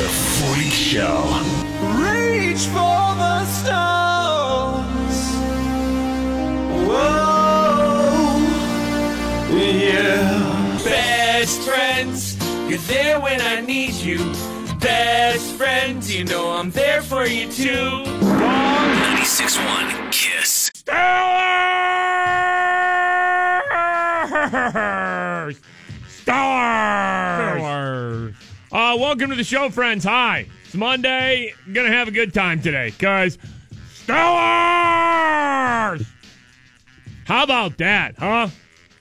The 0.00 0.08
Freak 0.08 0.72
Show. 0.72 1.20
Reach 2.00 2.64
for 2.72 3.14
the 3.20 3.44
stars. 3.44 5.18
Whoa, 6.88 8.40
yeah. 9.54 10.80
Best 10.82 11.60
friends, 11.68 12.38
you're 12.66 12.78
there 12.88 13.20
when 13.20 13.42
I 13.42 13.60
need 13.60 13.92
you. 13.92 14.20
Best 14.78 15.52
friends, 15.56 16.10
you 16.10 16.24
know 16.24 16.48
I'm 16.50 16.70
there 16.70 17.02
for 17.02 17.26
you 17.26 17.52
too. 17.52 18.04
96.1 18.22 20.10
Kiss. 20.10 20.70
Stars! 20.76 22.59
Uh, 28.72 28.96
welcome 29.00 29.30
to 29.30 29.36
the 29.36 29.42
show, 29.42 29.68
friends. 29.68 30.04
Hi. 30.04 30.46
It's 30.64 30.74
Monday. 30.74 31.52
Gonna 31.72 31.88
have 31.88 32.06
a 32.06 32.12
good 32.12 32.32
time 32.32 32.62
today, 32.62 32.92
guys. 32.98 33.36
Stars! 33.92 34.16
How 37.24 37.42
about 37.42 37.78
that, 37.78 38.16
huh? 38.16 38.46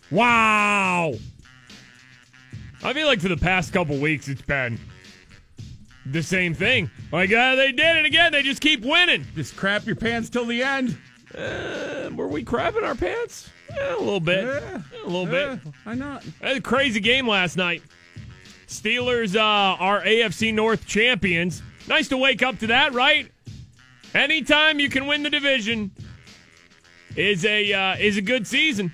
Wow! 0.10 1.14
I 2.84 2.94
feel 2.94 3.06
like 3.06 3.22
for 3.22 3.28
the 3.28 3.38
past 3.38 3.72
couple 3.72 3.96
weeks, 4.00 4.28
it's 4.28 4.42
been 4.42 4.80
the 6.04 6.24
same 6.24 6.56
thing. 6.56 6.90
Like, 7.12 7.32
uh, 7.32 7.54
they 7.54 7.72
did 7.72 7.98
it 7.98 8.06
again. 8.06 8.32
They 8.32 8.42
just 8.42 8.62
keep 8.62 8.82
winning. 8.82 9.24
Just 9.36 9.56
crap 9.56 9.86
your 9.86 9.96
pants 9.96 10.32
till 10.32 10.46
the 10.48 10.64
end. 10.64 10.98
Uh, 11.38 12.10
were 12.16 12.28
we 12.28 12.44
crapping 12.44 12.82
our 12.84 12.96
pants? 12.96 13.52
Yeah, 13.76 13.98
a 13.98 14.00
little 14.00 14.20
bit. 14.20 14.46
Yeah. 14.46 14.82
a 15.04 15.08
little 15.08 15.28
bit. 15.28 15.60
Why 15.84 15.94
not? 15.94 16.24
Had 16.42 16.58
a 16.58 16.62
crazy 16.62 17.00
game 17.00 17.28
last 17.28 17.56
night. 17.56 17.84
Steelers 18.70 19.36
uh, 19.36 19.40
are 19.40 20.02
AFC 20.02 20.54
North 20.54 20.86
champions. 20.86 21.64
Nice 21.88 22.08
to 22.10 22.18
wake 22.18 22.44
up 22.44 22.60
to 22.60 22.68
that, 22.68 22.94
right? 22.94 23.30
Anytime 24.14 24.80
you 24.80 24.90
can 24.90 25.08
win 25.08 25.24
the 25.24 25.30
division 25.32 25.92
is 27.16 27.46
a 27.46 27.74
uh, 27.74 27.96
is 27.98 28.18
a 28.18 28.22
good 28.22 28.46
season. 28.46 28.92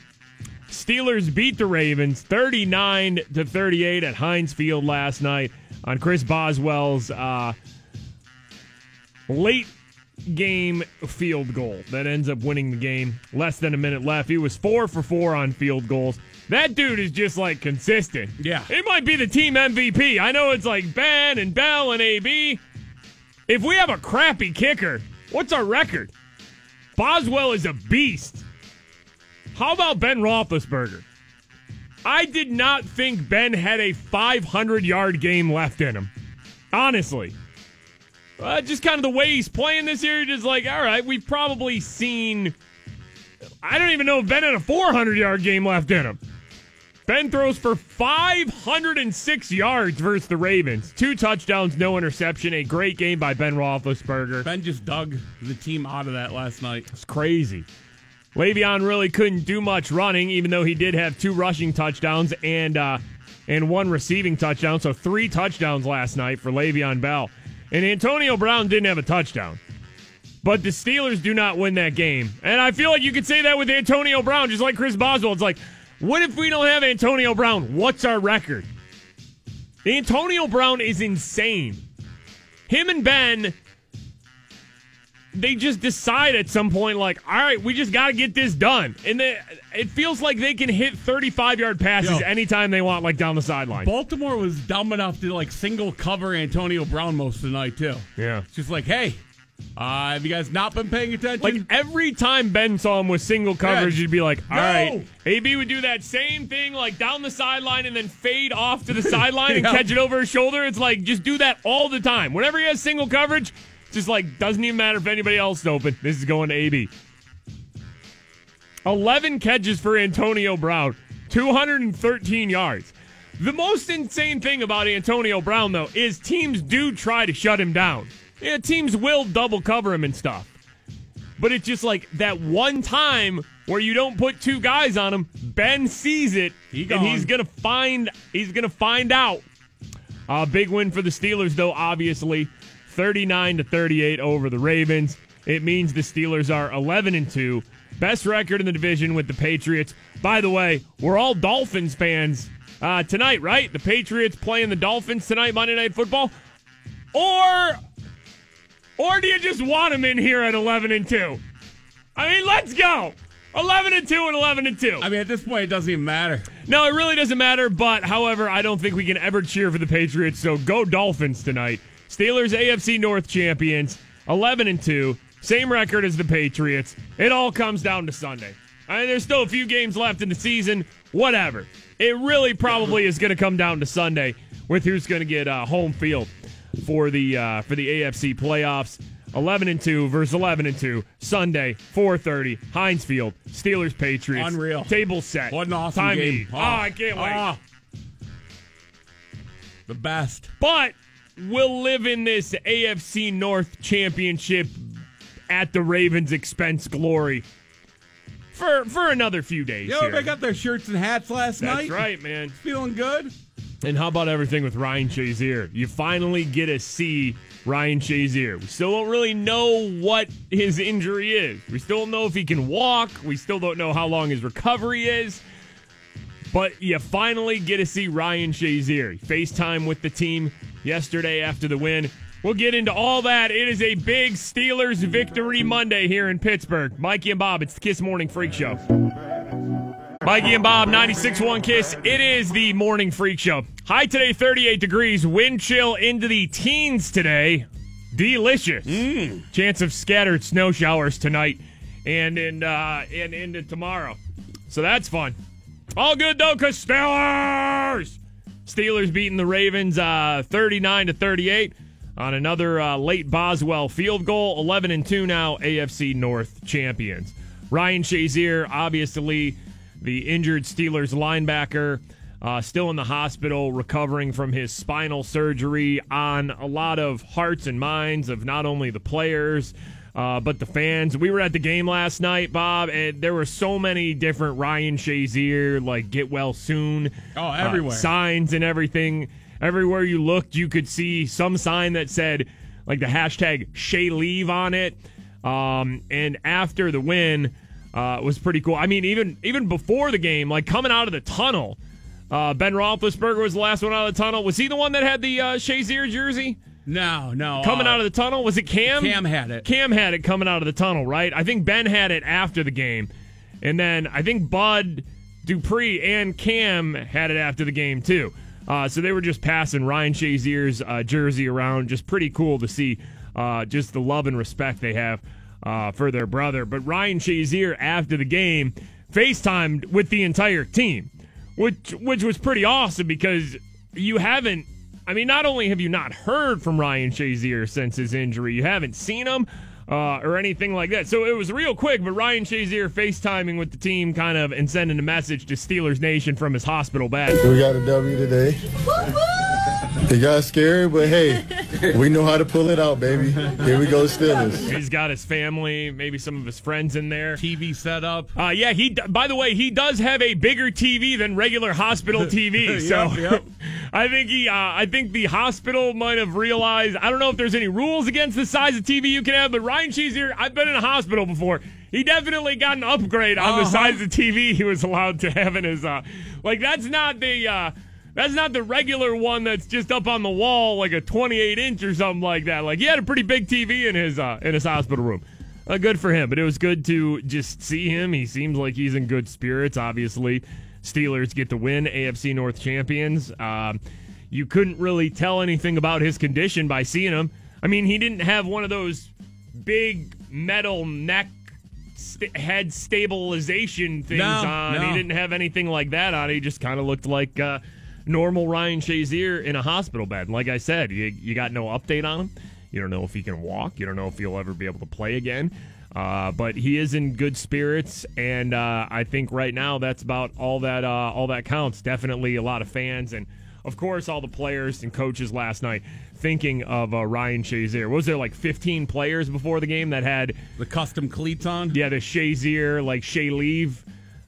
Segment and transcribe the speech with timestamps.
[0.69, 5.51] Steelers beat the Ravens 39 to 38 at Heinz Field last night
[5.83, 7.51] on Chris Boswell's uh,
[9.27, 9.67] late
[10.33, 13.19] game field goal that ends up winning the game.
[13.33, 14.29] Less than a minute left.
[14.29, 16.17] He was four for four on field goals.
[16.49, 18.29] That dude is just like consistent.
[18.39, 18.63] Yeah.
[18.69, 20.19] It might be the team MVP.
[20.19, 22.59] I know it's like Ben and Bell and AB.
[23.47, 25.01] If we have a crappy kicker,
[25.31, 26.11] what's our record?
[26.95, 28.43] Boswell is a beast.
[29.55, 31.03] How about Ben Roethlisberger?
[32.05, 36.09] I did not think Ben had a 500 yard game left in him.
[36.71, 37.33] Honestly.
[38.39, 41.25] Uh, just kind of the way he's playing this year, just like, all right, we've
[41.25, 42.53] probably seen.
[43.63, 46.19] I don't even know if Ben had a 400 yard game left in him.
[47.05, 50.91] Ben throws for 506 yards versus the Ravens.
[50.93, 52.53] Two touchdowns, no interception.
[52.55, 54.43] A great game by Ben Roethlisberger.
[54.43, 56.87] Ben just dug the team out of that last night.
[56.91, 57.63] It's crazy.
[58.35, 62.75] Le'Veon really couldn't do much running, even though he did have two rushing touchdowns and
[62.75, 62.97] uh,
[63.47, 64.79] and one receiving touchdown.
[64.79, 67.29] So three touchdowns last night for Le'Veon Bell.
[67.71, 69.59] And Antonio Brown didn't have a touchdown.
[70.43, 72.31] But the Steelers do not win that game.
[72.43, 75.33] And I feel like you could say that with Antonio Brown, just like Chris Boswell.
[75.33, 75.57] It's like,
[76.07, 77.75] what if we don't have Antonio Brown?
[77.75, 78.65] What's our record?
[79.85, 81.77] Antonio Brown is insane.
[82.67, 83.53] Him and Ben
[85.35, 88.53] they just decide at some point, like, all right, we just got to get this
[88.53, 88.95] done.
[89.05, 89.37] And they,
[89.73, 92.25] it feels like they can hit 35 yard passes Yo.
[92.25, 93.85] anytime they want, like down the sideline.
[93.85, 97.95] Baltimore was dumb enough to like single cover Antonio Brown most of the night too.
[98.17, 98.39] Yeah.
[98.39, 99.15] It's just like, hey,
[99.77, 101.41] uh, have you guys not been paying attention?
[101.41, 104.01] Like every time Ben saw him with single coverage, Yeah.
[104.03, 104.61] you'd be like, all No.
[104.61, 105.07] right.
[105.25, 108.93] AB would do that same thing, like down the sideline and then fade off to
[108.93, 110.63] the sideline and catch it over his shoulder.
[110.65, 112.33] It's like, just do that all the time.
[112.33, 113.53] Whenever he has single coverage,
[113.91, 115.97] just like, doesn't even matter if anybody else is open.
[116.01, 116.89] This is going to AB.
[118.85, 120.95] 11 catches for Antonio Brown,
[121.29, 122.93] 213 yards.
[123.39, 127.73] The most insane thing about Antonio Brown, though, is teams do try to shut him
[127.73, 128.07] down.
[128.41, 130.47] Yeah, teams will double cover him and stuff.
[131.39, 135.27] But it's just like that one time where you don't put two guys on him.
[135.41, 139.41] Ben sees it, He and he's gonna find he's gonna find out.
[140.29, 141.71] A big win for the Steelers, though.
[141.71, 142.47] Obviously,
[142.89, 145.17] thirty-nine to thirty-eight over the Ravens.
[145.45, 147.61] It means the Steelers are eleven and two,
[147.99, 149.93] best record in the division with the Patriots.
[150.21, 152.49] By the way, we're all Dolphins fans
[152.81, 153.71] uh, tonight, right?
[153.71, 156.31] The Patriots playing the Dolphins tonight, Monday Night Football,
[157.13, 157.77] or
[158.97, 161.39] or do you just want them in here at 11 and 2?
[162.15, 163.13] I mean, let's go.
[163.55, 164.99] 11 and 2 and 11 and 2.
[165.01, 166.43] I mean, at this point, it doesn't even matter.
[166.67, 169.77] No, it really doesn't matter, but however, I don't think we can ever cheer for
[169.77, 171.79] the Patriots, so go Dolphins tonight.
[172.09, 173.97] Steelers AFC North champions,
[174.27, 176.95] 11 and 2, same record as the Patriots.
[177.17, 178.53] It all comes down to Sunday.
[178.89, 181.65] I mean, there's still a few games left in the season, whatever.
[181.97, 184.35] It really probably is going to come down to Sunday
[184.67, 186.27] with who's going to get uh, home field
[186.85, 188.99] for the uh, for the AFC playoffs.
[189.35, 194.85] 11 and 2 versus 11 and 2 Sunday 4:30 Heinz Field Steelers Patriots Unreal.
[194.85, 196.33] table set What an awesome Time game.
[196.33, 196.47] eat.
[196.53, 197.33] Oh, I can't wait.
[197.33, 197.57] Ah.
[199.87, 200.49] the best.
[200.61, 200.93] but
[201.49, 204.67] we'll live in this AFC North championship
[205.49, 207.43] at the Ravens' expense glory
[208.53, 209.89] for for another few days.
[209.89, 210.11] Yo, here.
[210.11, 211.89] they got their shirts and hats last That's night.
[211.89, 212.49] That's right, man.
[212.49, 213.33] Feeling good.
[213.83, 215.69] And how about everything with Ryan Shazier?
[215.73, 217.35] You finally get to see
[217.65, 218.59] Ryan Shazier.
[218.59, 221.61] We still don't really know what his injury is.
[221.71, 223.11] We still don't know if he can walk.
[223.23, 225.41] We still don't know how long his recovery is.
[226.53, 229.19] But you finally get to see Ryan Shazier.
[229.19, 230.51] FaceTime with the team
[230.83, 232.09] yesterday after the win.
[232.43, 233.51] We'll get into all that.
[233.51, 236.97] It is a big Steelers victory Monday here in Pittsburgh.
[236.99, 238.77] Mikey and Bob, it's the Kiss Morning Freak Show.
[240.25, 241.95] Mikey and Bob, 96.1 Kiss.
[242.03, 243.61] It is the Morning Freak Show.
[243.85, 245.27] High today, 38 degrees.
[245.27, 247.67] Wind chill into the teens today.
[248.15, 248.87] Delicious.
[249.51, 251.61] Chance of scattered snow showers tonight
[252.07, 254.17] and in uh, and into tomorrow.
[254.67, 255.35] So that's fun.
[255.95, 258.17] All good though, cause Steelers.
[258.65, 261.73] Steelers beating the Ravens uh, 39 to 38
[262.17, 264.59] on another uh, late Boswell field goal.
[264.59, 267.31] 11 and 2 now, AFC North champions.
[267.69, 269.55] Ryan Shazier, obviously
[270.05, 271.99] the injured Steelers linebacker,
[272.41, 275.99] uh, still in the hospital, recovering from his spinal surgery.
[276.09, 279.73] On a lot of hearts and minds of not only the players.
[280.15, 283.43] Uh, but the fans, we were at the game last night, Bob, and there were
[283.43, 287.11] so many different Ryan Shazier, like get well soon.
[287.35, 287.97] Oh, uh, everywhere.
[287.97, 289.27] signs and everything.
[289.59, 292.47] Everywhere you looked, you could see some sign that said
[292.85, 294.95] like the hashtag Shay Leave on it.
[295.43, 297.53] Um, and after the win,
[297.95, 298.75] uh, was pretty cool.
[298.75, 301.77] I mean, even even before the game, like coming out of the tunnel,
[302.29, 304.43] uh, Ben Roethlisberger was the last one out of the tunnel.
[304.43, 306.57] Was he the one that had the uh, Shazier jersey?
[306.85, 307.61] No, no.
[307.65, 308.43] coming uh, out of the tunnel?
[308.43, 309.01] Was it Cam?
[309.01, 309.65] Cam had it.
[309.65, 311.33] Cam had it coming out of the tunnel, right?
[311.33, 313.09] I think Ben had it after the game.
[313.63, 315.03] And then I think Bud
[315.45, 318.33] Dupree and Cam had it after the game, too.
[318.67, 321.87] Uh, so they were just passing Ryan Shazier's uh, jersey around.
[321.87, 322.99] Just pretty cool to see
[323.35, 325.21] uh, just the love and respect they have
[325.65, 326.65] uh, for their brother.
[326.65, 328.73] But Ryan Shazier, after the game,
[329.11, 331.09] FaceTimed with the entire team,
[331.55, 333.57] which which was pretty awesome because
[333.93, 334.65] you haven't
[335.07, 338.63] I mean, not only have you not heard from Ryan Shazier since his injury, you
[338.63, 339.45] haven't seen him
[339.89, 341.07] uh, or anything like that.
[341.07, 344.69] So it was real quick, but Ryan Shazier FaceTiming with the team kind of and
[344.69, 347.33] sending a message to Steelers Nation from his hospital bed.
[347.47, 348.57] We got a W today.
[349.97, 353.31] It got scary, but hey, we know how to pull it out, baby.
[353.31, 354.71] Here we go, Steelers.
[354.71, 357.35] He's got his family, maybe some of his friends in there.
[357.37, 358.29] TV setup.
[358.37, 358.91] Uh, yeah, he.
[359.09, 362.79] By the way, he does have a bigger TV than regular hospital TV.
[362.87, 363.43] so Yep, yep.
[363.93, 364.47] I think he.
[364.47, 366.97] Uh, I think the hospital might have realized.
[366.97, 369.51] I don't know if there's any rules against the size of TV you can have,
[369.51, 371.61] but Ryan Shazier, I've been in a hospital before.
[371.91, 373.71] He definitely got an upgrade on the Uh-huh.
[373.71, 375.83] size of TV he was allowed to have in his.
[375.83, 376.03] Uh,
[376.43, 377.47] like that's not the.
[377.47, 377.71] Uh,
[378.15, 381.83] that's not the regular one that's just up on the wall like a 28 inch
[381.83, 382.61] or something like that.
[382.61, 385.23] Like he had a pretty big TV in his uh, in his hospital room.
[385.67, 388.13] Uh, good for him, but it was good to just see him.
[388.13, 389.77] He seems like he's in good spirits.
[389.77, 390.43] Obviously,
[390.83, 393.31] Steelers get the win, AFC North champions.
[393.39, 393.79] Um,
[394.29, 397.31] you couldn't really tell anything about his condition by seeing him.
[397.63, 399.09] I mean, he didn't have one of those
[399.63, 401.27] big metal neck
[401.95, 404.81] st- head stabilization things No, on.
[404.81, 406.29] He didn't have anything like that on.
[406.29, 407.59] He just kind of looked like uh,
[408.05, 410.29] normal Ryan Shazier in a hospital bed.
[410.29, 412.29] Like I said, you, you got no update on him.
[412.71, 413.79] You don't know if he can walk.
[413.79, 415.51] You don't know if he'll ever be able to play again.
[415.95, 420.31] Uh, but he is in good spirits, and uh, I think right now that's about
[420.37, 421.81] all that uh, all that counts.
[421.81, 423.25] Definitely a lot of fans, and
[423.63, 425.83] of course all the players and coaches last night
[426.15, 427.89] thinking of uh, Ryan Shazier.
[427.89, 431.73] Was there like 15 players before the game that had The custom cleats on.
[431.73, 433.85] yeah, the Shazier, like Shay Leave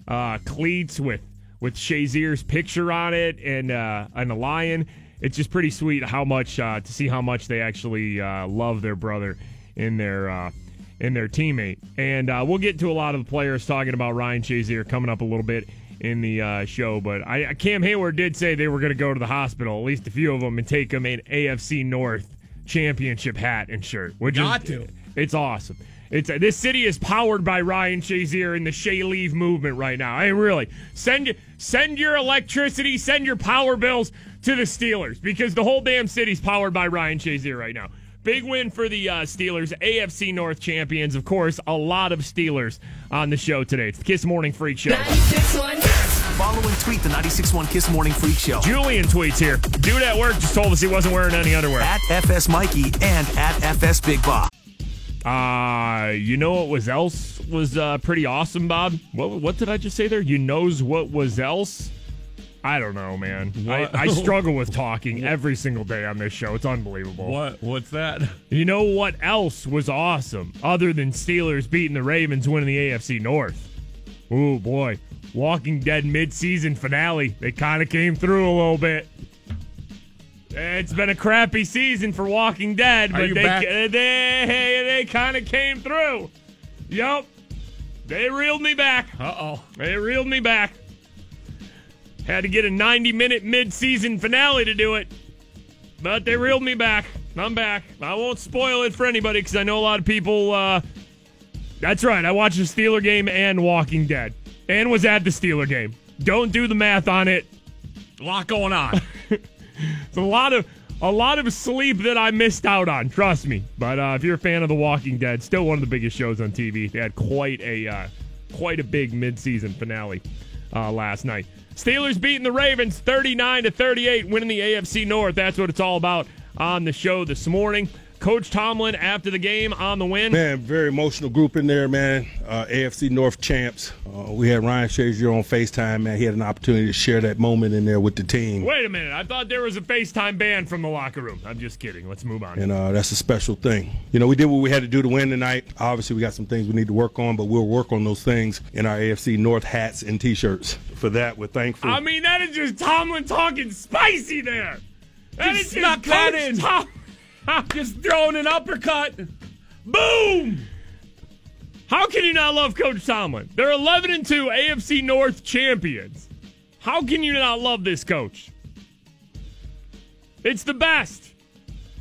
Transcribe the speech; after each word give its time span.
uh, 0.08 0.38
cleats 0.46 1.02
with 1.02 1.20
with 1.60 1.76
Shazier's 1.76 2.44
picture 2.44 2.92
on 2.92 3.14
it 3.14 3.40
and 3.44 3.72
uh, 3.72 4.08
and 4.16 4.32
a 4.32 4.36
lion. 4.36 4.88
It's 5.20 5.36
just 5.36 5.50
pretty 5.50 5.72
sweet 5.72 6.04
how 6.04 6.24
much 6.24 6.60
uh, 6.60 6.80
to 6.80 6.94
see 6.94 7.08
how 7.08 7.22
much 7.22 7.48
they 7.48 7.62
actually 7.62 8.22
uh, 8.22 8.48
love 8.48 8.82
their 8.82 8.96
brother 8.96 9.38
in 9.76 9.98
their 9.98 10.30
uh, 10.30 10.52
in 11.00 11.14
their 11.14 11.28
teammate. 11.28 11.80
And 11.98 12.30
uh, 12.30 12.44
we'll 12.48 12.58
get 12.58 12.80
to 12.80 12.92
a 12.92 12.94
lot 12.94 13.16
of 13.16 13.26
the 13.26 13.30
players 13.30 13.66
talking 13.66 13.94
about 13.94 14.14
Ryan 14.14 14.42
Shazier 14.42 14.88
coming 14.88 15.10
up 15.10 15.22
a 15.22 15.26
little 15.26 15.44
bit 15.44 15.68
in 16.00 16.22
the 16.22 16.42
uh, 16.42 16.66
show. 16.66 17.02
But 17.02 17.28
I, 17.28 17.54
Cam 17.56 17.82
Hayward 17.84 18.16
did 18.16 18.36
say 18.36 18.56
they 18.56 18.68
were 18.68 18.80
going 18.80 18.92
to 18.92 18.96
go 18.96 19.14
to 19.14 19.20
the 19.20 19.28
hospital, 19.28 19.80
at 19.80 19.86
least 19.86 20.08
a 20.08 20.12
few 20.12 20.34
of 20.34 20.42
them, 20.42 20.58
and 20.60 20.68
take 20.68 20.92
him 20.92 21.06
an 21.06 21.22
AFC 21.30 21.86
North 21.86 22.36
championship 22.66 23.38
hat 23.38 23.70
and 23.70 23.84
shirt. 23.84 24.14
Which 24.20 24.36
Got 24.36 24.64
is, 24.64 24.70
to. 24.70 24.88
It's 25.16 25.34
awesome. 25.34 25.78
It's 26.10 26.30
this 26.30 26.56
city 26.56 26.86
is 26.86 26.98
powered 26.98 27.44
by 27.44 27.62
Ryan 27.62 28.02
Shazier 28.02 28.56
and 28.56 28.66
the 28.66 28.72
Shay 28.72 29.04
Leave 29.04 29.34
movement 29.34 29.78
right 29.78 29.98
now. 29.98 30.20
Hey, 30.20 30.32
really, 30.32 30.70
send 30.94 31.36
send 31.58 31.98
your 31.98 32.16
electricity, 32.16 32.98
send 32.98 33.26
your 33.26 33.36
power 33.36 33.76
bills 33.76 34.12
to 34.44 34.56
the 34.56 34.64
Steelers 34.64 35.22
because 35.22 35.54
the 35.54 35.64
whole 35.64 35.82
damn 35.82 36.08
city's 36.08 36.40
powered 36.40 36.74
by 36.74 36.88
Ryan 36.88 37.20
Shazier 37.20 37.58
right 37.58 37.74
now. 37.76 37.90
Big 38.24 38.44
win 38.44 38.70
for 38.70 38.90
the 38.90 39.08
uh, 39.08 39.16
Steelers, 39.22 39.72
AFC 39.80 40.34
North 40.34 40.60
champions. 40.60 41.16
Of 41.16 41.24
course, 41.24 41.62
a 41.66 41.74
lot 41.74 42.12
of 42.12 42.20
Steelers 42.20 42.80
on 43.10 43.30
the 43.30 43.38
show 43.38 43.64
today. 43.64 43.88
It's 43.88 44.00
the 44.00 44.04
Kiss 44.04 44.26
Morning 44.26 44.52
Freak 44.52 44.78
Show. 44.78 44.90
96.1 44.92 45.82
Follow 46.38 46.62
and 46.62 46.80
tweet 46.82 47.02
the 47.02 47.10
96.1 47.10 47.70
Kiss 47.72 47.90
Morning 47.90 48.14
Freak 48.14 48.38
Show 48.38 48.60
Julian 48.62 49.06
tweets 49.06 49.40
here. 49.40 49.58
Dude 49.58 50.04
at 50.04 50.18
work 50.18 50.34
just 50.36 50.54
told 50.54 50.74
us 50.74 50.82
he 50.82 50.88
wasn't 50.88 51.14
wearing 51.14 51.34
any 51.36 51.56
underwear. 51.56 51.82
at 51.82 52.02
FS 52.12 52.48
Mikey 52.50 52.92
and 53.02 53.28
at 53.38 53.64
FS 53.64 54.02
Big 54.02 54.22
Bob. 54.24 54.50
Uh, 55.28 56.12
you 56.12 56.38
know 56.38 56.54
what 56.54 56.70
was 56.70 56.88
else 56.88 57.42
was 57.48 57.78
uh, 57.78 57.98
pretty 57.98 58.26
awesome, 58.26 58.70
Bob? 58.70 58.94
What 59.12 59.30
what 59.42 59.58
did 59.58 59.68
I 59.68 59.76
just 59.76 59.98
say 59.98 60.08
there? 60.08 60.22
You 60.22 60.38
knows 60.38 60.82
what 60.82 61.12
was 61.12 61.38
else? 61.38 61.92
I 62.64 62.80
don't 62.80 62.96
know, 62.96 63.18
man. 63.18 63.52
I, 63.68 63.90
I 63.94 64.08
struggle 64.24 64.54
with 64.54 64.72
talking 64.72 65.26
every 65.26 65.56
single 65.58 65.84
day 65.84 66.06
on 66.06 66.18
this 66.18 66.32
show. 66.32 66.56
It's 66.56 66.66
unbelievable. 66.66 67.30
What? 67.30 67.62
What's 67.62 67.90
that? 67.90 68.22
You 68.50 68.64
know 68.64 68.84
what 68.84 69.16
else 69.22 69.68
was 69.68 69.90
awesome 69.90 70.54
other 70.64 70.94
than 70.94 71.12
Steelers 71.12 71.70
beating 71.70 71.94
the 71.94 72.04
Ravens 72.04 72.48
winning 72.48 72.68
the 72.68 72.78
AFC 72.92 73.20
North? 73.20 73.70
Oh 74.32 74.60
boy, 74.60 74.98
Walking 75.34 75.82
Dead 75.82 76.06
mid-season 76.06 76.76
finale. 76.76 77.36
They 77.40 77.52
kind 77.52 77.82
of 77.82 77.90
came 77.90 78.16
through 78.16 78.50
a 78.50 78.56
little 78.56 78.78
bit. 78.78 79.10
It's 80.50 80.94
been 80.94 81.10
a 81.10 81.16
crappy 81.16 81.66
season 81.66 82.14
for 82.14 82.26
Walking 82.26 82.76
Dead, 82.76 83.12
but 83.12 83.28
you 83.28 83.34
they 83.36 83.88
they 83.92 84.84
they 84.88 85.06
kind 85.06 85.38
of 85.38 85.46
came 85.46 85.80
through. 85.82 86.32
Yup, 86.90 87.26
they 88.06 88.30
reeled 88.30 88.62
me 88.62 88.74
back. 88.74 89.10
Uh 89.20 89.36
oh. 89.38 89.64
They 89.76 89.96
reeled 89.96 90.28
me 90.28 90.40
back. 90.40 90.74
Had 92.26 92.42
to 92.42 92.48
get 92.50 92.66
a 92.66 92.70
90 92.72 93.14
minute 93.14 93.44
mid 93.44 93.72
season 93.72 94.18
finale 94.20 94.66
to 94.66 94.74
do 94.74 94.96
it. 94.96 95.08
but 96.02 96.26
they 96.26 96.36
reeled 96.38 96.64
me 96.64 96.74
back. 96.76 97.06
I'm 97.38 97.54
back. 97.54 97.84
I 98.02 98.16
won't 98.16 98.40
spoil 98.40 98.82
it 98.84 98.96
for 98.96 99.06
anybody 99.06 99.40
because 99.42 99.56
I 99.56 99.64
know 99.64 99.78
a 99.78 99.82
lot 99.82 100.00
of 100.00 100.06
people. 100.06 100.52
Uh, 100.54 100.82
that's 101.80 102.04
right. 102.04 102.26
I 102.26 102.32
watched 102.32 102.58
the 102.58 102.64
Steeler 102.64 103.04
game 103.04 103.28
and 103.30 103.64
Walking 103.64 104.08
Dead, 104.08 104.34
and 104.68 104.90
was 104.90 105.06
at 105.06 105.24
the 105.24 105.30
Steeler 105.30 105.68
game. 105.68 105.94
Don't 106.20 106.52
do 106.52 106.68
the 106.68 106.74
math 106.74 107.08
on 107.08 107.28
it. 107.28 107.46
A 108.20 108.24
lot 108.24 108.48
going 108.48 108.74
on. 108.74 109.00
It's 110.08 110.18
a 110.18 110.22
lot 110.22 110.54
of 110.54 110.66
a 111.02 111.12
lot 111.12 111.38
of 111.38 111.52
sleep 111.54 112.00
that 112.00 112.18
I 112.18 112.32
missed 112.32 112.66
out 112.66 112.90
on. 112.90 113.10
Trust 113.10 113.46
me. 113.46 113.64
But 113.78 114.00
uh, 114.00 114.14
if 114.16 114.24
you're 114.24 114.36
a 114.36 114.40
fan 114.40 114.64
of 114.64 114.70
The 114.70 114.76
Walking 114.76 115.18
Dead, 115.18 115.44
still 115.44 115.66
one 115.66 115.76
of 115.76 115.82
the 115.82 115.88
biggest 115.88 116.18
shows 116.18 116.42
on 116.42 116.52
TV. 116.52 116.92
They 116.92 117.00
had 117.00 117.16
quite 117.16 117.62
a 117.62 117.88
uh, 117.88 118.08
quite 118.54 118.80
a 118.80 118.84
big 118.84 119.12
midseason 119.12 119.76
finale 119.76 120.22
uh, 120.74 120.92
last 120.92 121.26
night. 121.26 121.46
Steelers 121.76 122.20
beating 122.20 122.44
the 122.44 122.52
Ravens 122.52 122.98
39 123.00 123.64
to 123.64 123.72
38, 123.72 124.28
winning 124.28 124.50
the 124.50 124.60
AFC 124.60 125.06
North. 125.06 125.36
That's 125.36 125.60
what 125.60 125.70
it's 125.70 125.80
all 125.80 125.98
about 125.98 126.26
on 126.58 126.84
the 126.84 126.92
show 126.92 127.24
this 127.24 127.46
morning. 127.46 127.88
Coach 128.28 128.50
Tomlin 128.50 128.94
after 128.96 129.32
the 129.32 129.38
game 129.40 129.72
on 129.72 130.00
the 130.00 130.06
win. 130.06 130.34
Man, 130.34 130.58
very 130.58 130.90
emotional 130.90 131.30
group 131.30 131.56
in 131.56 131.66
there, 131.66 131.88
man. 131.88 132.28
Uh, 132.46 132.66
AFC 132.66 133.10
North 133.10 133.40
champs. 133.40 133.94
Uh, 134.06 134.34
we 134.34 134.50
had 134.50 134.66
Ryan 134.66 134.90
Shazier 134.90 135.34
on 135.34 135.44
FaceTime, 135.44 136.02
man. 136.02 136.18
He 136.18 136.26
had 136.26 136.34
an 136.34 136.42
opportunity 136.42 136.88
to 136.88 136.92
share 136.92 137.22
that 137.22 137.40
moment 137.40 137.74
in 137.74 137.86
there 137.86 138.02
with 138.02 138.18
the 138.18 138.24
team. 138.24 138.66
Wait 138.66 138.86
a 138.86 138.90
minute. 138.90 139.14
I 139.14 139.24
thought 139.24 139.48
there 139.48 139.62
was 139.62 139.78
a 139.78 139.82
FaceTime 139.82 140.38
ban 140.38 140.66
from 140.66 140.82
the 140.82 140.90
locker 140.90 141.22
room. 141.22 141.40
I'm 141.46 141.58
just 141.58 141.80
kidding. 141.80 142.10
Let's 142.10 142.26
move 142.26 142.44
on. 142.44 142.60
And 142.60 142.70
uh, 142.70 142.92
that's 142.92 143.14
a 143.14 143.16
special 143.16 143.56
thing. 143.56 143.96
You 144.12 144.20
know, 144.20 144.28
we 144.28 144.36
did 144.36 144.48
what 144.48 144.58
we 144.58 144.70
had 144.70 144.82
to 144.82 144.90
do 144.90 145.02
to 145.02 145.08
win 145.08 145.30
tonight. 145.30 145.64
Obviously, 145.80 146.18
we 146.18 146.22
got 146.22 146.34
some 146.34 146.48
things 146.48 146.68
we 146.68 146.74
need 146.74 146.88
to 146.88 146.94
work 146.94 147.20
on, 147.20 147.38
but 147.38 147.46
we'll 147.46 147.70
work 147.70 147.94
on 147.94 148.04
those 148.04 148.24
things 148.24 148.60
in 148.74 148.86
our 148.86 148.98
AFC 148.98 149.38
North 149.38 149.64
hats 149.64 150.02
and 150.02 150.20
T-shirts. 150.20 150.74
For 150.96 151.10
that, 151.12 151.38
we're 151.38 151.48
thankful. 151.48 151.90
I 151.90 152.02
mean, 152.02 152.24
that 152.24 152.42
is 152.42 152.54
just 152.54 152.78
Tomlin 152.78 153.24
talking 153.24 153.72
spicy 153.72 154.42
there. 154.42 154.80
That 155.38 155.54
Just 155.54 155.68
is 155.68 155.74
just 155.82 156.04
that 156.04 156.34
Coach 156.34 156.42
in. 156.42 156.58
Tom- 156.58 156.88
Just 157.70 158.02
throwing 158.02 158.36
an 158.36 158.48
uppercut. 158.48 159.16
Boom! 159.86 160.60
How 161.88 162.08
can 162.08 162.26
you 162.26 162.34
not 162.34 162.54
love 162.54 162.76
Coach 162.76 163.06
Tomlin? 163.06 163.50
They're 163.56 163.72
11 163.72 164.12
and 164.12 164.26
2 164.26 164.48
AFC 164.48 165.04
North 165.04 165.44
champions. 165.44 166.28
How 166.80 167.02
can 167.02 167.24
you 167.24 167.34
not 167.34 167.60
love 167.62 167.84
this 167.84 168.04
coach? 168.04 168.52
It's 170.44 170.64
the 170.64 170.74
best. 170.74 171.34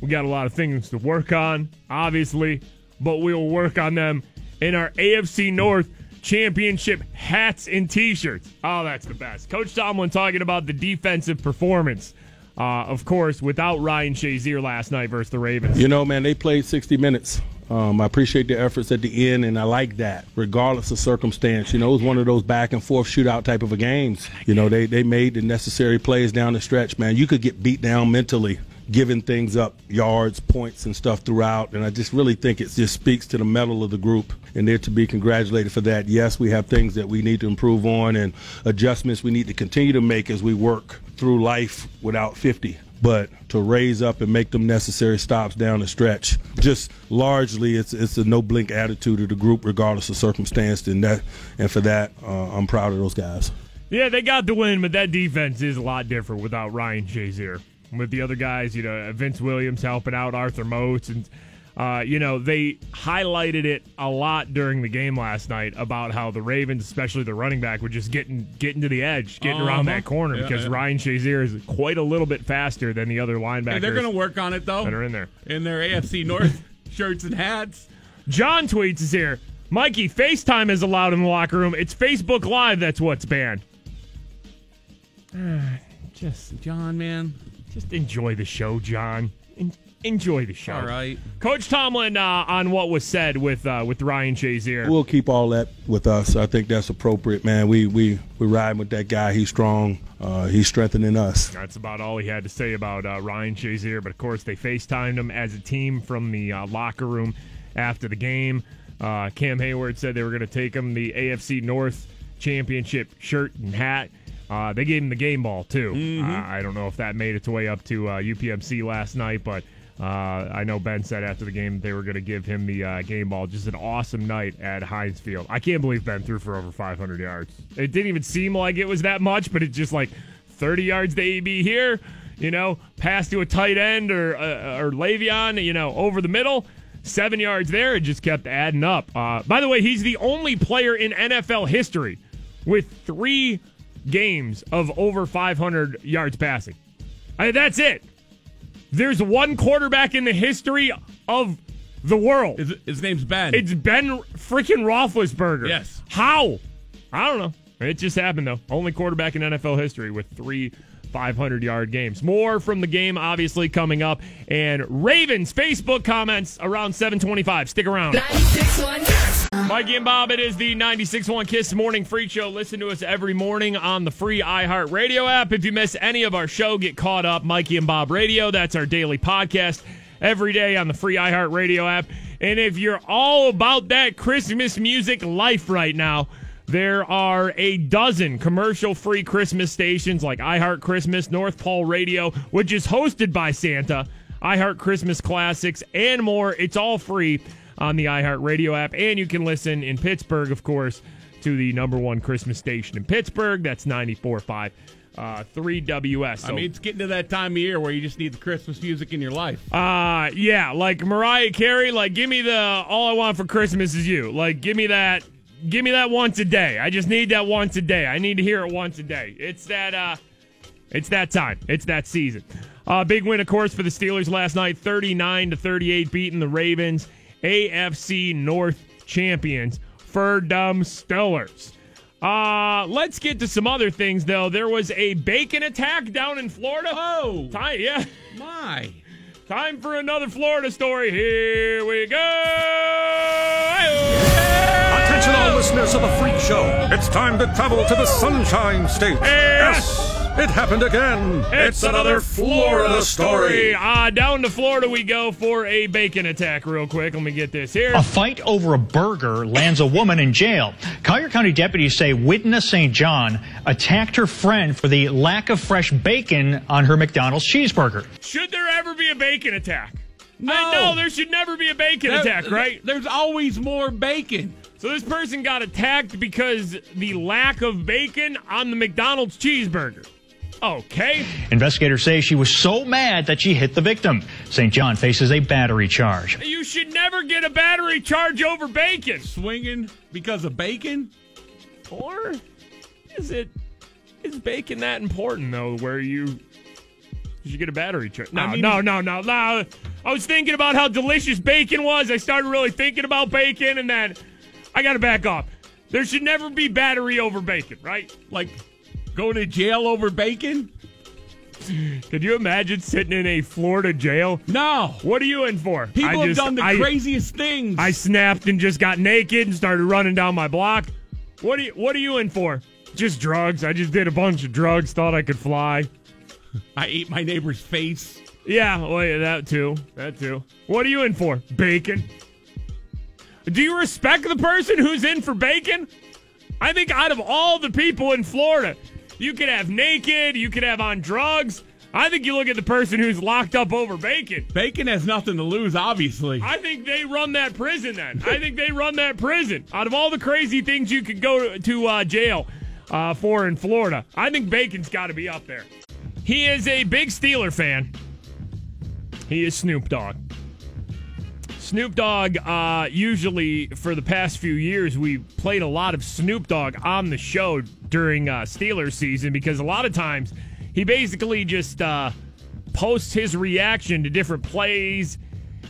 We 0.01 0.09
got 0.09 0.25
a 0.25 0.27
lot 0.27 0.45
of 0.45 0.53
things 0.53 0.89
to 0.89 0.97
work 0.97 1.31
on, 1.31 1.69
obviously, 1.89 2.61
but 2.99 3.17
we'll 3.17 3.47
work 3.47 3.77
on 3.77 3.95
them 3.95 4.23
in 4.61 4.75
our 4.75 4.91
AFC 4.91 5.53
North 5.53 5.89
championship 6.21 7.01
hats 7.13 7.67
and 7.67 7.89
t-shirts. 7.89 8.49
Oh, 8.63 8.83
that's 8.83 9.05
the 9.05 9.13
best. 9.13 9.49
Coach 9.49 9.73
Tomlin 9.73 10.09
talking 10.09 10.41
about 10.41 10.65
the 10.65 10.73
defensive 10.73 11.41
performance. 11.41 12.13
Uh, 12.57 12.85
of 12.85 13.05
course, 13.05 13.41
without 13.41 13.79
Ryan 13.79 14.15
Shazier 14.15 14.61
last 14.61 14.91
night 14.91 15.11
versus 15.11 15.29
the 15.29 15.37
Ravens. 15.37 15.79
You 15.79 15.87
know, 15.87 16.03
man, 16.03 16.23
they 16.23 16.33
played 16.33 16.65
60 16.65 16.97
minutes. 16.97 17.39
Um, 17.69 17.99
I 17.99 18.05
appreciate 18.05 18.47
the 18.47 18.59
efforts 18.59 18.91
at 18.91 19.01
the 19.01 19.29
end, 19.29 19.43
and 19.43 19.59
I 19.59 19.63
like 19.63 19.97
that, 19.97 20.25
regardless 20.35 20.89
of 20.89 20.97
circumstance. 20.97 21.73
You 21.73 21.79
know, 21.79 21.89
it 21.89 21.93
was 21.93 22.01
one 22.01 22.17
of 22.17 22.25
those 22.25 22.41
back 22.41 22.71
and 22.73 22.81
forth 22.83 23.07
shootout 23.07 23.43
type 23.43 23.61
of 23.61 23.73
a 23.73 23.77
games. 23.77 24.29
You 24.45 24.55
know, 24.55 24.69
they, 24.69 24.85
they 24.85 25.03
made 25.03 25.33
the 25.33 25.41
necessary 25.41 25.99
plays 25.99 26.31
down 26.31 26.53
the 26.53 26.61
stretch, 26.61 26.97
man. 26.97 27.17
You 27.17 27.27
could 27.27 27.41
get 27.41 27.61
beat 27.61 27.81
down 27.81 28.09
mentally, 28.09 28.59
giving 28.89 29.21
things 29.21 29.57
up, 29.57 29.75
yards, 29.89 30.39
points, 30.39 30.85
and 30.85 30.95
stuff 30.95 31.19
throughout. 31.19 31.73
And 31.73 31.83
I 31.83 31.89
just 31.89 32.13
really 32.13 32.35
think 32.35 32.61
it 32.61 32.69
just 32.69 32.93
speaks 32.93 33.27
to 33.27 33.37
the 33.37 33.45
mettle 33.45 33.83
of 33.83 33.91
the 33.91 33.97
group, 33.97 34.31
and 34.55 34.65
they're 34.65 34.77
to 34.79 34.91
be 34.91 35.05
congratulated 35.05 35.73
for 35.73 35.81
that. 35.81 36.07
Yes, 36.07 36.39
we 36.39 36.49
have 36.51 36.67
things 36.67 36.95
that 36.95 37.09
we 37.09 37.21
need 37.21 37.41
to 37.41 37.47
improve 37.47 37.85
on 37.85 38.15
and 38.15 38.33
adjustments 38.63 39.23
we 39.23 39.31
need 39.31 39.47
to 39.47 39.53
continue 39.53 39.91
to 39.91 40.01
make 40.01 40.29
as 40.29 40.41
we 40.41 40.53
work 40.53 41.01
through 41.17 41.43
life 41.43 41.87
without 42.01 42.37
50 42.37 42.77
but 43.01 43.29
to 43.49 43.59
raise 43.59 44.01
up 44.01 44.21
and 44.21 44.31
make 44.31 44.51
them 44.51 44.65
necessary 44.65 45.17
stops 45.17 45.55
down 45.55 45.79
the 45.79 45.87
stretch. 45.87 46.37
Just 46.59 46.91
largely, 47.09 47.75
it's 47.75 47.93
it's 47.93 48.17
a 48.17 48.23
no 48.23 48.41
blink 48.41 48.71
attitude 48.71 49.19
of 49.19 49.29
the 49.29 49.35
group, 49.35 49.65
regardless 49.65 50.09
of 50.09 50.17
circumstance, 50.17 50.87
and 50.87 51.03
that 51.03 51.21
and 51.57 51.69
for 51.69 51.81
that, 51.81 52.11
uh, 52.23 52.55
I'm 52.55 52.67
proud 52.67 52.93
of 52.93 52.99
those 52.99 53.13
guys. 53.13 53.51
Yeah, 53.89 54.09
they 54.09 54.21
got 54.21 54.45
the 54.45 54.53
win, 54.53 54.81
but 54.81 54.91
that 54.93 55.11
defense 55.11 55.61
is 55.61 55.77
a 55.77 55.81
lot 55.81 56.09
different 56.09 56.41
without 56.41 56.73
Ryan 56.73 57.05
Shazier. 57.05 57.61
With 57.95 58.11
the 58.11 58.21
other 58.21 58.35
guys, 58.35 58.75
you 58.75 58.83
know, 58.83 59.13
Vince 59.13 59.39
Williams 59.39 59.81
helping 59.81 60.13
out 60.13 60.35
Arthur 60.35 60.65
Moats, 60.65 61.07
and 61.07 61.29
uh, 61.77 61.99
you 62.05 62.17
know 62.19 62.39
they 62.39 62.73
highlighted 62.91 63.63
it 63.65 63.85
a 63.99 64.09
lot 64.09 64.53
during 64.53 64.81
the 64.81 64.89
game 64.89 65.15
last 65.15 65.47
night 65.47 65.73
about 65.77 66.11
how 66.11 66.31
the 66.31 66.41
Ravens, 66.41 66.83
especially 66.83 67.21
the 67.23 67.35
running 67.35 67.61
back, 67.61 67.81
were 67.83 67.89
just 67.89 68.09
getting 68.11 68.47
getting 68.59 68.81
to 68.81 68.89
the 68.89 69.03
edge, 69.03 69.39
getting 69.39 69.61
around 69.61 69.87
Uh-huh. 69.87 69.97
that 69.97 70.05
corner 70.05 70.35
Yeah, 70.37 70.41
because 70.41 70.63
yeah. 70.63 70.71
Ryan 70.71 70.97
Shazier 70.97 71.43
is 71.43 71.61
quite 71.67 71.97
a 71.97 72.03
little 72.03 72.25
bit 72.25 72.43
faster 72.45 72.93
than 72.93 73.07
the 73.09 73.19
other 73.19 73.35
linebackers 73.37 73.73
Hey, 73.73 73.79
they're 73.79 73.93
going 73.93 74.03
to 74.11 74.17
work 74.17 74.37
on 74.39 74.53
it, 74.53 74.65
though. 74.65 74.83
that 74.83 74.93
are 74.93 75.03
in 75.03 75.11
there. 75.11 75.29
in 75.45 75.63
their 75.63 75.79
AFC 75.81 76.25
North 76.25 76.63
shirts 76.91 77.23
and 77.23 77.35
hats. 77.35 77.87
John 78.27 78.67
tweets 78.67 79.01
is 79.01 79.11
here. 79.11 79.39
Mikey, 79.69 80.09
FaceTime 80.09 80.69
is 80.71 80.81
allowed 80.81 81.13
in 81.13 81.21
the 81.23 81.27
locker 81.29 81.57
room. 81.57 81.75
It's 81.77 81.93
Facebook 81.93 82.43
Live 82.45 82.79
that's 82.79 82.99
what's 82.99 83.25
banned. 83.25 83.61
Just 86.13 86.59
John, 86.61 86.97
man. 86.97 87.33
Just 87.73 87.93
enjoy 87.93 88.33
the 88.35 88.45
show, 88.45 88.79
John. 88.79 89.31
En- 89.57 89.71
enjoy 90.03 90.45
the 90.45 90.53
show. 90.53 90.73
All 90.73 90.85
right. 90.85 91.17
Coach 91.39 91.69
Tomlin 91.69 92.17
uh, 92.17 92.45
on 92.47 92.71
what 92.71 92.89
was 92.89 93.03
said 93.03 93.37
with 93.37 93.65
uh, 93.65 93.83
with 93.85 94.01
Ryan 94.01 94.35
Shazier. 94.35 94.89
We'll 94.89 95.03
keep 95.03 95.29
all 95.29 95.49
that 95.49 95.69
with 95.87 96.07
us. 96.07 96.35
I 96.35 96.45
think 96.45 96.67
that's 96.67 96.89
appropriate, 96.89 97.43
man. 97.43 97.67
We 97.67 97.87
we 97.87 98.19
we 98.39 98.47
riding 98.47 98.77
with 98.77 98.89
that 98.91 99.07
guy. 99.07 99.33
He's 99.33 99.49
strong. 99.49 99.99
Uh, 100.19 100.47
he's 100.47 100.67
strengthening 100.67 101.15
us. 101.15 101.49
That's 101.49 101.75
about 101.75 102.01
all 102.01 102.17
he 102.17 102.27
had 102.27 102.43
to 102.43 102.49
say 102.49 102.73
about 102.73 103.05
uh, 103.05 103.21
Ryan 103.21 103.55
Shazier. 103.55 104.01
But 104.01 104.11
of 104.11 104.17
course, 104.17 104.43
they 104.43 104.55
FaceTimed 104.55 105.17
him 105.17 105.31
as 105.31 105.53
a 105.53 105.59
team 105.59 106.01
from 106.01 106.31
the 106.31 106.51
uh, 106.53 106.67
locker 106.67 107.05
room 107.05 107.35
after 107.75 108.07
the 108.07 108.15
game. 108.15 108.63
Uh, 108.99 109.29
Cam 109.35 109.59
Hayward 109.59 109.97
said 109.99 110.15
they 110.15 110.23
were 110.23 110.29
going 110.29 110.39
to 110.39 110.47
take 110.47 110.75
him 110.75 110.93
the 110.95 111.11
AFC 111.13 111.61
North 111.61 112.07
championship 112.39 113.09
shirt 113.19 113.53
and 113.55 113.73
hat. 113.73 114.09
Uh, 114.49 114.73
they 114.73 114.85
gave 114.85 115.03
him 115.03 115.09
the 115.09 115.15
game 115.15 115.43
ball 115.43 115.63
too. 115.65 116.21
Uh, 116.23 116.27
I 116.27 116.61
don't 116.61 116.73
know 116.73 116.87
if 116.87 116.97
that 116.97 117.15
made 117.15 117.35
its 117.35 117.47
way 117.47 117.67
up 117.67 117.83
to 117.85 118.07
uh, 118.07 118.21
UPMC 118.21 118.83
last 118.83 119.15
night, 119.15 119.43
but 119.43 119.63
uh, 119.99 120.03
I 120.03 120.63
know 120.63 120.77
Ben 120.77 121.03
said 121.03 121.23
after 121.23 121.45
the 121.45 121.51
game 121.51 121.79
they 121.79 121.93
were 121.93 122.03
going 122.03 122.15
to 122.15 122.21
give 122.21 122.45
him 122.45 122.65
the 122.65 122.83
uh, 122.83 123.01
game 123.01 123.29
ball. 123.29 123.47
Just 123.47 123.67
an 123.67 123.75
awesome 123.75 124.27
night 124.27 124.59
at 124.59 124.83
Heinz 124.83 125.19
Field. 125.19 125.47
I 125.49 125.59
can't 125.59 125.81
believe 125.81 126.05
Ben 126.05 126.21
threw 126.21 126.37
for 126.37 126.55
over 126.55 126.71
500 126.71 127.19
yards. 127.19 127.53
It 127.75 127.91
didn't 127.91 128.07
even 128.07 128.23
seem 128.23 128.55
like 128.55 128.77
it 128.77 128.85
was 128.85 129.01
that 129.01 129.21
much, 129.21 129.51
but 129.51 129.63
it's 129.63 129.75
just 129.75 129.93
like 129.93 130.09
30 130.51 130.83
yards 130.83 131.15
to 131.15 131.21
AB 131.21 131.63
here, 131.63 131.99
you 132.37 132.51
know, 132.51 132.77
pass 132.97 133.27
to 133.29 133.41
a 133.41 133.45
tight 133.45 133.77
end 133.77 134.11
or 134.11 134.37
uh, 134.37 134.79
or 134.79 134.91
Le'Veon, 134.91 135.63
you 135.63 135.73
know, 135.73 135.95
over 135.95 136.21
the 136.21 136.27
middle. 136.27 136.65
Seven 137.03 137.39
yards 137.39 137.71
there, 137.71 137.95
it 137.95 138.01
just 138.01 138.21
kept 138.21 138.47
adding 138.47 138.83
up. 138.83 139.09
Uh, 139.15 139.41
by 139.43 139.61
the 139.61 139.69
way, 139.69 139.81
he's 139.81 140.03
the 140.03 140.17
only 140.17 140.57
player 140.57 140.93
in 140.93 141.11
NFL 141.11 141.69
history 141.69 142.19
with 142.65 142.91
three 143.05 143.61
games 144.09 144.63
of 144.71 144.97
over 144.99 145.25
500 145.25 146.03
yards 146.03 146.35
passing. 146.35 146.75
I 147.39 147.51
that's 147.51 147.79
it. 147.79 148.03
There's 148.97 149.21
one 149.21 149.55
quarterback 149.57 150.15
in 150.15 150.23
the 150.23 150.33
history 150.33 150.91
of 151.27 151.57
the 152.03 152.17
world. 152.17 152.57
His, 152.57 152.73
his 152.83 153.01
name's 153.03 153.23
Ben. 153.23 153.53
It's 153.53 153.73
Ben 153.73 154.07
freaking 154.33 154.83
Roethlisberger. 154.83 155.69
Yes. 155.69 156.01
How? 156.09 156.59
I 157.13 157.27
don't 157.27 157.37
know. 157.37 157.53
It 157.79 157.99
just 157.99 158.15
happened 158.15 158.47
though. 158.47 158.59
Only 158.71 158.91
quarterback 158.91 159.35
in 159.35 159.43
NFL 159.43 159.77
history 159.77 160.09
with 160.09 160.25
three 160.35 160.71
500 161.07 161.63
yard 161.63 161.91
games. 161.91 162.21
More 162.21 162.59
from 162.59 162.81
the 162.81 162.87
game, 162.87 163.17
obviously 163.17 163.69
coming 163.69 164.01
up, 164.01 164.21
and 164.47 164.85
Ravens 164.89 165.53
Facebook 165.53 166.03
comments 166.03 166.57
around 166.61 166.93
7:25. 166.93 167.69
Stick 167.69 167.87
around. 167.87 168.13
96.1 168.15 169.67
Mikey 169.67 169.95
and 169.95 170.05
Bob, 170.05 170.31
it 170.31 170.39
is 170.39 170.55
the 170.55 170.75
96.1 170.75 171.47
Kiss 171.47 171.73
Morning 171.73 172.05
Freak 172.05 172.31
Show. 172.31 172.49
Listen 172.49 172.79
to 172.79 172.89
us 172.89 173.01
every 173.01 173.33
morning 173.33 173.75
on 173.75 174.05
the 174.05 174.11
free 174.11 174.41
iHeart 174.41 174.91
Radio 174.91 175.27
app. 175.27 175.51
If 175.51 175.65
you 175.65 175.71
miss 175.71 175.95
any 175.99 176.23
of 176.23 176.35
our 176.35 176.47
show, 176.47 176.77
get 176.77 176.95
caught 176.95 177.25
up. 177.25 177.43
Mikey 177.43 177.77
and 177.77 177.87
Bob 177.87 178.11
Radio. 178.11 178.51
That's 178.51 178.75
our 178.75 178.85
daily 178.85 179.17
podcast 179.17 179.83
every 180.21 180.53
day 180.53 180.75
on 180.77 180.87
the 180.87 180.93
free 180.93 181.15
iHeart 181.15 181.51
Radio 181.51 181.87
app. 181.87 182.05
And 182.39 182.59
if 182.59 182.77
you're 182.77 183.01
all 183.07 183.49
about 183.49 183.87
that 183.89 184.15
Christmas 184.15 184.77
music 184.77 185.23
life 185.23 185.69
right 185.69 185.95
now, 185.95 186.27
there 186.67 187.09
are 187.09 187.53
a 187.57 187.77
dozen 187.77 188.37
commercial 188.37 188.93
free 188.93 189.23
Christmas 189.23 189.71
stations 189.71 190.21
like 190.21 190.39
iHeart 190.39 190.81
Christmas, 190.81 191.31
North 191.31 191.57
Pole 191.57 191.85
Radio, 191.85 192.31
which 192.51 192.73
is 192.73 192.85
hosted 192.85 193.31
by 193.31 193.51
Santa, 193.51 194.05
iHeart 194.41 194.77
Christmas 194.77 195.21
Classics, 195.21 195.81
and 195.93 196.21
more. 196.21 196.53
It's 196.55 196.75
all 196.75 196.97
free 196.97 197.39
on 197.77 197.95
the 197.95 198.05
iHeart 198.05 198.43
Radio 198.43 198.75
app. 198.75 198.93
And 198.93 199.17
you 199.17 199.27
can 199.27 199.45
listen 199.45 199.81
in 199.81 199.97
Pittsburgh, 199.97 200.51
of 200.51 200.63
course, 200.63 201.01
to 201.41 201.55
the 201.55 201.71
number 201.71 201.97
one 201.97 202.19
Christmas 202.19 202.57
station 202.57 202.97
in 202.97 203.05
Pittsburgh. 203.05 203.63
That's 203.63 203.85
94.5. 203.85 204.71
Uh, 205.17 205.43
3WS. 205.55 206.47
I 206.47 206.51
mean, 206.51 206.65
it's 206.65 206.77
getting 206.77 206.99
to 206.99 207.07
that 207.07 207.27
time 207.27 207.53
of 207.53 207.57
year 207.57 207.79
where 207.79 207.91
you 207.91 208.01
just 208.01 208.19
need 208.19 208.33
the 208.33 208.37
Christmas 208.37 208.79
music 208.83 209.13
in 209.13 209.21
your 209.21 209.31
life. 209.31 209.73
Uh 209.73 210.29
yeah, 210.35 210.71
like 210.73 211.03
Mariah 211.03 211.49
Carey, 211.49 211.91
like 211.91 212.13
give 212.13 212.29
me 212.29 212.43
the 212.43 212.55
all 212.55 213.07
I 213.07 213.13
want 213.13 213.35
for 213.35 213.45
Christmas 213.45 213.95
is 213.95 214.07
you. 214.07 214.31
Like 214.31 214.61
give 214.61 214.77
me 214.77 214.85
that 214.85 215.23
give 215.69 215.83
me 215.83 215.91
that 215.91 216.09
once 216.09 216.39
a 216.39 216.45
day. 216.45 216.79
I 216.79 216.89
just 216.89 217.07
need 217.07 217.29
that 217.29 217.45
once 217.45 217.75
a 217.77 217.81
day. 217.81 218.05
I 218.05 218.17
need 218.17 218.37
to 218.37 218.43
hear 218.43 218.65
it 218.65 218.71
once 218.71 218.99
a 218.99 219.03
day. 219.03 219.35
It's 219.39 219.65
that 219.65 219.93
uh 219.93 220.15
it's 220.91 221.09
that 221.09 221.31
time. 221.31 221.59
It's 221.67 221.85
that 221.85 222.07
season. 222.07 222.43
Uh, 222.85 223.03
big 223.03 223.25
win, 223.25 223.41
of 223.41 223.47
course, 223.47 223.73
for 223.73 223.83
the 223.83 223.89
Steelers 223.89 224.29
last 224.29 224.55
night, 224.55 224.77
39 224.77 225.49
to 225.49 225.57
38, 225.57 226.09
beating 226.09 226.39
the 226.39 226.47
Ravens, 226.47 227.09
AFC 227.43 228.33
North 228.33 228.81
champions 229.05 229.81
for 229.97 230.39
dumb 230.39 230.83
Steelers. 230.83 231.73
Uh, 232.21 232.87
let's 232.87 233.19
get 233.19 233.39
to 233.39 233.47
some 233.47 233.67
other 233.67 233.91
things, 233.91 234.23
though. 234.23 234.49
There 234.49 234.69
was 234.69 234.89
a 234.91 235.15
bacon 235.15 235.63
attack 235.63 236.11
down 236.11 236.39
in 236.39 236.47
Florida. 236.49 236.91
Oh, 236.93 237.49
Time, 237.51 237.79
yeah. 237.79 238.05
my. 238.37 238.91
Time 239.47 239.79
for 239.79 239.95
another 239.95 240.27
Florida 240.27 240.69
story. 240.69 241.09
Here 241.09 241.85
we 241.85 242.05
go. 242.05 242.17
Attention, 245.05 245.35
all 245.35 245.55
listeners 245.55 245.93
of 245.93 246.01
the 246.01 246.09
Freak 246.19 246.37
Show. 246.37 246.65
It's 246.91 247.07
time 247.07 247.39
to 247.39 247.45
travel 247.55 247.85
to 247.85 247.95
the 247.95 248.05
Sunshine 248.05 248.89
State. 248.89 249.17
Yes. 249.21 250.26
It 250.39 250.49
happened 250.49 250.83
again. 250.83 251.43
It's, 251.51 251.83
another 251.83 252.19
Florida 252.19 253.01
story. 253.01 253.73
Uh, 253.73 254.09
down 254.09 254.41
to 254.43 254.49
Florida 254.49 254.87
we 254.87 255.03
go 255.03 255.31
for 255.31 255.65
a 255.65 255.87
bacon 255.87 256.25
attack, 256.27 256.65
real 256.65 256.87
quick. 256.87 257.13
Let 257.13 257.23
me 257.23 257.31
get 257.31 257.51
this 257.51 257.73
here. 257.73 257.93
A 257.95 258.03
fight 258.03 258.39
over 258.41 258.73
a 258.73 258.77
burger 258.77 259.45
lands 259.45 259.79
a 259.79 259.85
woman 259.85 260.19
in 260.19 260.33
jail. 260.33 260.73
Collier 261.03 261.29
County 261.29 261.51
deputies 261.51 261.95
say 261.95 262.13
Witness 262.13 262.69
St. 262.69 262.93
John 262.93 263.39
attacked 263.65 264.15
her 264.15 264.27
friend 264.27 264.77
for 264.77 264.87
the 264.87 265.09
lack 265.09 265.49
of 265.49 265.59
fresh 265.59 265.91
bacon 265.91 266.63
on 266.69 266.85
her 266.85 266.97
McDonald's 266.97 267.45
cheeseburger. 267.45 268.05
Should 268.21 268.51
there 268.51 268.67
ever 268.67 268.93
be 268.93 269.09
a 269.09 269.15
bacon 269.15 269.53
attack? 269.55 269.93
No. 270.39 270.53
I 270.53 270.71
know 270.71 270.95
there 270.95 271.09
should 271.09 271.31
never 271.31 271.57
be 271.57 271.69
a 271.69 271.75
bacon 271.75 272.11
There- 272.11 272.21
attack, 272.21 272.51
right? 272.51 272.79
There's 272.85 273.07
always 273.07 273.59
more 273.59 273.89
bacon. 273.89 274.53
So 274.77 274.89
this 274.89 275.01
person 275.03 275.41
got 275.41 275.63
attacked 275.63 276.19
because 276.19 276.77
the 276.95 277.15
lack 277.15 277.63
of 277.63 277.87
bacon 277.87 278.37
on 278.47 278.69
the 278.69 278.75
McDonald's 278.75 279.35
cheeseburger. 279.35 280.07
Okay. 280.61 281.25
Investigators 281.51 282.03
say 282.03 282.21
she 282.21 282.35
was 282.35 282.49
so 282.53 282.83
mad 282.83 283.27
that 283.27 283.39
she 283.39 283.53
hit 283.53 283.75
the 283.75 283.81
victim. 283.81 284.23
St. 284.49 284.73
John 284.73 284.95
faces 284.95 285.31
a 285.31 285.39
battery 285.39 285.87
charge. 285.87 286.43
You 286.43 286.63
should 286.63 286.93
never 286.93 287.23
get 287.23 287.43
a 287.43 287.49
battery 287.49 288.01
charge 288.01 288.41
over 288.41 288.67
bacon. 288.67 289.21
Swinging 289.21 289.89
because 290.11 290.45
of 290.45 290.57
bacon? 290.57 291.11
Or 291.91 292.33
is 293.17 293.31
it 293.31 293.49
is 294.23 294.39
bacon 294.39 294.79
that 294.79 295.01
important 295.01 295.51
though 295.51 295.77
where 295.77 295.99
you 295.99 296.39
you 297.43 297.51
should 297.51 297.59
get 297.59 297.69
a 297.69 297.73
battery 297.73 298.09
charge? 298.09 298.33
No, 298.33 298.41
I 298.41 298.51
mean- 298.53 298.61
no, 298.61 298.81
no, 298.81 298.99
no, 299.01 299.21
no. 299.21 299.63
I 300.03 300.11
was 300.11 300.25
thinking 300.25 300.53
about 300.53 300.75
how 300.75 300.87
delicious 300.87 301.39
bacon 301.39 301.83
was. 301.83 302.09
I 302.11 302.17
started 302.17 302.49
really 302.49 302.71
thinking 302.71 303.05
about 303.05 303.29
bacon 303.29 303.77
and 303.77 303.89
then 303.89 304.15
I 304.75 304.81
got 304.83 304.93
to 304.93 304.99
back 304.99 305.25
off. 305.25 305.45
There 305.89 306.03
should 306.03 306.23
never 306.23 306.49
be 306.49 306.67
battery 306.67 307.19
over 307.19 307.39
bacon, 307.41 307.77
right? 307.81 308.13
Like, 308.29 308.49
go 309.17 309.33
to 309.33 309.45
jail 309.45 309.87
over 309.87 310.09
bacon? 310.09 310.71
Could 312.09 312.23
you 312.23 312.35
imagine 312.35 312.79
sitting 312.79 313.11
in 313.11 313.25
a 313.25 313.41
Florida 313.41 313.91
jail? 313.91 314.39
No. 314.47 314.93
What 315.01 315.21
are 315.21 315.25
you 315.25 315.45
in 315.45 315.57
for? 315.57 315.87
People 315.87 316.21
I 316.21 316.27
have 316.27 316.37
done 316.37 316.55
the 316.55 316.61
I- 316.63 316.75
craziest 316.77 317.35
things. 317.35 317.75
I 317.79 317.91
snapped 317.91 318.47
and 318.47 318.59
just 318.59 318.79
got 318.79 318.99
naked 318.99 319.47
and 319.47 319.55
started 319.55 319.83
running 319.83 320.13
down 320.15 320.35
my 320.35 320.47
block. 320.47 320.85
What 321.41 321.59
are 321.59 321.63
you 321.63 321.71
What 321.75 321.95
are 321.95 321.99
you 321.99 322.19
in 322.19 322.29
for? 322.29 322.61
Just 322.95 323.19
drugs. 323.19 323.63
I 323.63 323.73
just 323.73 323.91
did 323.91 324.07
a 324.07 324.11
bunch 324.11 324.43
of 324.43 324.51
drugs. 324.51 324.93
Thought 324.93 325.13
I 325.15 325.23
could 325.23 325.37
fly. 325.37 325.83
I 326.77 326.85
ate 326.85 327.09
my 327.09 327.23
neighbor's 327.23 327.59
face. 327.59 328.21
Yeah, 328.45 328.77
well, 328.79 329.03
yeah, 329.03 329.17
that 329.17 329.45
too. 329.45 329.75
That 329.95 330.17
too. 330.17 330.43
What 330.67 330.85
are 330.85 330.89
you 330.89 331.03
in 331.03 331.13
for? 331.13 331.37
Bacon. 331.57 332.03
Do 333.45 333.61
you 333.61 333.77
respect 333.77 334.23
the 334.23 334.35
person 334.37 334.77
who's 334.77 335.03
in 335.03 335.21
for 335.21 335.33
bacon? 335.33 335.87
I 336.61 336.71
think 336.71 336.91
out 336.91 337.11
of 337.11 337.19
all 337.19 337.59
the 337.59 337.69
people 337.69 338.13
in 338.13 338.23
Florida, 338.23 338.75
you 339.17 339.33
could 339.33 339.49
have 339.49 339.69
naked, 339.69 340.35
you 340.35 340.49
could 340.49 340.63
have 340.63 340.81
on 340.81 341.01
drugs. 341.01 341.63
I 341.93 342.09
think 342.09 342.25
you 342.25 342.35
look 342.35 342.47
at 342.47 342.55
the 342.55 342.61
person 342.61 342.99
who's 342.99 343.21
locked 343.21 343.55
up 343.55 343.73
over 343.73 343.97
bacon. 343.97 344.45
Bacon 344.53 344.87
has 344.87 345.05
nothing 345.05 345.37
to 345.37 345.43
lose, 345.43 345.75
obviously. 345.75 346.41
I 346.43 346.57
think 346.57 346.85
they 346.85 347.05
run 347.05 347.31
that 347.31 347.53
prison 347.53 347.95
then. 347.95 348.21
I 348.25 348.39
think 348.39 348.55
they 348.55 348.71
run 348.71 348.95
that 348.97 349.17
prison. 349.17 349.65
Out 349.73 349.87
of 349.87 349.93
all 349.93 350.09
the 350.09 350.19
crazy 350.19 350.61
things 350.61 350.91
you 350.91 351.01
could 351.01 351.21
go 351.21 351.49
to, 351.49 351.59
to 351.59 351.87
uh, 351.87 352.03
jail 352.03 352.47
uh, 352.91 353.13
for 353.13 353.47
in 353.47 353.55
Florida, 353.55 354.05
I 354.15 354.29
think 354.29 354.49
bacon's 354.49 354.89
got 354.89 355.07
to 355.07 355.13
be 355.13 355.29
up 355.29 355.47
there. 355.47 355.63
He 356.23 356.45
is 356.45 356.67
a 356.67 356.83
big 356.83 357.09
Steeler 357.09 357.53
fan. 357.53 357.93
He 359.29 359.45
is 359.45 359.55
Snoop 359.55 359.89
Dogg. 359.89 360.17
Snoop 361.59 361.95
Dogg, 361.95 362.37
uh, 362.45 362.87
usually 362.89 363.67
for 363.67 363.93
the 363.93 364.01
past 364.01 364.37
few 364.37 364.53
years, 364.53 364.97
we 364.97 365.17
played 365.17 365.61
a 365.61 365.67
lot 365.67 365.93
of 365.93 366.03
Snoop 366.03 366.47
Dogg 366.47 366.75
on 366.83 367.09
the 367.09 367.17
show 367.17 367.61
during 367.89 368.29
uh, 368.29 368.41
Steelers 368.41 368.93
season 368.93 369.33
because 369.33 369.59
a 369.59 369.63
lot 369.63 369.85
of 369.85 369.93
times 369.93 370.33
he 370.73 370.83
basically 370.83 371.45
just 371.45 371.81
uh, 371.81 372.11
posts 372.73 373.13
his 373.13 373.35
reaction 373.35 374.03
to 374.03 374.09
different 374.09 374.43
plays 374.43 375.17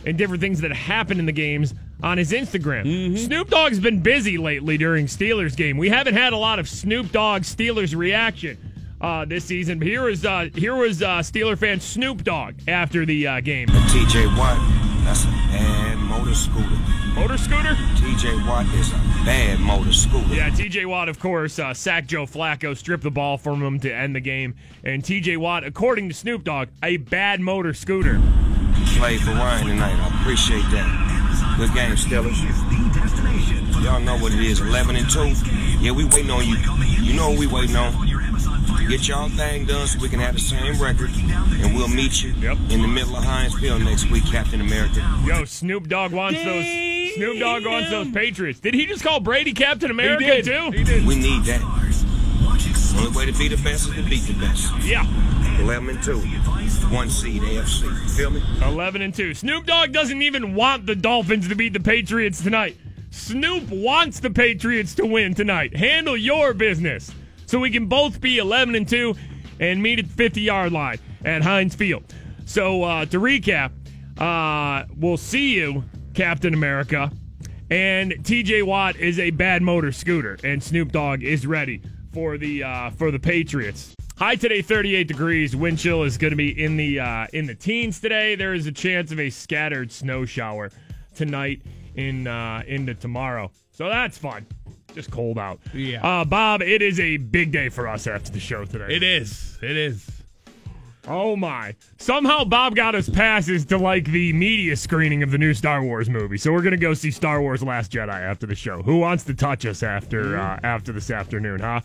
and 0.04 0.16
different 0.18 0.40
things 0.40 0.60
that 0.60 0.72
happen 0.72 1.18
in 1.18 1.26
the 1.26 1.32
games 1.32 1.74
on 2.02 2.18
his 2.18 2.32
Instagram. 2.32 3.18
Snoop 3.18 3.50
Dogg's 3.50 3.80
been 3.80 4.00
busy 4.00 4.38
lately 4.38 4.78
during 4.78 5.06
Steelers 5.06 5.56
game. 5.56 5.76
We 5.76 5.88
haven't 5.88 6.14
had 6.14 6.32
a 6.32 6.36
lot 6.36 6.58
of 6.58 6.68
Snoop 6.68 7.10
Dogg 7.10 7.42
Steelers 7.42 7.96
reaction 7.96 8.56
uh, 9.00 9.24
this 9.24 9.44
season. 9.44 9.78
But 9.78 9.88
here 9.88 10.04
was 10.04 10.24
uh, 10.24 10.48
here 10.54 10.74
was 10.74 11.02
uh, 11.02 11.18
Steeler 11.18 11.58
fan 11.58 11.80
Snoop 11.80 12.22
Dogg 12.24 12.54
after 12.68 13.04
the 13.04 13.26
uh, 13.26 13.40
game. 13.40 13.68
TJ 13.68 14.36
Watt, 14.36 14.56
that's 15.04 15.24
a 15.24 15.28
bad 15.28 15.98
motor 15.98 16.34
scooter. 16.34 16.97
Motor 17.18 17.36
scooter. 17.38 17.74
TJ 17.96 18.46
Watt 18.46 18.64
is 18.74 18.92
a 18.92 18.96
bad 19.24 19.58
motor 19.60 19.92
scooter. 19.92 20.32
Yeah, 20.34 20.50
TJ 20.50 20.86
Watt, 20.86 21.08
of 21.08 21.18
course, 21.18 21.58
uh, 21.58 21.74
sacked 21.74 22.06
Joe 22.06 22.26
Flacco, 22.26 22.76
stripped 22.76 23.02
the 23.02 23.10
ball 23.10 23.36
from 23.38 23.60
him 23.62 23.80
to 23.80 23.92
end 23.92 24.14
the 24.14 24.20
game. 24.20 24.54
And 24.84 25.02
TJ 25.02 25.36
Watt, 25.36 25.64
according 25.64 26.08
to 26.08 26.14
Snoop 26.14 26.44
Dogg, 26.44 26.68
a 26.82 26.96
bad 26.98 27.40
motor 27.40 27.74
scooter. 27.74 28.20
Played 28.98 29.20
for 29.20 29.32
Ryan 29.32 29.66
tonight. 29.66 29.94
I 30.00 30.20
appreciate 30.20 30.62
that. 30.70 31.56
Good 31.58 31.74
game, 31.74 31.96
Steelers. 31.96 32.38
Y'all 33.82 34.00
know 34.00 34.16
what 34.18 34.32
it 34.32 34.40
is, 34.40 34.60
11 34.60 34.96
and 34.96 35.10
2. 35.10 35.34
Yeah, 35.80 35.90
we 35.92 36.04
waiting 36.04 36.30
on 36.30 36.46
you. 36.46 36.56
You 37.02 37.14
know 37.14 37.30
what 37.30 37.38
we 37.38 37.46
waiting 37.48 37.76
on. 37.76 38.06
Get 38.88 39.06
y'all 39.06 39.28
thing 39.28 39.66
done 39.66 39.86
so 39.86 39.98
we 40.00 40.08
can 40.08 40.18
have 40.20 40.34
the 40.34 40.40
same 40.40 40.80
record, 40.80 41.10
and 41.14 41.74
we'll 41.74 41.88
meet 41.88 42.22
you 42.22 42.32
Yep. 42.40 42.56
in 42.70 42.80
the 42.80 42.88
middle 42.88 43.16
of 43.16 43.24
Heinz 43.24 43.54
Field 43.58 43.82
next 43.82 44.08
week, 44.10 44.24
Captain 44.24 44.60
America. 44.62 45.04
Yo, 45.26 45.44
Snoop 45.44 45.88
Dogg 45.88 46.12
wants 46.12 46.42
those. 46.42 46.87
Snoop 47.18 47.38
Dogg 47.38 47.66
wants 47.66 47.90
those 47.90 48.10
Patriots. 48.12 48.60
Did 48.60 48.74
he 48.74 48.86
just 48.86 49.02
call 49.02 49.20
Brady 49.20 49.52
Captain 49.52 49.90
America 49.90 50.24
did. 50.24 50.44
too? 50.44 50.70
He 50.70 50.84
did. 50.84 51.06
We 51.06 51.16
need 51.16 51.44
that. 51.44 51.60
Only 52.96 53.16
way 53.16 53.26
to 53.26 53.32
be 53.38 53.48
the 53.48 53.56
best 53.62 53.88
is 53.88 53.94
to 53.94 54.02
beat 54.02 54.22
the 54.22 54.32
best. 54.34 54.72
Yeah, 54.82 55.06
11 55.60 55.90
and 55.90 56.02
2. 56.02 56.18
One 56.88 57.10
seed 57.10 57.42
AFC. 57.42 58.16
Feel 58.16 58.30
me? 58.30 58.42
eleven 58.62 59.02
and 59.02 59.14
two. 59.14 59.34
Snoop 59.34 59.66
Dogg 59.66 59.92
doesn't 59.92 60.22
even 60.22 60.54
want 60.54 60.86
the 60.86 60.94
Dolphins 60.94 61.48
to 61.48 61.54
beat 61.54 61.74
the 61.74 61.80
Patriots 61.80 62.42
tonight. 62.42 62.76
Snoop 63.10 63.68
wants 63.68 64.20
the 64.20 64.30
Patriots 64.30 64.94
to 64.94 65.04
win 65.04 65.34
tonight. 65.34 65.76
Handle 65.76 66.16
your 66.16 66.54
business, 66.54 67.12
so 67.46 67.58
we 67.58 67.70
can 67.70 67.86
both 67.86 68.20
be 68.22 68.38
eleven 68.38 68.74
and 68.74 68.88
two 68.88 69.14
and 69.60 69.82
meet 69.82 69.98
at 69.98 70.06
the 70.06 70.12
fifty 70.14 70.40
yard 70.40 70.72
line 70.72 70.98
at 71.24 71.42
Heinz 71.42 71.74
Field. 71.74 72.04
So 72.46 72.82
uh, 72.84 73.04
to 73.06 73.20
recap, 73.20 73.72
uh, 74.18 74.86
we'll 74.96 75.18
see 75.18 75.54
you, 75.54 75.84
Captain 76.18 76.52
America. 76.52 77.12
And 77.70 78.10
TJ 78.10 78.64
Watt 78.64 78.96
is 78.96 79.20
a 79.20 79.30
bad 79.30 79.62
motor 79.62 79.92
scooter, 79.92 80.36
and 80.42 80.60
Snoop 80.60 80.90
Dogg 80.90 81.22
is 81.22 81.46
ready 81.46 81.80
for 82.12 82.36
the 82.36 82.64
uh, 82.64 82.90
for 82.90 83.12
the 83.12 83.20
Patriots. 83.20 83.94
High 84.16 84.34
today, 84.34 84.60
38 84.60 85.06
degrees. 85.06 85.54
Wind 85.54 85.78
chill 85.78 86.02
is 86.02 86.18
going 86.18 86.32
to 86.32 86.36
be 86.36 86.60
in 86.60 86.76
the 86.76 86.98
uh, 86.98 87.28
in 87.32 87.46
the 87.46 87.54
teens 87.54 88.00
today. 88.00 88.34
There 88.34 88.52
is 88.52 88.66
a 88.66 88.72
chance 88.72 89.12
of 89.12 89.20
a 89.20 89.30
scattered 89.30 89.92
snow 89.92 90.24
shower 90.24 90.72
tonight 91.14 91.62
in 91.94 92.26
uh, 92.26 92.64
into 92.66 92.94
tomorrow. 92.94 93.52
So 93.70 93.88
that's 93.88 94.18
fun. 94.18 94.44
Just 94.94 95.12
cold 95.12 95.38
out. 95.38 95.60
Yeah. 95.72 96.04
Uh, 96.04 96.24
Bob, 96.24 96.62
it 96.62 96.82
is 96.82 96.98
a 96.98 97.18
big 97.18 97.52
day 97.52 97.68
for 97.68 97.86
us 97.86 98.08
after 98.08 98.32
the 98.32 98.40
show 98.40 98.64
today. 98.64 98.96
It 98.96 99.04
is. 99.04 99.56
It 99.62 99.76
is. 99.76 100.17
Oh 101.08 101.36
my! 101.36 101.74
Somehow 101.96 102.44
Bob 102.44 102.76
got 102.76 102.94
us 102.94 103.08
passes 103.08 103.64
to 103.66 103.78
like 103.78 104.04
the 104.04 104.32
media 104.34 104.76
screening 104.76 105.22
of 105.22 105.30
the 105.30 105.38
new 105.38 105.54
Star 105.54 105.82
Wars 105.82 106.10
movie, 106.10 106.36
so 106.36 106.52
we're 106.52 106.62
gonna 106.62 106.76
go 106.76 106.92
see 106.92 107.10
Star 107.10 107.40
Wars: 107.40 107.62
Last 107.62 107.90
Jedi 107.90 108.08
after 108.08 108.46
the 108.46 108.54
show. 108.54 108.82
Who 108.82 108.98
wants 108.98 109.24
to 109.24 109.34
touch 109.34 109.64
us 109.64 109.82
after 109.82 110.38
uh, 110.38 110.60
after 110.62 110.92
this 110.92 111.10
afternoon, 111.10 111.60
huh? 111.60 111.80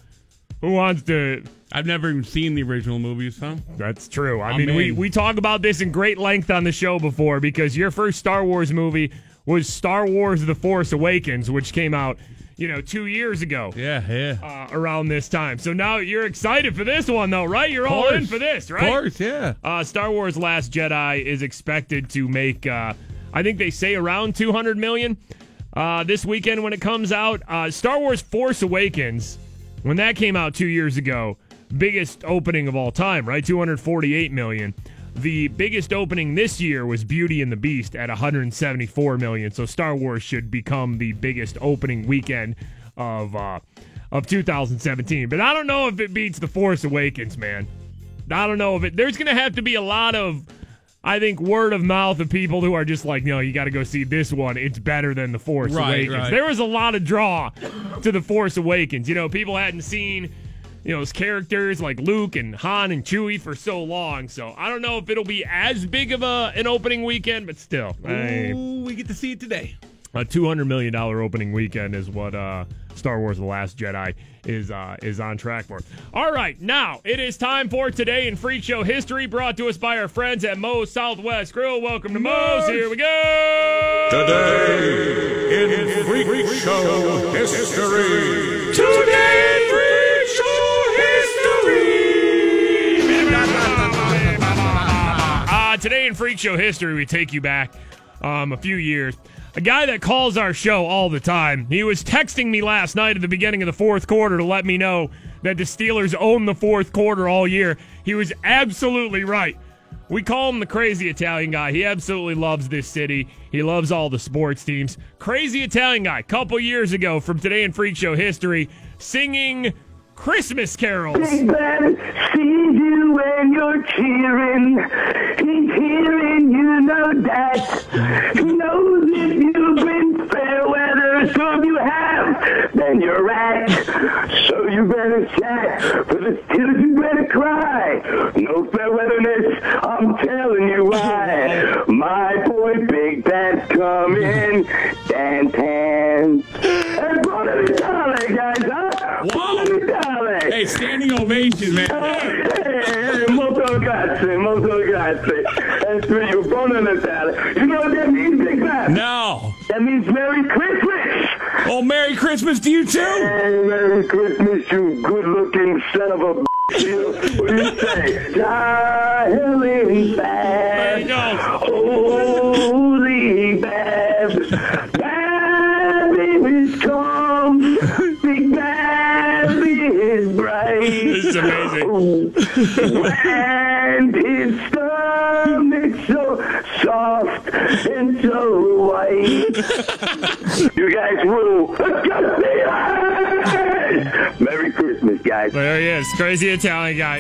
Who 0.62 0.74
wants 0.74 1.04
to? 1.04 1.44
I've 1.72 1.86
never 1.86 2.10
even 2.10 2.24
seen 2.24 2.54
the 2.54 2.64
original 2.64 3.00
movies, 3.00 3.40
huh? 3.40 3.56
That's 3.78 4.08
true. 4.08 4.42
I 4.42 4.52
I'm 4.52 4.58
mean, 4.58 4.76
we 4.76 4.92
we 4.92 5.10
talk 5.10 5.38
about 5.38 5.62
this 5.62 5.80
in 5.80 5.92
great 5.92 6.18
length 6.18 6.52
on 6.52 6.66
the 6.66 6.72
show 6.72 7.00
before 7.00 7.40
because 7.40 7.78
your 7.78 7.92
first 7.92 8.20
Star 8.20 8.44
Wars 8.44 8.74
movie 8.74 9.12
was 9.46 9.68
Star 9.68 10.06
Wars: 10.06 10.46
The 10.46 10.56
Force 10.56 10.92
Awakens, 10.92 11.50
which 11.50 11.72
came 11.72 11.94
out, 11.94 12.18
you 12.64 12.70
know, 12.70 12.80
two 12.80 13.08
years 13.08 13.42
ago. 13.42 13.74
Yeah, 13.76 14.02
yeah. 14.10 14.38
Uh, 14.42 14.74
around 14.74 15.10
this 15.10 15.28
time, 15.28 15.58
so 15.58 15.74
now 15.74 15.98
you're 15.98 16.26
excited 16.26 16.78
for 16.78 16.86
this 16.86 17.10
one, 17.10 17.30
though, 17.30 17.44
right? 17.44 17.70
You're 17.70 17.90
all 17.90 18.08
in 18.08 18.26
for 18.26 18.40
this, 18.40 18.72
right? 18.72 18.86
Of 18.86 18.90
course, 18.90 19.20
yeah. 19.20 19.56
Uh, 19.62 19.84
Star 19.84 20.10
Wars: 20.10 20.38
Last 20.38 20.72
Jedi 20.72 21.26
is 21.26 21.42
expected 21.42 22.10
to 22.12 22.30
make, 22.30 22.66
uh, 22.66 22.94
I 23.34 23.44
think 23.44 23.58
they 23.58 23.70
say 23.70 23.96
around 23.96 24.38
200 24.38 24.78
million 24.78 25.18
uh, 25.74 26.06
this 26.06 26.26
weekend 26.26 26.64
when 26.64 26.72
it 26.72 26.80
comes 26.80 27.12
out. 27.12 27.42
Uh, 27.50 27.70
Star 27.70 28.00
Wars: 28.00 28.22
Force 28.22 28.62
Awakens, 28.62 29.38
when 29.82 29.98
that 29.98 30.16
came 30.16 30.38
out 30.38 30.56
two 30.56 30.68
years 30.68 30.96
ago, 30.96 31.36
biggest 31.78 32.24
opening 32.24 32.70
of 32.70 32.78
all 32.78 32.92
time, 32.92 33.28
right? 33.28 33.46
248 33.46 34.32
million. 34.32 34.74
The 35.16 35.48
biggest 35.50 35.94
opening 35.94 36.36
this 36.36 36.60
year 36.60 36.86
was 36.86 37.04
Beauty 37.04 37.42
and 37.42 37.52
the 37.52 37.56
Beast 37.56 37.96
at 37.96 38.10
174 38.10 39.18
million. 39.18 39.52
So 39.52 39.66
Star 39.66 39.96
Wars 39.96 40.24
should 40.24 40.50
become 40.50 40.98
the 40.98 41.14
biggest 41.14 41.58
opening 41.62 42.08
weekend 42.08 42.56
of 42.98 43.36
uh, 43.36 43.60
of 44.12 44.26
2017. 44.28 45.30
But 45.30 45.40
I 45.40 45.54
don't 45.54 45.68
know 45.68 45.88
if 45.88 46.00
it 46.00 46.14
beats 46.14 46.40
The 46.40 46.48
Force 46.48 46.84
Awakens, 46.84 47.38
man. 47.38 47.68
I 48.32 48.48
don't 48.48 48.58
know 48.58 48.76
if 48.76 48.84
it. 48.84 48.96
There's 48.96 49.18
going 49.18 49.28
to 49.34 49.40
have 49.40 49.56
to 49.56 49.62
be 49.62 49.76
a 49.76 49.82
lot 49.82 50.16
of, 50.16 50.44
I 51.04 51.20
think, 51.20 51.40
word 51.40 51.74
of 51.74 51.84
mouth 51.84 52.20
of 52.20 52.30
people 52.30 52.62
who 52.62 52.74
are 52.74 52.86
just 52.86 53.06
like, 53.06 53.24
no, 53.24 53.40
you 53.40 53.54
got 53.54 53.66
to 53.66 53.72
go 53.72 53.84
see 53.84 54.04
this 54.04 54.32
one. 54.34 54.58
It's 54.58 54.80
better 54.80 55.14
than 55.14 55.32
The 55.32 55.40
Force 55.40 55.74
Right, 55.74 56.08
Awakens. 56.08 56.16
right. 56.18 56.32
There 56.32 56.46
was 56.46 56.60
a 56.60 56.64
lot 56.66 56.96
of 56.96 57.04
draw 57.04 57.50
to 58.02 58.12
The 58.12 58.22
Force 58.22 58.58
Awakens. 58.58 59.08
You 59.10 59.16
know, 59.16 59.30
people 59.30 59.58
hadn't 59.58 59.82
seen, 59.82 60.34
you 60.84 60.92
know, 60.94 61.00
those 61.00 61.12
characters 61.14 61.82
like 61.82 62.00
Luke 62.00 62.36
and 62.36 62.56
Han 62.56 62.92
and 62.92 63.04
Chewie 63.04 63.40
for 63.40 63.56
so 63.56 63.84
long. 63.84 64.28
So 64.30 64.54
I 64.58 64.70
don't 64.70 64.82
know 64.82 64.98
if 64.98 65.10
it'll 65.10 65.24
be 65.24 65.46
as 65.46 65.86
big 65.86 66.12
of 66.12 66.24
a 66.24 66.52
an 66.56 66.68
opening 66.68 67.04
weekend, 67.04 67.46
but 67.48 67.58
still, 67.58 67.96
I- 68.06 68.52
Ooh, 68.54 68.84
we 68.86 68.96
get 68.96 69.08
to 69.08 69.14
see 69.14 69.32
it 69.34 69.40
today. 69.40 69.76
a 70.14 70.26
two 70.26 70.48
hundred 70.48 70.66
million 70.66 70.92
dollar 70.94 71.22
opening 71.22 71.52
weekend 71.54 71.96
is 71.96 72.10
what 72.10 72.36
uh, 72.36 72.66
Star 72.96 73.20
Wars: 73.20 73.38
The 73.38 73.46
Last 73.46 73.78
Jedi 73.78 74.14
is 74.46 74.72
uh, 74.72 74.98
is 75.02 75.20
on 75.22 75.38
track 75.38 75.66
for. 75.66 75.80
All 76.14 76.32
right, 76.32 76.60
now 76.62 77.00
it 77.06 77.20
is 77.20 77.38
time 77.38 77.70
for 77.70 77.90
today 77.90 78.28
in 78.28 78.36
Freak 78.36 78.62
Show 78.64 78.84
history, 78.84 79.26
brought 79.26 79.56
to 79.58 79.70
us 79.70 79.78
by 79.78 79.98
our 80.00 80.08
friends 80.10 80.44
at 80.44 80.58
Moe's 80.58 80.92
Southwest 80.92 81.54
Grill. 81.54 81.82
Welcome 81.82 82.14
to 82.14 82.20
Moe's. 82.20 82.68
Here 82.68 82.90
we 82.90 82.98
go. 82.98 84.08
Today 84.12 85.64
in 85.64 86.06
Freak, 86.06 86.48
Show 86.62 87.32
history. 87.34 88.74
Today 88.76 89.63
today 95.84 96.08
in 96.08 96.16
Freak 96.16 96.40
Show 96.40 96.56
history, 96.56 96.94
we 96.94 97.06
take 97.06 97.34
you 97.34 97.42
back 97.42 97.74
um, 98.22 98.54
a 98.54 98.58
few 98.58 98.78
years. 98.78 99.18
A 99.58 99.62
guy 99.62 99.86
that 99.88 100.02
calls 100.02 100.38
our 100.38 100.54
show 100.54 100.86
all 100.86 101.10
the 101.10 101.20
time. 101.20 101.68
He 101.68 101.84
was 101.84 102.06
texting 102.06 102.48
me 102.48 102.62
last 102.62 102.96
night 102.96 103.18
at 103.18 103.22
the 103.22 103.28
beginning 103.28 103.62
of 103.62 103.66
the 103.66 103.74
fourth 103.74 104.08
quarter 104.08 104.38
to 104.38 104.46
let 104.46 104.64
me 104.64 104.78
know 104.78 105.12
that 105.42 105.58
the 105.58 105.66
Steelers 105.66 106.16
own 106.18 106.46
the 106.46 106.56
fourth 106.56 106.94
quarter 106.94 107.28
all 107.28 107.46
year. 107.46 107.78
He 108.06 108.16
was 108.16 108.32
absolutely 108.46 109.26
right. 109.26 109.58
We 110.08 110.24
call 110.24 110.52
him 110.52 110.62
the 110.62 110.66
crazy 110.66 111.10
Italian 111.10 111.52
guy. 111.52 111.74
He 111.74 111.84
absolutely 111.84 112.36
loves 112.36 112.70
this 112.70 112.88
city. 112.88 113.28
He 113.52 113.62
loves 113.62 113.92
all 113.92 114.10
the 114.10 114.20
sports 114.20 114.64
teams. 114.64 114.98
Crazy 115.20 115.64
Italian 115.64 116.04
guy, 116.04 116.22
couple 116.22 116.58
years 116.62 116.94
ago 116.94 117.20
from 117.20 117.42
Today 117.42 117.64
in 117.64 117.74
Freak 117.74 117.98
Show 117.98 118.16
history, 118.16 118.70
singing 119.00 119.74
Christmas 120.24 120.78
carols. 120.78 121.18
Big 121.18 121.46
Ben 121.50 121.98
sees 122.34 122.76
you 122.80 123.12
when 123.12 123.52
you're 123.52 123.84
cheering. 123.84 124.78
He's 125.38 125.70
hearing 125.74 126.50
you 126.50 126.80
know 126.80 127.22
that. 127.24 128.32
He 128.34 128.42
knows 128.42 129.10
if 129.12 129.34
you've 129.34 129.76
been 129.76 130.30
fair 130.30 130.66
weather, 130.70 131.03
so 131.32 131.60
if 131.60 131.66
you 131.66 131.78
have, 131.78 132.74
then 132.74 133.02
you're 133.02 133.24
right. 133.24 133.70
So 134.48 134.68
you 134.68 134.86
better 134.86 135.26
chat. 135.38 135.82
For 136.08 136.16
the 136.16 136.42
Steelers, 136.48 136.82
you 136.82 136.96
better 136.96 137.26
cry. 137.30 138.32
No 138.36 138.66
fair 138.72 138.92
weatherness, 138.92 139.62
I'm 139.84 140.18
telling 140.18 140.68
you 140.70 140.86
why. 140.86 141.84
My 141.88 142.46
boy 142.46 142.86
Big 142.88 143.24
Ben's 143.24 143.68
coming. 143.70 144.64
Dance 145.08 145.56
hands. 145.56 146.46
And 146.64 147.22
Buona 147.24 147.62
Natale, 147.62 148.36
guys, 148.36 148.64
huh? 148.64 149.26
Buona 149.32 149.64
Natale. 149.64 150.52
Hey, 150.52 150.66
standing 150.66 151.14
ovation, 151.14 151.76
man. 151.76 151.90
Eh, 151.92 153.32
molto 153.32 153.80
grazie, 153.80 154.38
molto 154.38 154.84
grazie. 154.84 155.44
That's 155.82 156.06
for 156.06 156.24
you, 156.24 156.44
Buona 156.44 156.82
Natale. 156.82 157.56
You 157.56 157.68
know 157.68 157.82
what 157.82 157.94
that 157.94 158.12
means, 158.12 158.40
Big 158.44 158.60
Ben? 158.60 158.94
No. 158.94 159.54
That 159.74 159.82
means 159.82 160.06
Merry 160.06 160.48
Christmas. 160.50 161.30
Oh, 161.66 161.82
Merry 161.82 162.16
Christmas 162.16 162.60
to 162.60 162.70
you 162.70 162.86
too. 162.86 163.00
Hey, 163.00 163.64
Merry 163.66 164.08
Christmas, 164.08 164.72
you 164.72 165.02
good-looking 165.02 165.82
son 165.92 166.12
of 166.12 166.22
a 166.22 166.44
you. 166.80 167.12
What 167.38 167.48
do 167.48 167.56
you 167.56 167.80
say? 167.80 168.34
Darling 168.36 170.16
Bab, 170.16 171.10
holy 171.64 173.56
Bab, 173.62 174.32
Bab 174.94 176.18
is 176.46 176.80
calm, 176.80 177.58
Big 178.22 178.54
Bab 178.54 179.13
is 179.62 180.36
bright. 180.36 180.80
This 180.80 181.26
is 181.26 181.36
amazing. 181.36 182.34
and 183.26 184.16
his 184.16 184.68
stomach 184.68 186.08
so 186.08 186.64
soft 186.82 187.50
and 187.50 188.22
so 188.22 188.88
white. 188.88 189.58
you 190.76 190.94
guys 190.94 191.26
will 191.26 191.68
Merry 194.40 194.72
Christmas, 194.72 195.22
guys. 195.22 195.54
There 195.54 195.80
he 195.80 195.88
is, 195.88 196.08
crazy 196.18 196.50
Italian 196.50 196.98
guy. 196.98 197.20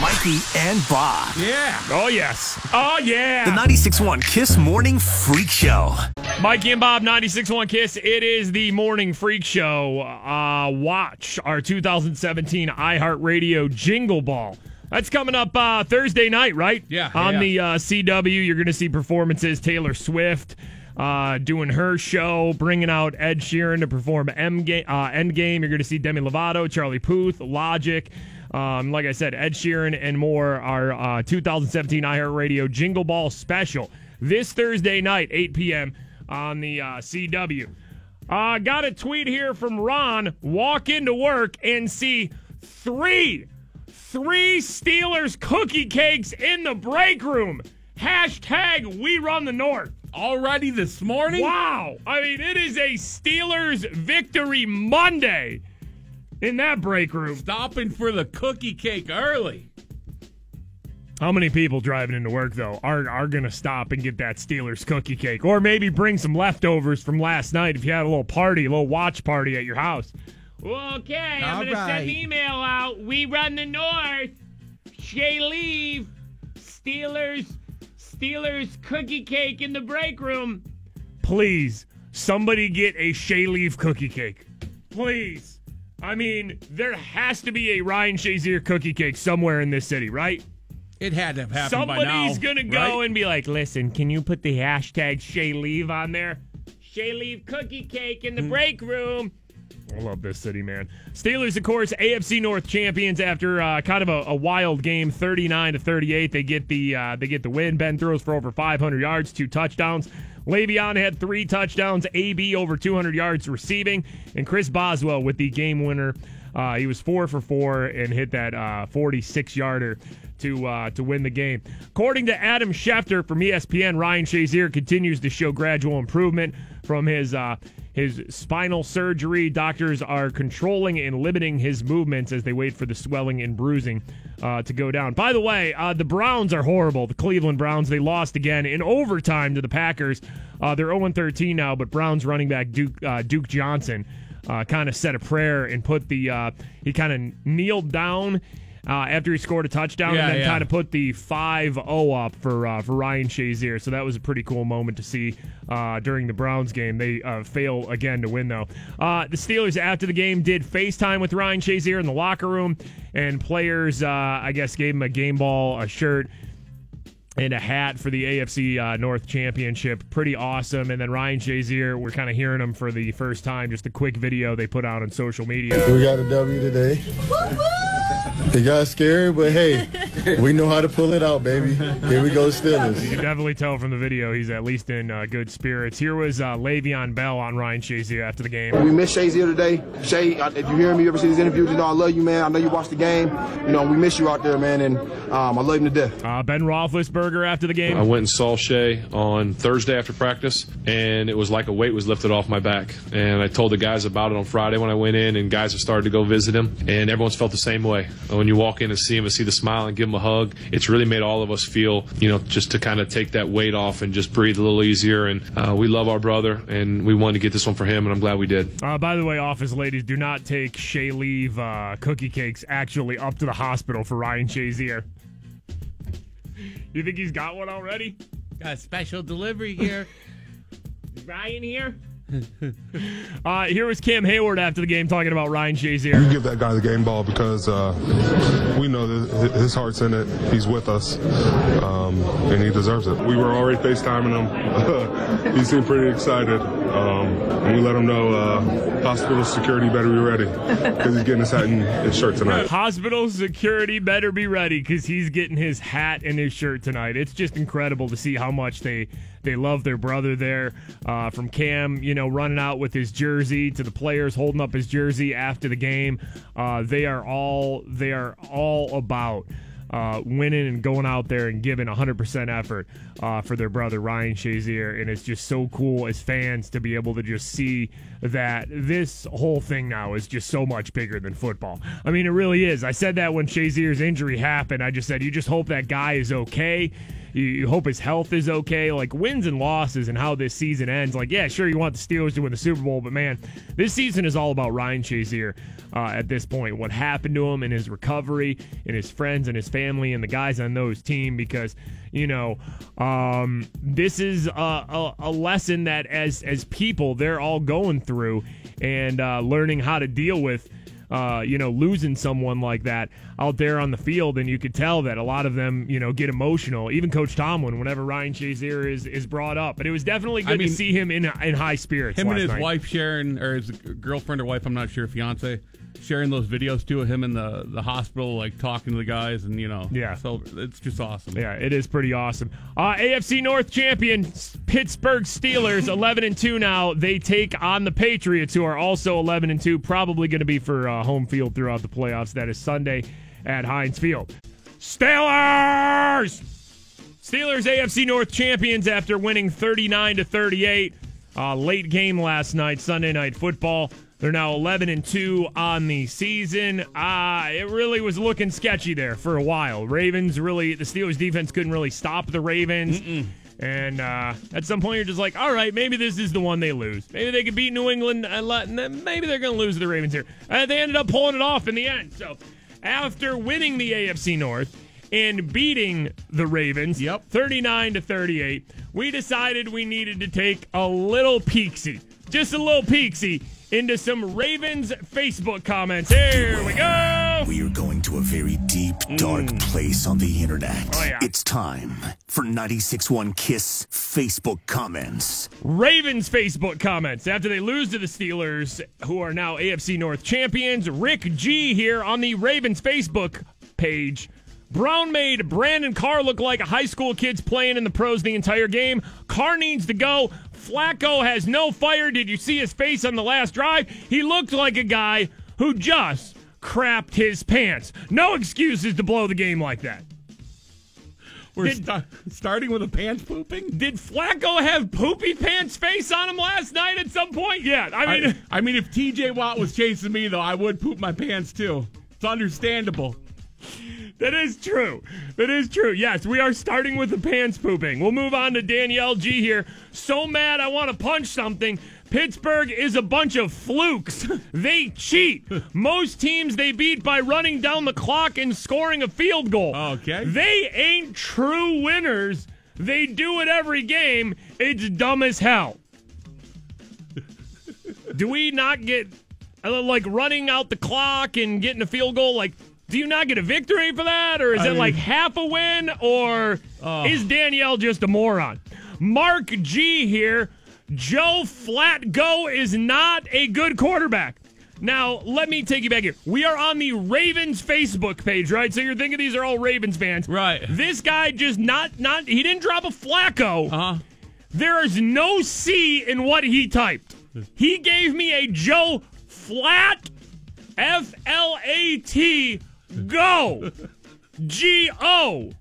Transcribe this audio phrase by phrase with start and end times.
[0.00, 1.34] Mikey and Bob.
[1.38, 1.80] Yeah.
[1.90, 2.60] Oh, yes.
[2.72, 3.46] Oh, yeah.
[3.46, 5.94] The 96.1 Kiss Morning Freak Show.
[6.42, 7.96] Mikey and Bob, 96.1 Kiss.
[7.96, 10.02] It is the Morning Freak Show.
[10.02, 14.58] Uh, watch our 2017 iHeartRadio Jingle Ball.
[14.90, 16.84] That's coming up uh, Thursday night, right?
[16.88, 17.40] Yeah, On yeah.
[17.40, 19.60] the uh, CW, you're going to see performances.
[19.60, 20.56] Taylor Swift
[20.98, 24.62] uh, doing her show, bringing out Ed Sheeran to perform M- uh,
[25.10, 25.60] Endgame.
[25.60, 28.10] You're going to see Demi Lovato, Charlie Puth, Logic.
[28.52, 30.60] Um, like I said, Ed Sheeran and more.
[30.60, 35.94] Our uh, 2017 iHeartRadio Jingle Ball special this Thursday night, 8 p.m.
[36.28, 37.68] on the uh, CW.
[38.28, 40.34] Uh, got a tweet here from Ron.
[40.40, 42.30] Walk into work and see
[42.60, 43.46] three,
[43.88, 47.60] three Steelers cookie cakes in the break room.
[47.98, 49.92] Hashtag We Run the North.
[50.12, 51.42] Already this morning?
[51.42, 51.98] Wow.
[52.06, 55.60] I mean, it is a Steelers victory Monday
[56.40, 57.36] in that break room.
[57.36, 59.70] Stopping for the cookie cake early.
[61.20, 64.86] How many people driving into work though are are gonna stop and get that Steelers
[64.86, 68.24] cookie cake, or maybe bring some leftovers from last night if you had a little
[68.24, 70.12] party, a little watch party at your house?
[70.62, 72.00] Okay, I'm All gonna send right.
[72.02, 73.00] an email out.
[73.00, 74.30] We run the North.
[74.98, 76.08] Shay leave.
[76.58, 77.46] Steelers.
[77.98, 80.62] Steelers cookie cake in the break room.
[81.22, 84.46] Please, somebody get a Shea Leaf cookie cake.
[84.90, 85.55] Please.
[86.02, 90.10] I mean, there has to be a Ryan Shazier cookie cake somewhere in this city,
[90.10, 90.44] right?
[91.00, 92.26] It had to have happened by now.
[92.26, 93.04] Somebody's gonna go right?
[93.06, 96.38] and be like, "Listen, can you put the hashtag Shay Leave on there?
[96.80, 98.48] Shay Leave cookie cake in the Hmm.
[98.48, 99.32] break room."
[99.94, 100.88] I love this city, man.
[101.12, 105.74] Steelers, of course, AFC North champions after uh, kind of a, a wild game, thirty-nine
[105.74, 106.32] to thirty-eight.
[106.32, 107.76] They get the uh, they get the win.
[107.76, 110.08] Ben throws for over five hundred yards, two touchdowns.
[110.46, 112.06] Le'Veon had three touchdowns.
[112.14, 114.04] AB over two hundred yards receiving,
[114.34, 116.14] and Chris Boswell with the game winner.
[116.54, 119.98] Uh, he was four for four and hit that uh, 46 yarder
[120.38, 121.60] to uh, to win the game.
[121.88, 127.34] According to Adam Schefter from ESPN, Ryan Shazier continues to show gradual improvement from his
[127.34, 127.56] uh,
[127.96, 129.48] his spinal surgery.
[129.48, 134.02] Doctors are controlling and limiting his movements as they wait for the swelling and bruising
[134.42, 135.14] uh, to go down.
[135.14, 137.06] By the way, uh, the Browns are horrible.
[137.06, 140.20] The Cleveland Browns, they lost again in overtime to the Packers.
[140.60, 144.04] Uh, they're 0 13 now, but Browns running back Duke, uh, Duke Johnson
[144.46, 146.50] uh, kind of said a prayer and put the, uh,
[146.84, 148.42] he kind of kneeled down.
[148.88, 150.46] Uh, after he scored a touchdown, Yeah, and then yeah.
[150.46, 153.82] kind of put the 5-0 up for uh, for Ryan Shazier.
[153.82, 155.34] So that was a pretty cool moment to see
[155.68, 156.96] uh, during the Browns game.
[156.96, 158.66] They uh, fail again to win though.
[158.98, 162.76] Uh, the Steelers after the game did FaceTime with Ryan Shazier in the locker room,
[163.12, 166.28] and players uh, I guess gave him a game ball, a shirt.
[167.38, 170.08] And a hat for the AFC uh, North Championship.
[170.08, 170.90] Pretty awesome.
[170.90, 173.70] And then Ryan Shazier, we're kind of hearing him for the first time.
[173.70, 175.74] Just a quick video they put out on social media.
[175.92, 176.98] We got a W today.
[178.54, 179.86] It got scary, but hey,
[180.40, 181.74] we know how to pull it out, baby.
[181.74, 183.02] Here we go, Steelers.
[183.02, 185.98] You can definitely tell from the video he's at least in uh, good spirits.
[185.98, 188.74] Here was uh, Le'Veon Bell on Ryan Shazier after the game.
[188.82, 189.82] We miss Shay's here today.
[190.02, 192.12] Shay, uh, if you hear me, you ever see these interviews, you know I love
[192.12, 192.44] you, man.
[192.44, 193.28] I know you watched the game.
[193.66, 194.98] You know we miss you out there, man, and
[195.30, 196.24] um, I love you to death.
[196.24, 197.96] Uh, ben Roethlisberger after the game.
[197.96, 201.92] I went and saw Shay on Thursday after practice, and it was like a weight
[201.94, 202.94] was lifted off my back.
[203.12, 205.72] And I told the guys about it on Friday when I went in, and guys
[205.72, 208.08] have started to go visit him, and everyone's felt the same way.
[208.28, 210.18] When you walk in and see him and see the smile and give him a
[210.18, 213.32] hug, it's really made all of us feel, you know, just to kind of take
[213.32, 215.26] that weight off and just breathe a little easier.
[215.26, 218.04] And uh, we love our brother, and we wanted to get this one for him,
[218.04, 218.82] and I'm glad we did.
[218.82, 223.18] Uh, by the way, office ladies, do not take Shay Leave uh, cookie cakes actually
[223.18, 225.04] up to the hospital for Ryan Shazier.
[226.92, 228.16] You think he's got one already?
[228.58, 230.06] Got a special delivery here.
[231.14, 231.94] Is Ryan here?
[233.44, 236.26] Uh, here was Cam Hayward after the game talking about Ryan Shazier.
[236.26, 237.94] We give that guy the game ball because uh,
[238.80, 240.26] we know that his heart's in it.
[240.52, 241.18] He's with us,
[241.82, 243.16] um, and he deserves it.
[243.18, 245.56] We were already FaceTiming him.
[245.56, 246.60] he seemed pretty excited.
[246.60, 247.26] Um,
[247.66, 251.50] and we let him know uh, hospital security better be ready because he's getting his
[251.50, 252.66] hat and his shirt tonight.
[252.68, 257.16] Hospital security better be ready because he's getting his hat and his shirt tonight.
[257.16, 259.08] It's just incredible to see how much they
[259.46, 260.74] they love their brother there.
[261.06, 264.74] Uh, from Cam, you know, running out with his jersey to the players holding up
[264.74, 266.20] his jersey after the game.
[266.54, 269.46] Uh, they are all they are all about.
[269.88, 272.88] Uh, winning and going out there and giving 100% effort
[273.22, 275.00] uh, for their brother Ryan Shazier.
[275.00, 279.28] And it's just so cool as fans to be able to just see that this
[279.30, 281.80] whole thing now is just so much bigger than football.
[282.04, 282.82] I mean, it really is.
[282.82, 284.82] I said that when Shazier's injury happened.
[284.82, 286.90] I just said, you just hope that guy is okay.
[287.32, 288.92] You, hope his health is okay.
[288.92, 291.14] Like wins and losses and how this season ends.
[291.14, 293.38] Like, yeah, sure, you want the Steelers to win the Super Bowl, but man,
[293.76, 295.54] this season is all about Ryan Shazier
[295.94, 296.76] uh, at this point.
[296.78, 300.28] What happened to him and his recovery and his friends and his family and the
[300.28, 301.76] guys on those team because
[302.12, 302.58] you know
[302.98, 308.42] um, this is a, a, a lesson that as as people they're all going through
[308.80, 310.68] and uh, learning how to deal with
[311.10, 314.74] uh, you know, losing someone like that out there on the field, and you could
[314.74, 316.90] tell that a lot of them, you know, get emotional.
[316.90, 320.54] Even Coach Tomlin, whenever Ryan Shazier is is brought up, but it was definitely good
[320.54, 322.18] I mean, to see him in in high spirits.
[322.18, 322.60] Him and his night.
[322.60, 325.60] wife Sharon, or his girlfriend or wife, I'm not sure, fiance,
[326.00, 329.44] sharing those videos too of him in the, the hospital, like talking to the guys,
[329.44, 330.14] and you know, Yeah.
[330.14, 331.36] So it's just awesome.
[331.36, 332.50] Yeah, it is pretty awesome.
[332.76, 334.24] Uh, AFC North champion
[334.66, 336.92] Pittsburgh Steelers, 11 and two now.
[336.92, 339.78] They take on the Patriots, who are also 11 and two.
[339.78, 342.32] Probably going to be for uh, home field throughout the playoffs.
[342.32, 343.04] That is Sunday
[343.44, 344.34] at Heinz Field.
[344.78, 346.42] Steelers.
[347.22, 350.94] Steelers AFC North champions after winning 39 to 38.
[351.36, 353.90] Uh, late game last night, Sunday night football.
[354.18, 356.80] They're now 11 and 2 on the season.
[356.94, 359.86] Uh, it really was looking sketchy there for a while.
[359.86, 363.00] Ravens really, the Steelers defense couldn't really stop the Ravens.
[363.58, 366.60] And uh, at some point, you're just like, all right, maybe this is the one
[366.60, 367.10] they lose.
[367.12, 368.26] Maybe they could beat New England.
[368.26, 370.26] And let, and maybe they're going to lose to the Ravens here.
[370.50, 372.12] Uh, they ended up pulling it off in the end.
[372.12, 372.36] So
[372.82, 374.76] after winning the AFC North
[375.10, 377.24] and beating the Ravens, yep.
[377.24, 382.82] 39 to 38, we decided we needed to take a little peeksy, just a little
[382.82, 386.10] peeksy into some Ravens Facebook comments.
[386.10, 387.44] Here we go.
[387.48, 390.74] We are going to a very deep, dark place on the internet.
[390.76, 390.96] Mm.
[390.96, 391.18] Oh, yeah.
[391.22, 395.48] It's time for 96.1 Kiss Facebook comments.
[395.62, 400.88] Ravens Facebook comments after they lose to the Steelers, who are now AFC North champions.
[400.88, 403.42] Rick G here on the Ravens Facebook
[403.76, 404.30] page.
[404.70, 408.34] Brown made Brandon Carr look like a high school kid's playing in the pros the
[408.34, 409.00] entire game.
[409.28, 410.30] Carr needs to go.
[410.56, 412.10] Flacco has no fire.
[412.10, 413.88] Did you see his face on the last drive?
[413.88, 417.92] He looked like a guy who just crapped his pants.
[418.10, 420.02] No excuses to blow the game like that.
[421.54, 423.78] We're Did- sta- starting with a pants pooping.
[423.78, 427.62] Did Flacco have poopy pants face on him last night at some point?
[427.62, 429.30] Yeah, I mean, I, I mean, if T.J.
[429.30, 431.86] Watt was chasing me, though, I would poop my pants too.
[432.12, 433.16] It's understandable.
[434.18, 435.02] That is true.
[435.36, 435.92] That is true.
[435.92, 438.00] Yes, we are starting with the pants pooping.
[438.00, 439.66] We'll move on to Danielle G here.
[439.92, 441.78] So mad I want to punch something.
[442.10, 444.26] Pittsburgh is a bunch of flukes.
[444.52, 445.46] They cheat.
[445.74, 449.76] Most teams they beat by running down the clock and scoring a field goal.
[449.76, 450.24] Okay.
[450.24, 452.46] They ain't true winners.
[452.76, 454.34] They do it every game.
[454.58, 455.76] It's dumb as hell.
[458.16, 459.08] do we not get
[459.64, 462.34] uh, like running out the clock and getting a field goal?
[462.34, 462.52] Like,
[462.88, 465.36] do you not get a victory for that, or is I it mean- like half
[465.36, 467.04] a win, or Oh.
[467.04, 468.60] is Danielle just a moron?
[468.98, 470.50] Mark G here.
[470.94, 474.36] Joe Flatgo is not a good quarterback.
[474.80, 476.14] Now, let me take you back here.
[476.26, 478.72] We are on the Ravens Facebook page, right?
[478.72, 480.28] So you're thinking these are all Ravens fans.
[480.28, 480.64] Right.
[480.68, 483.72] This guy just not not he didn't drop a Flacco.
[483.72, 483.98] Uh-huh.
[484.52, 487.14] There is no C in what he typed.
[487.54, 490.08] He gave me a Joe Flat
[490.78, 492.60] F L A T
[493.06, 493.70] go.
[494.46, 495.52] G O.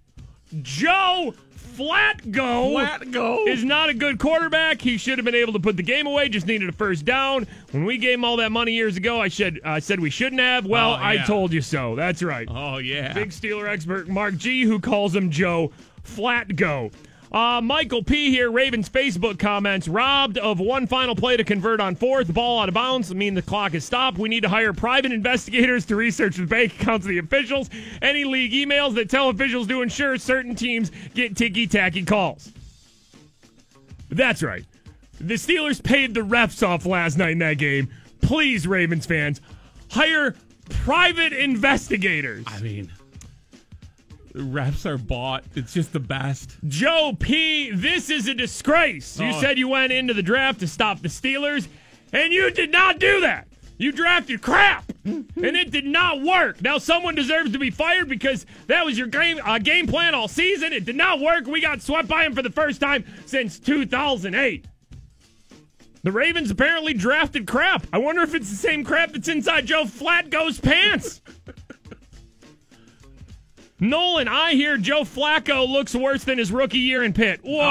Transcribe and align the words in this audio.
Joe 0.62 1.34
Flatgo 1.76 2.74
Flatgo. 2.74 3.48
is 3.48 3.64
not 3.66 3.90
a 3.90 3.94
good 3.94 4.18
quarterback. 4.20 4.82
He 4.82 4.98
should 4.98 5.18
have 5.18 5.26
been 5.26 5.36
able 5.36 5.52
to 5.54 5.60
put 5.60 5.76
the 5.76 5.84
game 5.84 6.08
away. 6.08 6.30
Just 6.30 6.48
needed 6.48 6.70
a 6.70 6.72
first 6.72 7.04
down. 7.04 7.48
When 7.72 7.84
we 7.84 7.98
gave 7.98 8.14
him 8.14 8.24
all 8.24 8.38
that 8.38 8.52
money 8.52 8.72
years 8.72 8.96
ago, 8.96 9.20
I 9.22 9.28
said 9.28 9.60
I 9.66 9.80
said 9.80 10.00
we 10.00 10.10
shouldn't 10.10 10.40
have. 10.42 10.66
Well, 10.66 10.92
Oh, 10.92 10.98
I 11.02 11.18
told 11.26 11.52
you 11.52 11.62
so. 11.62 11.96
That's 11.96 12.24
right. 12.24 12.48
Oh 12.50 12.78
yeah. 12.78 13.12
Big 13.14 13.32
Steeler 13.32 13.68
expert 13.68 14.08
Mark 14.08 14.38
G, 14.38 14.64
who 14.64 14.80
calls 14.80 15.14
him 15.14 15.30
Joe 15.30 15.72
Flatgo. 16.06 16.94
Uh, 17.32 17.60
Michael 17.62 18.04
P 18.04 18.30
here, 18.30 18.50
Ravens 18.52 18.90
Facebook 18.90 19.40
comments. 19.40 19.88
Robbed 19.88 20.38
of 20.38 20.60
one 20.60 20.88
final 20.88 21.16
play 21.16 21.38
to 21.38 21.44
convert 21.44 21.80
on 21.80 21.96
fourth. 21.96 22.34
Ball 22.34 22.62
out 22.62 22.70
of 22.70 22.76
bounds. 22.76 23.12
I 23.12 23.16
mean, 23.16 23.34
the 23.34 23.42
clock 23.42 23.74
is 23.74 23.84
stopped. 23.84 24.18
We 24.18 24.30
need 24.30 24.44
to 24.44 24.50
hire 24.50 24.74
private 24.74 25.12
investigators 25.12 25.86
to 25.86 25.96
research 25.96 26.38
the 26.38 26.46
bank 26.46 26.80
accounts 26.82 27.06
of 27.06 27.10
the 27.10 27.18
officials. 27.18 27.70
Any 28.02 28.24
league 28.24 28.52
emails 28.54 28.96
that 28.96 29.10
tell 29.10 29.30
officials 29.30 29.68
to 29.68 29.82
ensure 29.82 30.18
certain 30.18 30.56
teams 30.56 30.92
get 31.14 31.36
ticky 31.36 31.68
tacky 31.68 32.04
calls. 32.04 32.52
That's 34.10 34.44
right. 34.44 34.64
The 35.20 35.36
Steelers 35.36 35.82
paid 35.82 36.14
the 36.14 36.22
refs 36.22 36.66
off 36.66 36.86
last 36.86 37.18
night 37.18 37.32
in 37.32 37.40
that 37.40 37.58
game. 37.58 37.90
Please, 38.22 38.68
Ravens 38.68 39.06
fans, 39.06 39.42
hire 39.90 40.36
private 40.70 41.34
investigators. 41.34 42.46
I 42.48 42.60
mean, 42.60 42.92
the 44.36 44.42
refs 44.42 44.86
are 44.86 44.98
bought. 44.98 45.44
It's 45.56 45.74
just 45.74 45.94
the 45.94 46.00
best. 46.00 46.58
Joe 46.68 47.16
P, 47.18 47.72
this 47.72 48.10
is 48.10 48.28
a 48.28 48.34
disgrace. 48.34 49.18
You 49.20 49.28
Oh. 49.30 49.40
said 49.42 49.58
you 49.58 49.70
went 49.70 49.94
into 49.94 50.14
the 50.14 50.22
draft 50.24 50.60
to 50.60 50.68
stop 50.68 51.02
the 51.02 51.08
Steelers, 51.08 51.68
and 52.12 52.34
you 52.34 52.52
did 52.52 52.72
not 52.72 53.00
do 53.00 53.22
that. 53.22 53.48
You 53.78 53.92
drafted 53.92 54.42
crap, 54.42 54.86
and 55.06 55.26
it 55.38 55.72
did 55.72 55.86
not 55.86 56.22
work. 56.22 56.62
Now 56.62 56.78
someone 56.78 57.16
deserves 57.16 57.52
to 57.54 57.60
be 57.60 57.70
fired 57.72 58.08
because 58.10 58.46
that 58.68 58.86
was 58.86 58.98
your 58.98 59.08
game 59.08 59.40
uh, 59.44 59.58
game 59.60 59.88
plan 59.88 60.14
all 60.16 60.28
season. 60.28 60.72
It 60.74 60.86
did 60.86 60.96
not 60.96 61.20
work. 61.20 61.46
We 61.48 61.60
got 61.62 61.82
swept 61.82 62.08
by 62.08 62.26
him 62.26 62.34
for 62.36 62.42
the 62.42 62.50
first 62.52 62.80
time 62.82 63.04
since 63.26 63.60
2008. 63.60 64.66
The 66.04 66.12
Ravens 66.12 66.52
apparently 66.52 66.94
drafted 66.94 67.48
crap. 67.48 67.88
I 67.92 67.98
wonder 67.98 68.22
if 68.22 68.36
it's 68.36 68.50
the 68.50 68.56
same 68.56 68.84
crap 68.84 69.12
that's 69.12 69.28
inside 69.28 69.66
Joe 69.66 69.86
Flatgo's 69.86 70.60
pants. 70.60 71.22
Nolan, 73.80 74.28
I 74.30 74.54
hear 74.54 74.78
Joe 74.78 75.02
Flacco 75.02 75.68
looks 75.68 75.94
worse 75.94 76.24
than 76.24 76.38
his 76.38 76.52
rookie 76.52 76.78
year 76.80 77.04
in 77.04 77.12
Pitt. 77.14 77.42
Whoa. 77.44 77.62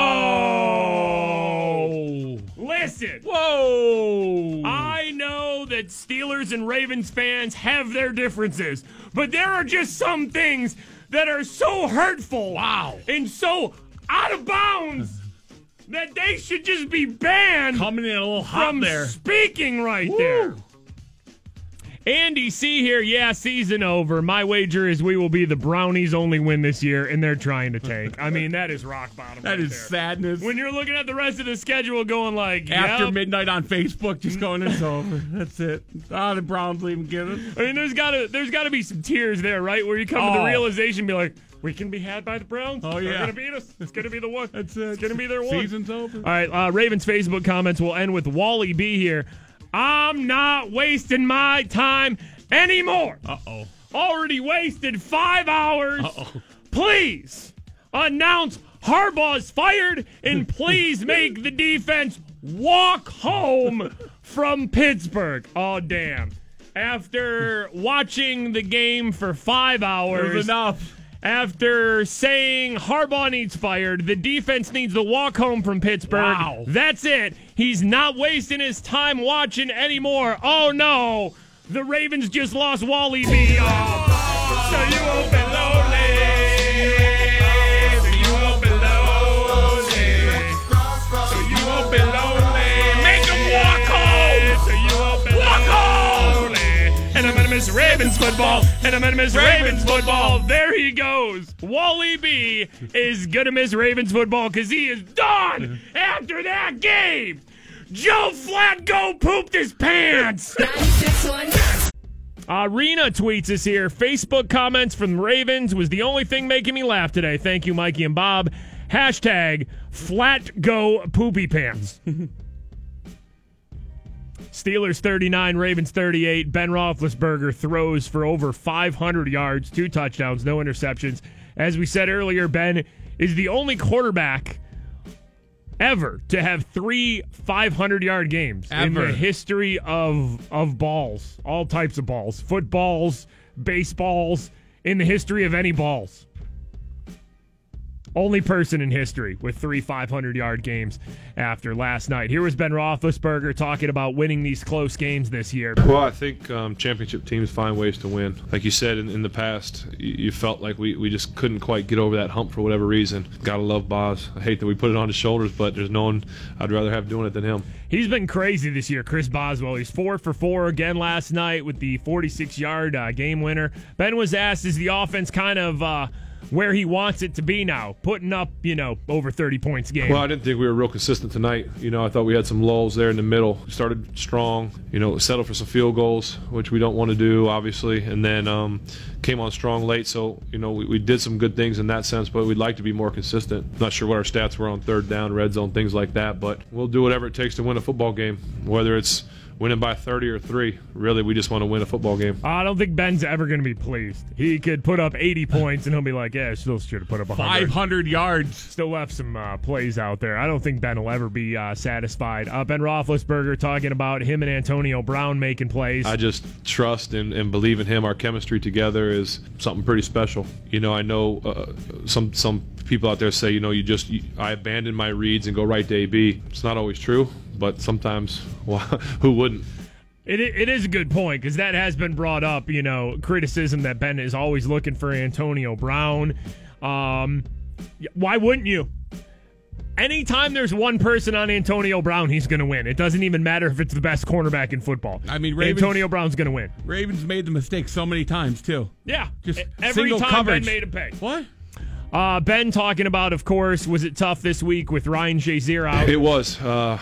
Oh. 1.87 2.39
Listen. 2.57 3.21
Whoa. 3.25 4.63
I 4.65 5.13
know 5.13 5.65
that 5.67 5.89
Steelers 5.89 6.53
and 6.53 6.69
Ravens 6.69 7.11
fans 7.11 7.55
have 7.55 7.93
their 7.93 8.11
differences, 8.11 8.85
but 9.15 9.31
there 9.31 9.49
are 9.51 9.65
just 9.65 9.97
some 9.97 10.29
things 10.29 10.77
that 11.09 11.29
are 11.29 11.43
so 11.45 11.89
hurtful. 11.89 12.53
Wow. 12.53 12.99
And 13.09 13.29
so 13.29 13.73
out 14.11 14.33
of 14.33 14.45
bounds 14.45 15.21
that 15.89 16.15
they 16.15 16.37
should 16.37 16.65
just 16.67 16.91
be 16.91 17.07
banned 17.07 17.79
Coming 17.79 18.05
in 18.05 18.11
a 18.17 18.21
little 18.21 18.43
hot 18.43 18.69
from 18.69 18.81
there. 18.81 19.07
speaking 19.07 19.83
right 19.83 20.11
there. 20.19 20.55
Andy 22.07 22.51
C 22.51 22.83
here. 22.83 23.01
Yeah, 23.01 23.33
season 23.33 23.83
over. 23.83 24.21
My 24.21 24.45
wager 24.45 24.87
is 24.89 25.03
we 25.03 25.17
will 25.17 25.31
be 25.31 25.47
the 25.47 25.57
Brownies' 25.57 26.13
only 26.13 26.39
win 26.39 26.61
this 26.61 26.83
year, 26.83 27.07
and 27.07 27.23
they're 27.23 27.35
trying 27.35 27.73
to 27.73 27.81
tank. 27.81 28.17
I 28.19 28.29
mean, 28.31 28.53
that 28.53 28.71
is 28.71 28.85
rock 28.85 29.15
bottom. 29.17 29.43
That 29.43 29.51
right 29.53 29.61
is 29.61 29.71
there. 29.71 29.79
sadness. 29.79 30.41
When 30.43 30.59
you're 30.59 30.73
looking 30.73 30.95
at 30.97 31.07
the 31.07 31.15
rest 31.15 31.41
of 31.41 31.47
the 31.47 31.57
schedule, 31.57 32.05
going 32.05 32.35
like 32.35 32.71
After 32.71 33.05
yep. 33.05 33.15
midnight 33.15 33.49
on 33.49 33.65
Facebook, 33.65 34.21
just 34.21 34.39
going, 34.39 34.63
it's 34.63 34.83
over. 34.83 35.17
That's 35.33 35.59
it. 35.61 35.83
Ah, 36.11 36.35
the 36.35 36.43
Browns 36.43 36.83
leave 36.83 36.99
and 36.99 37.09
give 37.09 37.29
it. 37.31 37.41
I 37.59 37.63
mean, 37.67 37.75
there's 37.75 37.95
gotta 37.95 38.29
there's 38.29 38.51
gotta 38.51 38.71
be 38.71 38.83
some 38.83 39.01
tears 39.01 39.41
there, 39.41 39.63
right? 39.63 39.87
Where 39.87 39.97
you 39.97 40.07
come 40.07 40.27
to 40.33 40.39
the 40.39 40.45
Oh. 40.45 40.47
realization, 40.47 41.07
be 41.07 41.15
like, 41.15 41.35
we 41.63 41.73
can 41.73 41.89
be 41.89 41.99
had 42.01 42.23
by 42.27 42.37
the 42.37 42.45
Browns. 42.45 42.85
Oh, 42.85 42.99
yeah, 42.99 43.11
They're 43.13 43.19
gonna 43.21 43.33
beat 43.33 43.55
us. 43.55 43.75
It's 43.81 43.93
gonna 43.93 44.11
be 44.11 44.19
the 44.19 44.29
one. 44.29 44.51
That's 44.53 44.77
it. 44.77 44.83
It's 44.83 45.01
gonna 45.01 45.15
be 45.15 45.27
their 45.27 45.43
one. 45.43 45.53
Season's 45.63 45.89
over. 45.89 46.19
All 46.19 46.23
right, 46.25 46.49
uh, 46.51 46.71
Ravens 46.71 47.07
Facebook 47.07 47.47
comments 47.47 47.81
will 47.81 47.95
end 47.95 48.13
with 48.13 48.27
Wally 48.27 48.75
B 48.75 48.99
here. 48.99 49.25
I'm 49.75 50.29
not 50.29 50.71
wasting 50.71 51.27
my 51.27 51.65
time 51.65 52.17
anymore. 52.53 53.19
Uh 53.27 53.39
oh. 53.45 53.65
Already 53.93 54.39
wasted 54.39 55.03
five 55.03 55.49
hours. 55.49 56.05
Uh 56.05 56.13
oh. 56.17 56.43
Please 56.71 57.53
announce 57.93 58.61
Harbaugh's 58.85 59.51
fired 59.51 60.07
and 60.23 60.47
please 60.57 61.05
make 61.05 61.43
the 61.43 61.51
defense 61.51 62.21
walk 62.41 63.09
home 63.09 63.97
from 64.23 64.69
Pittsburgh. 64.69 65.49
Oh, 65.57 65.81
damn. 65.81 66.31
After 66.77 67.69
watching 67.73 68.53
the 68.53 68.63
game 68.63 69.11
for 69.11 69.35
five 69.35 69.83
hours. 69.83 70.33
There's 70.35 70.45
enough. 70.45 71.01
After 71.25 72.05
saying 72.05 72.77
Harbaugh 72.77 73.31
needs 73.31 73.57
fired, 73.57 74.07
the 74.07 74.15
defense 74.15 74.71
needs 74.73 74.93
to 74.93 75.03
walk 75.03 75.39
home 75.39 75.63
from 75.63 75.81
Pittsburgh. 75.81 76.21
Wow. 76.21 76.65
That's 76.67 77.07
it. 77.07 77.35
He's 77.55 77.83
not 77.83 78.15
wasting 78.15 78.61
his 78.61 78.83
time 78.83 79.23
watching 79.23 79.71
anymore. 79.71 80.37
Oh 80.43 80.71
no, 80.71 81.35
the 81.71 81.83
Ravens 81.83 82.29
just 82.29 82.55
lost 82.55 82.83
Wally 82.83 83.25
B. 83.25 83.57
Oh, 83.59 84.71
so 84.71 84.97
you 84.99 85.04
miss 97.67 97.75
Ravens 97.75 98.19
football. 98.19 98.63
And 98.83 98.95
I'm 98.95 99.01
gonna 99.01 99.17
miss 99.17 99.35
Ravens 99.35 99.85
football. 99.85 100.41
There 100.41 100.77
he 100.77 100.93
goes. 100.93 101.55
Wally 101.63 102.17
B 102.19 102.69
is 102.93 103.27
gonna 103.27 103.53
miss 103.53 103.73
Ravens 103.73 104.13
football 104.13 104.49
because 104.51 104.69
he 104.69 104.89
is 104.89 105.03
done 105.03 105.81
after 105.95 106.43
that 106.43 106.81
game. 106.81 107.41
Joe 107.93 108.33
Flacco 108.35 109.19
pooped 109.21 109.55
his 109.55 109.73
pants. 109.73 110.55
96.1 110.59 111.91
Uh, 112.47 112.69
Rena 112.69 113.05
tweets 113.11 113.49
us 113.51 113.65
here. 113.65 113.89
Facebook 113.89 114.51
comments 114.51 114.95
from 114.95 115.19
Ravens 115.19 115.75
was 115.75 115.89
the 115.89 116.03
only 116.03 116.25
thing 116.25 116.47
making 116.47 116.75
me 116.75 116.83
laugh 116.83 117.13
today. 117.13 117.39
Thank 117.39 117.65
you, 117.67 117.73
Mikey 117.73 118.05
and 118.05 118.15
Bob. 118.15 118.51
Hashtag 118.91 119.67
flat 119.91 120.61
go 120.61 121.07
poopy 121.13 121.47
pants. 121.47 122.01
Steelers 124.55 125.01
39, 125.01 125.57
Ravens 125.57 125.91
38. 125.91 126.53
Ben 126.53 126.71
Roethlisberger 126.71 127.53
throws 127.53 128.07
for 128.07 128.25
over 128.25 128.53
500 128.53 129.27
yards, 129.27 129.69
two 129.69 129.89
touchdowns, 129.89 130.45
no 130.45 130.59
interceptions. 130.59 131.21
As 131.57 131.77
we 131.77 131.87
said 131.87 132.09
earlier, 132.09 132.47
Ben 132.47 132.85
is 133.19 133.35
the 133.35 133.49
only 133.49 133.75
quarterback 133.75 134.61
ever 135.81 136.21
to 136.29 136.41
have 136.41 136.67
three 136.67 137.23
500 137.33 138.05
yard 138.05 138.31
games 138.31 138.71
in 138.71 138.95
the 138.95 139.13
history 139.13 139.81
of 139.81 140.41
of 140.53 140.79
balls, 140.79 141.37
all 141.45 141.67
types 141.67 141.99
of 141.99 142.07
balls, 142.07 142.41
footballs, 142.41 143.27
baseballs, 143.61 144.53
in 144.85 144.99
the 144.99 145.05
history 145.05 145.43
of 145.43 145.53
any 145.53 145.73
balls. 145.73 146.29
Only 148.17 148.41
person 148.41 148.81
in 148.81 148.91
history 148.91 149.37
with 149.41 149.59
three 149.59 149.81
500 149.81 150.37
yard 150.37 150.63
games 150.63 150.99
after 151.37 151.75
last 151.75 152.09
night. 152.09 152.31
Here 152.31 152.43
was 152.43 152.55
Ben 152.55 152.71
Roethlisberger 152.71 153.57
talking 153.57 153.91
about 153.91 154.15
winning 154.15 154.43
these 154.43 154.63
close 154.63 154.97
games 154.97 155.31
this 155.31 155.53
year. 155.53 155.75
Well, 155.77 155.97
I 155.97 156.11
think 156.11 156.49
um, 156.51 156.77
championship 156.77 157.25
teams 157.25 157.51
find 157.51 157.77
ways 157.77 157.99
to 157.99 158.09
win. 158.09 158.41
Like 158.53 158.65
you 158.65 158.71
said 158.71 158.99
in, 158.99 159.09
in 159.09 159.23
the 159.23 159.31
past, 159.31 159.87
you, 159.99 160.15
you 160.27 160.33
felt 160.33 160.61
like 160.61 160.79
we, 160.79 160.97
we 160.97 161.11
just 161.11 161.35
couldn't 161.35 161.61
quite 161.61 161.87
get 161.87 161.99
over 161.99 162.17
that 162.17 162.31
hump 162.31 162.53
for 162.53 162.63
whatever 162.63 162.87
reason. 162.87 163.27
Gotta 163.43 163.63
love 163.63 163.89
Boz. 163.89 164.29
I 164.37 164.41
hate 164.41 164.61
that 164.61 164.67
we 164.67 164.75
put 164.75 164.91
it 164.91 164.97
on 164.97 165.09
his 165.09 165.17
shoulders, 165.17 165.51
but 165.51 165.75
there's 165.75 165.91
no 165.91 166.05
one 166.05 166.25
I'd 166.61 166.71
rather 166.71 166.93
have 166.93 167.09
doing 167.09 167.27
it 167.27 167.33
than 167.33 167.45
him. 167.45 167.65
He's 167.89 168.09
been 168.09 168.27
crazy 168.27 168.71
this 168.71 168.91
year, 168.91 169.03
Chris 169.03 169.29
Boswell. 169.29 169.75
He's 169.75 169.91
four 169.91 170.19
for 170.19 170.33
four 170.33 170.67
again 170.67 170.97
last 170.97 171.33
night 171.33 171.65
with 171.65 171.79
the 171.79 171.99
46 171.99 172.59
yard 172.59 172.97
uh, 172.97 173.13
game 173.13 173.41
winner. 173.41 173.73
Ben 173.97 174.17
was 174.17 174.35
asked, 174.35 174.65
is 174.65 174.77
the 174.77 174.89
offense 174.89 175.31
kind 175.31 175.59
of 175.59 175.83
uh, 175.83 176.09
where 176.51 176.73
he 176.73 176.85
wants 176.85 177.23
it 177.23 177.35
to 177.35 177.43
be 177.43 177.65
now, 177.65 177.97
putting 178.03 178.33
up, 178.33 178.51
you 178.63 178.75
know, 178.75 178.97
over 179.09 179.31
30 179.31 179.59
points 179.59 179.91
a 179.91 179.93
game? 179.93 180.11
Well, 180.11 180.23
I 180.23 180.27
didn't 180.27 180.45
think 180.45 180.59
we 180.59 180.67
were 180.67 180.75
real 180.75 180.89
consistent 180.89 181.33
tonight. 181.33 181.69
You 181.79 181.91
know, 181.91 182.05
I 182.05 182.09
thought 182.09 182.25
we 182.25 182.35
had 182.35 182.47
some 182.47 182.63
lulls 182.63 182.95
there 182.95 183.11
in 183.11 183.17
the 183.17 183.23
middle. 183.23 183.61
We 183.65 183.71
started 183.71 184.19
strong, 184.19 184.71
you 184.93 184.99
know, 184.99 185.19
settled 185.19 185.47
for 185.47 185.55
some 185.55 185.67
field 185.67 185.95
goals, 185.95 186.35
which 186.51 186.71
we 186.71 186.79
don't 186.79 186.95
want 186.95 187.11
to 187.11 187.17
do, 187.17 187.49
obviously, 187.49 188.03
and 188.05 188.25
then 188.25 188.49
um, 188.49 188.81
came 189.23 189.41
on 189.41 189.51
strong 189.51 189.85
late. 189.85 190.07
So, 190.07 190.41
you 190.53 190.59
know, 190.59 190.73
we, 190.73 190.85
we 190.87 190.99
did 190.99 191.21
some 191.21 191.39
good 191.39 191.57
things 191.57 191.79
in 191.79 191.87
that 191.89 192.05
sense, 192.05 192.29
but 192.29 192.45
we'd 192.47 192.59
like 192.59 192.77
to 192.77 192.83
be 192.83 192.93
more 192.93 193.11
consistent. 193.11 193.81
Not 193.81 193.93
sure 193.93 194.09
what 194.09 194.17
our 194.17 194.23
stats 194.23 194.59
were 194.59 194.69
on 194.69 194.81
third 194.81 195.09
down, 195.09 195.33
red 195.33 195.53
zone, 195.53 195.73
things 195.73 195.95
like 195.95 196.15
that, 196.15 196.41
but 196.41 196.61
we'll 196.71 196.87
do 196.87 197.03
whatever 197.03 197.27
it 197.27 197.35
takes 197.35 197.57
to 197.57 197.63
win 197.63 197.77
a 197.77 197.81
football 197.81 198.13
game, 198.13 198.39
whether 198.65 198.97
it's 198.97 199.25
winning 199.59 199.79
by 199.79 199.95
30 199.95 200.29
or 200.31 200.39
3. 200.39 200.79
Really, 200.95 201.23
we 201.23 201.35
just 201.35 201.51
want 201.51 201.63
to 201.63 201.67
win 201.67 201.83
a 201.83 201.87
football 201.87 202.17
game. 202.17 202.39
I 202.45 202.65
don't 202.65 202.77
think 202.77 202.95
Ben's 202.97 203.25
ever 203.25 203.47
going 203.47 203.61
to 203.61 203.65
be 203.65 203.75
pleased. 203.75 204.25
He 204.37 204.59
could 204.59 204.85
put 204.85 205.01
up 205.01 205.15
80 205.15 205.47
points 205.47 205.87
and 205.87 205.95
he'll 205.95 206.03
be 206.03 206.13
like, 206.13 206.35
yeah, 206.35 206.55
still 206.55 206.79
should 206.79 207.03
have 207.03 207.09
put 207.09 207.21
up 207.21 207.29
100. 207.29 207.67
500 207.67 208.07
yards. 208.07 208.57
Still 208.57 208.91
left 208.91 209.13
some 209.13 209.37
uh, 209.37 209.57
plays 209.59 209.99
out 209.99 210.21
there. 210.21 210.37
I 210.37 210.47
don't 210.47 210.63
think 210.63 210.81
Ben 210.81 211.03
will 211.03 211.11
ever 211.11 211.29
be 211.29 211.57
uh, 211.57 211.75
satisfied. 211.75 212.49
Uh, 212.49 212.65
ben 212.65 212.81
Roethlisberger 212.81 213.59
talking 213.59 213.93
about 213.93 214.23
him 214.23 214.43
and 214.43 214.51
Antonio 214.51 215.03
Brown 215.03 215.39
making 215.39 215.69
plays. 215.69 216.07
I 216.07 216.17
just 216.17 216.45
trust 216.65 217.15
and, 217.15 217.33
and 217.33 217.51
believe 217.51 217.81
in 217.81 217.87
him. 217.87 218.05
Our 218.05 218.15
chemistry 218.15 218.61
together 218.61 219.11
is 219.11 219.41
something 219.59 219.85
pretty 219.85 220.03
special. 220.03 220.47
You 220.71 220.81
know, 220.81 220.95
I 220.95 221.03
know 221.03 221.41
uh, 221.45 221.73
some 222.07 222.33
some 222.33 222.65
people 222.85 223.09
out 223.09 223.19
there 223.19 223.31
say, 223.31 223.51
you 223.51 223.61
know, 223.61 223.71
you 223.71 223.83
just 223.83 224.11
you, 224.11 224.23
I 224.39 224.53
abandon 224.53 224.95
my 224.95 225.09
reads 225.09 225.47
and 225.47 225.55
go 225.57 225.65
right 225.65 225.87
to 225.87 225.95
AB. 225.95 226.43
It's 226.49 226.65
not 226.65 226.77
always 226.77 226.99
true, 226.99 227.29
but 227.59 227.81
sometimes, 227.81 228.43
well, 228.67 228.79
who 228.79 229.33
wouldn't? 229.33 229.65
It, 230.25 230.41
it 230.41 230.69
is 230.71 230.87
a 230.87 230.89
good 230.89 231.11
point 231.11 231.43
because 231.43 231.57
that 231.57 231.75
has 231.75 231.97
been 231.97 232.15
brought 232.15 232.45
up. 232.45 232.71
You 232.71 232.83
know, 232.83 233.19
criticism 233.21 233.83
that 233.83 233.99
Ben 233.99 234.19
is 234.19 234.35
always 234.35 234.67
looking 234.67 234.95
for 234.95 235.13
Antonio 235.13 235.77
Brown. 235.77 236.35
Um, 236.81 237.45
why 238.15 238.37
wouldn't 238.39 238.67
you? 238.67 238.89
Anytime 239.97 240.55
there's 240.55 240.75
one 240.75 240.99
person 240.99 241.37
on 241.37 241.51
Antonio 241.51 242.03
Brown, 242.03 242.29
he's 242.29 242.49
going 242.49 242.59
to 242.59 242.67
win. 242.67 242.87
It 242.89 242.97
doesn't 242.97 243.23
even 243.23 243.45
matter 243.45 243.69
if 243.69 243.79
it's 243.79 243.95
the 243.95 244.01
best 244.01 244.27
cornerback 244.27 244.73
in 244.73 244.81
football. 244.81 245.23
I 245.29 245.39
mean, 245.39 245.55
Ravens, 245.55 245.81
Antonio 245.81 246.09
Brown's 246.09 246.35
going 246.35 246.47
to 246.47 246.51
win. 246.51 246.73
Ravens 246.85 247.25
made 247.25 247.47
the 247.47 247.53
mistake 247.53 247.89
so 247.89 248.05
many 248.05 248.25
times 248.25 248.61
too. 248.61 248.91
Yeah, 249.05 249.29
Just 249.43 249.61
every 249.81 249.93
single 249.93 250.19
time 250.19 250.31
coverage. 250.31 250.65
Ben 250.65 250.75
made 250.75 250.83
a 250.83 250.87
pay. 250.89 251.13
What? 251.21 251.47
Uh, 252.15 252.39
ben 252.39 252.71
talking 252.71 253.09
about, 253.09 253.33
of 253.33 253.45
course, 253.45 253.89
was 253.89 254.05
it 254.05 254.17
tough 254.17 254.41
this 254.41 254.63
week 254.63 254.93
with 254.93 255.09
Ryan 255.09 255.41
Shazier 255.41 255.93
out? 255.93 256.09
It 256.09 256.21
was. 256.21 256.61
Uh, 256.61 256.97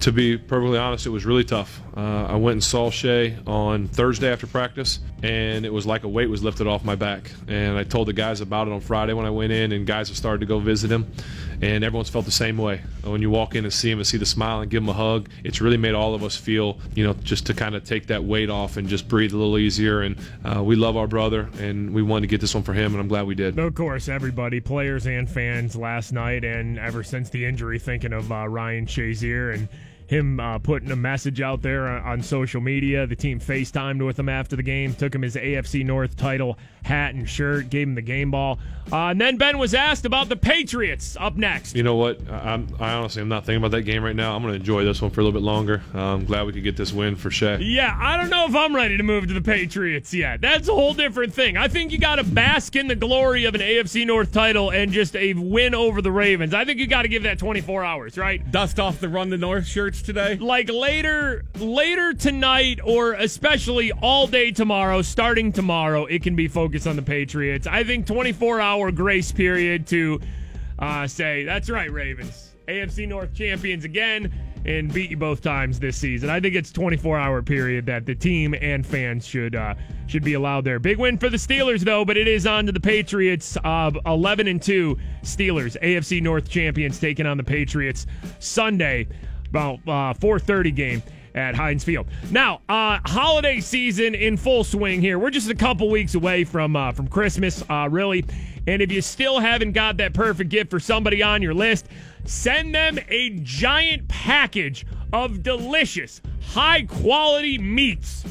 to 0.00 0.12
be 0.12 0.36
perfectly 0.36 0.76
honest, 0.76 1.06
it 1.06 1.08
was 1.08 1.24
really 1.24 1.42
tough. 1.42 1.80
Uh, 1.96 2.26
I 2.26 2.36
went 2.36 2.56
and 2.56 2.62
saw 2.62 2.90
Shea 2.90 3.38
on 3.46 3.88
Thursday 3.88 4.30
after 4.30 4.46
practice, 4.46 4.98
and 5.22 5.64
it 5.64 5.72
was 5.72 5.86
like 5.86 6.04
a 6.04 6.08
weight 6.08 6.28
was 6.28 6.42
lifted 6.42 6.66
off 6.66 6.84
my 6.84 6.96
back. 6.96 7.30
And 7.48 7.78
I 7.78 7.84
told 7.84 8.08
the 8.08 8.12
guys 8.12 8.42
about 8.42 8.68
it 8.68 8.74
on 8.74 8.82
Friday 8.82 9.14
when 9.14 9.24
I 9.24 9.30
went 9.30 9.52
in, 9.52 9.72
and 9.72 9.86
guys 9.86 10.08
have 10.08 10.18
started 10.18 10.40
to 10.40 10.46
go 10.46 10.58
visit 10.58 10.90
him, 10.90 11.10
and 11.62 11.84
everyone's 11.84 12.10
felt 12.10 12.24
the 12.24 12.30
same 12.32 12.58
way. 12.58 12.80
When 13.04 13.22
you 13.22 13.30
walk 13.30 13.54
in 13.54 13.64
and 13.64 13.72
see 13.72 13.90
him 13.90 13.98
and 13.98 14.06
see 14.06 14.18
the 14.18 14.26
smile 14.26 14.60
and 14.60 14.70
give 14.70 14.82
him 14.82 14.88
a 14.88 14.92
hug, 14.92 15.28
it's 15.44 15.60
really 15.60 15.76
made 15.76 15.94
all 15.94 16.14
of 16.14 16.24
us 16.24 16.36
feel, 16.36 16.78
you 16.94 17.04
know, 17.04 17.14
just 17.22 17.46
to 17.46 17.54
kind 17.54 17.76
of 17.76 17.84
take 17.84 18.08
that 18.08 18.24
weight 18.24 18.50
off 18.50 18.76
and 18.76 18.88
just 18.88 19.08
breathe 19.08 19.32
a 19.32 19.36
little 19.36 19.56
easier. 19.56 20.02
And 20.02 20.16
uh, 20.44 20.62
we 20.62 20.74
love 20.74 20.96
our 20.96 21.06
brother, 21.06 21.48
and 21.58 21.94
we 21.94 22.02
wanted 22.02 22.22
to 22.22 22.26
get 22.26 22.40
this 22.40 22.54
one 22.54 22.64
for 22.64 22.72
him, 22.72 22.92
and 22.92 23.00
I'm 23.00 23.08
glad 23.08 23.26
we 23.26 23.36
did. 23.36 23.58
Of 23.58 23.74
course, 23.76 24.08
everybody, 24.08 24.60
players 24.60 25.06
and 25.06 25.30
fans, 25.30 25.76
last 25.76 26.12
night 26.12 26.44
and 26.44 26.78
ever 26.78 27.04
since 27.04 27.30
the 27.30 27.44
injury, 27.44 27.78
thinking 27.78 28.12
of 28.12 28.30
uh, 28.32 28.48
Ryan 28.48 28.86
Shazier 28.86 29.54
and 29.54 29.68
him 30.06 30.40
uh, 30.40 30.58
putting 30.58 30.90
a 30.90 30.96
message 30.96 31.40
out 31.40 31.62
there 31.62 31.88
on, 31.88 32.02
on 32.02 32.22
social 32.22 32.60
media. 32.60 33.06
The 33.06 33.16
team 33.16 33.40
FaceTimed 33.40 34.04
with 34.04 34.18
him 34.18 34.28
after 34.28 34.56
the 34.56 34.62
game, 34.62 34.94
took 34.94 35.14
him 35.14 35.22
his 35.22 35.36
AFC 35.36 35.84
North 35.84 36.16
title 36.16 36.58
hat 36.84 37.14
and 37.14 37.28
shirt, 37.28 37.70
gave 37.70 37.86
him 37.88 37.94
the 37.94 38.02
game 38.02 38.30
ball. 38.30 38.58
Uh, 38.90 39.10
and 39.10 39.20
then 39.20 39.36
Ben 39.36 39.58
was 39.58 39.74
asked 39.74 40.04
about 40.04 40.28
the 40.28 40.36
Patriots 40.36 41.16
up 41.18 41.36
next. 41.36 41.76
You 41.76 41.82
know 41.82 41.94
what? 41.94 42.20
I'm, 42.30 42.68
I 42.80 42.92
honestly 42.94 43.22
am 43.22 43.28
not 43.28 43.46
thinking 43.46 43.58
about 43.58 43.70
that 43.70 43.82
game 43.82 44.02
right 44.02 44.16
now. 44.16 44.34
I'm 44.34 44.42
going 44.42 44.52
to 44.52 44.58
enjoy 44.58 44.84
this 44.84 45.00
one 45.00 45.10
for 45.10 45.20
a 45.20 45.24
little 45.24 45.40
bit 45.40 45.44
longer. 45.44 45.82
Uh, 45.94 46.00
I'm 46.00 46.24
glad 46.24 46.46
we 46.46 46.52
could 46.52 46.64
get 46.64 46.76
this 46.76 46.92
win 46.92 47.16
for 47.16 47.30
Shea. 47.30 47.58
Yeah, 47.58 47.96
I 47.98 48.16
don't 48.16 48.28
know 48.28 48.46
if 48.46 48.54
I'm 48.54 48.74
ready 48.74 48.96
to 48.96 49.02
move 49.02 49.28
to 49.28 49.34
the 49.34 49.40
Patriots 49.40 50.12
yet. 50.12 50.40
That's 50.40 50.68
a 50.68 50.74
whole 50.74 50.94
different 50.94 51.32
thing. 51.32 51.56
I 51.56 51.68
think 51.68 51.92
you 51.92 51.98
got 51.98 52.16
to 52.16 52.24
bask 52.24 52.74
in 52.74 52.88
the 52.88 52.96
glory 52.96 53.44
of 53.44 53.54
an 53.54 53.60
AFC 53.60 54.06
North 54.06 54.32
title 54.32 54.70
and 54.70 54.92
just 54.92 55.14
a 55.16 55.34
win 55.34 55.74
over 55.74 56.02
the 56.02 56.12
Ravens. 56.12 56.52
I 56.52 56.64
think 56.64 56.78
you 56.78 56.86
got 56.86 57.02
to 57.02 57.08
give 57.08 57.22
that 57.22 57.38
24 57.38 57.84
hours, 57.84 58.18
right? 58.18 58.50
Dust 58.50 58.80
off 58.80 59.00
the 59.00 59.08
Run 59.08 59.30
the 59.30 59.38
North 59.38 59.66
today. 60.00 60.36
Like 60.36 60.70
later, 60.70 61.44
later 61.58 62.14
tonight, 62.14 62.80
or 62.82 63.12
especially 63.12 63.92
all 63.92 64.26
day 64.26 64.50
tomorrow, 64.52 65.02
starting 65.02 65.52
tomorrow, 65.52 66.06
it 66.06 66.22
can 66.22 66.34
be 66.34 66.48
focused 66.48 66.86
on 66.86 66.96
the 66.96 67.02
Patriots. 67.02 67.66
I 67.66 67.84
think 67.84 68.06
24 68.06 68.60
hour 68.60 68.90
grace 68.90 69.32
period 69.32 69.86
to 69.88 70.20
uh, 70.78 71.06
say 71.06 71.44
that's 71.44 71.68
right, 71.68 71.90
Ravens, 71.92 72.54
AFC 72.68 73.06
North 73.06 73.34
champions 73.34 73.84
again 73.84 74.32
and 74.64 74.92
beat 74.92 75.10
you 75.10 75.16
both 75.16 75.40
times 75.40 75.80
this 75.80 75.96
season. 75.96 76.30
I 76.30 76.40
think 76.40 76.54
it's 76.54 76.70
24 76.70 77.18
hour 77.18 77.42
period 77.42 77.86
that 77.86 78.06
the 78.06 78.14
team 78.14 78.54
and 78.60 78.86
fans 78.86 79.26
should 79.26 79.56
uh, 79.56 79.74
should 80.06 80.24
be 80.24 80.34
allowed 80.34 80.64
there. 80.64 80.78
Big 80.78 80.98
win 80.98 81.18
for 81.18 81.28
the 81.28 81.36
Steelers 81.36 81.80
though, 81.80 82.04
but 82.04 82.16
it 82.16 82.28
is 82.28 82.46
on 82.46 82.66
to 82.66 82.72
the 82.72 82.80
Patriots. 82.80 83.56
Uh, 83.64 83.90
11 84.06 84.46
and 84.48 84.62
two 84.62 84.96
Steelers, 85.22 85.76
AFC 85.82 86.22
North 86.22 86.48
champions, 86.48 86.98
taking 86.98 87.26
on 87.26 87.36
the 87.36 87.44
Patriots 87.44 88.06
Sunday, 88.38 89.08
about 89.52 89.80
uh, 89.86 90.14
4:30 90.14 90.74
game 90.74 91.02
at 91.34 91.54
Heinz 91.54 91.84
Field. 91.84 92.06
Now, 92.30 92.60
uh, 92.68 92.98
holiday 93.04 93.60
season 93.60 94.14
in 94.14 94.36
full 94.36 94.64
swing 94.64 95.00
here. 95.00 95.18
We're 95.18 95.30
just 95.30 95.50
a 95.50 95.54
couple 95.54 95.90
weeks 95.90 96.14
away 96.14 96.44
from 96.44 96.74
uh, 96.74 96.92
from 96.92 97.08
Christmas, 97.08 97.62
uh, 97.68 97.88
really. 97.90 98.24
And 98.66 98.80
if 98.80 98.92
you 98.92 99.02
still 99.02 99.40
haven't 99.40 99.72
got 99.72 99.96
that 99.98 100.14
perfect 100.14 100.50
gift 100.50 100.70
for 100.70 100.80
somebody 100.80 101.22
on 101.22 101.42
your 101.42 101.52
list, 101.54 101.86
send 102.24 102.74
them 102.74 102.98
a 103.08 103.30
giant 103.42 104.08
package 104.08 104.86
of 105.12 105.42
delicious, 105.42 106.22
high 106.40 106.82
quality 106.82 107.58
meats 107.58 108.24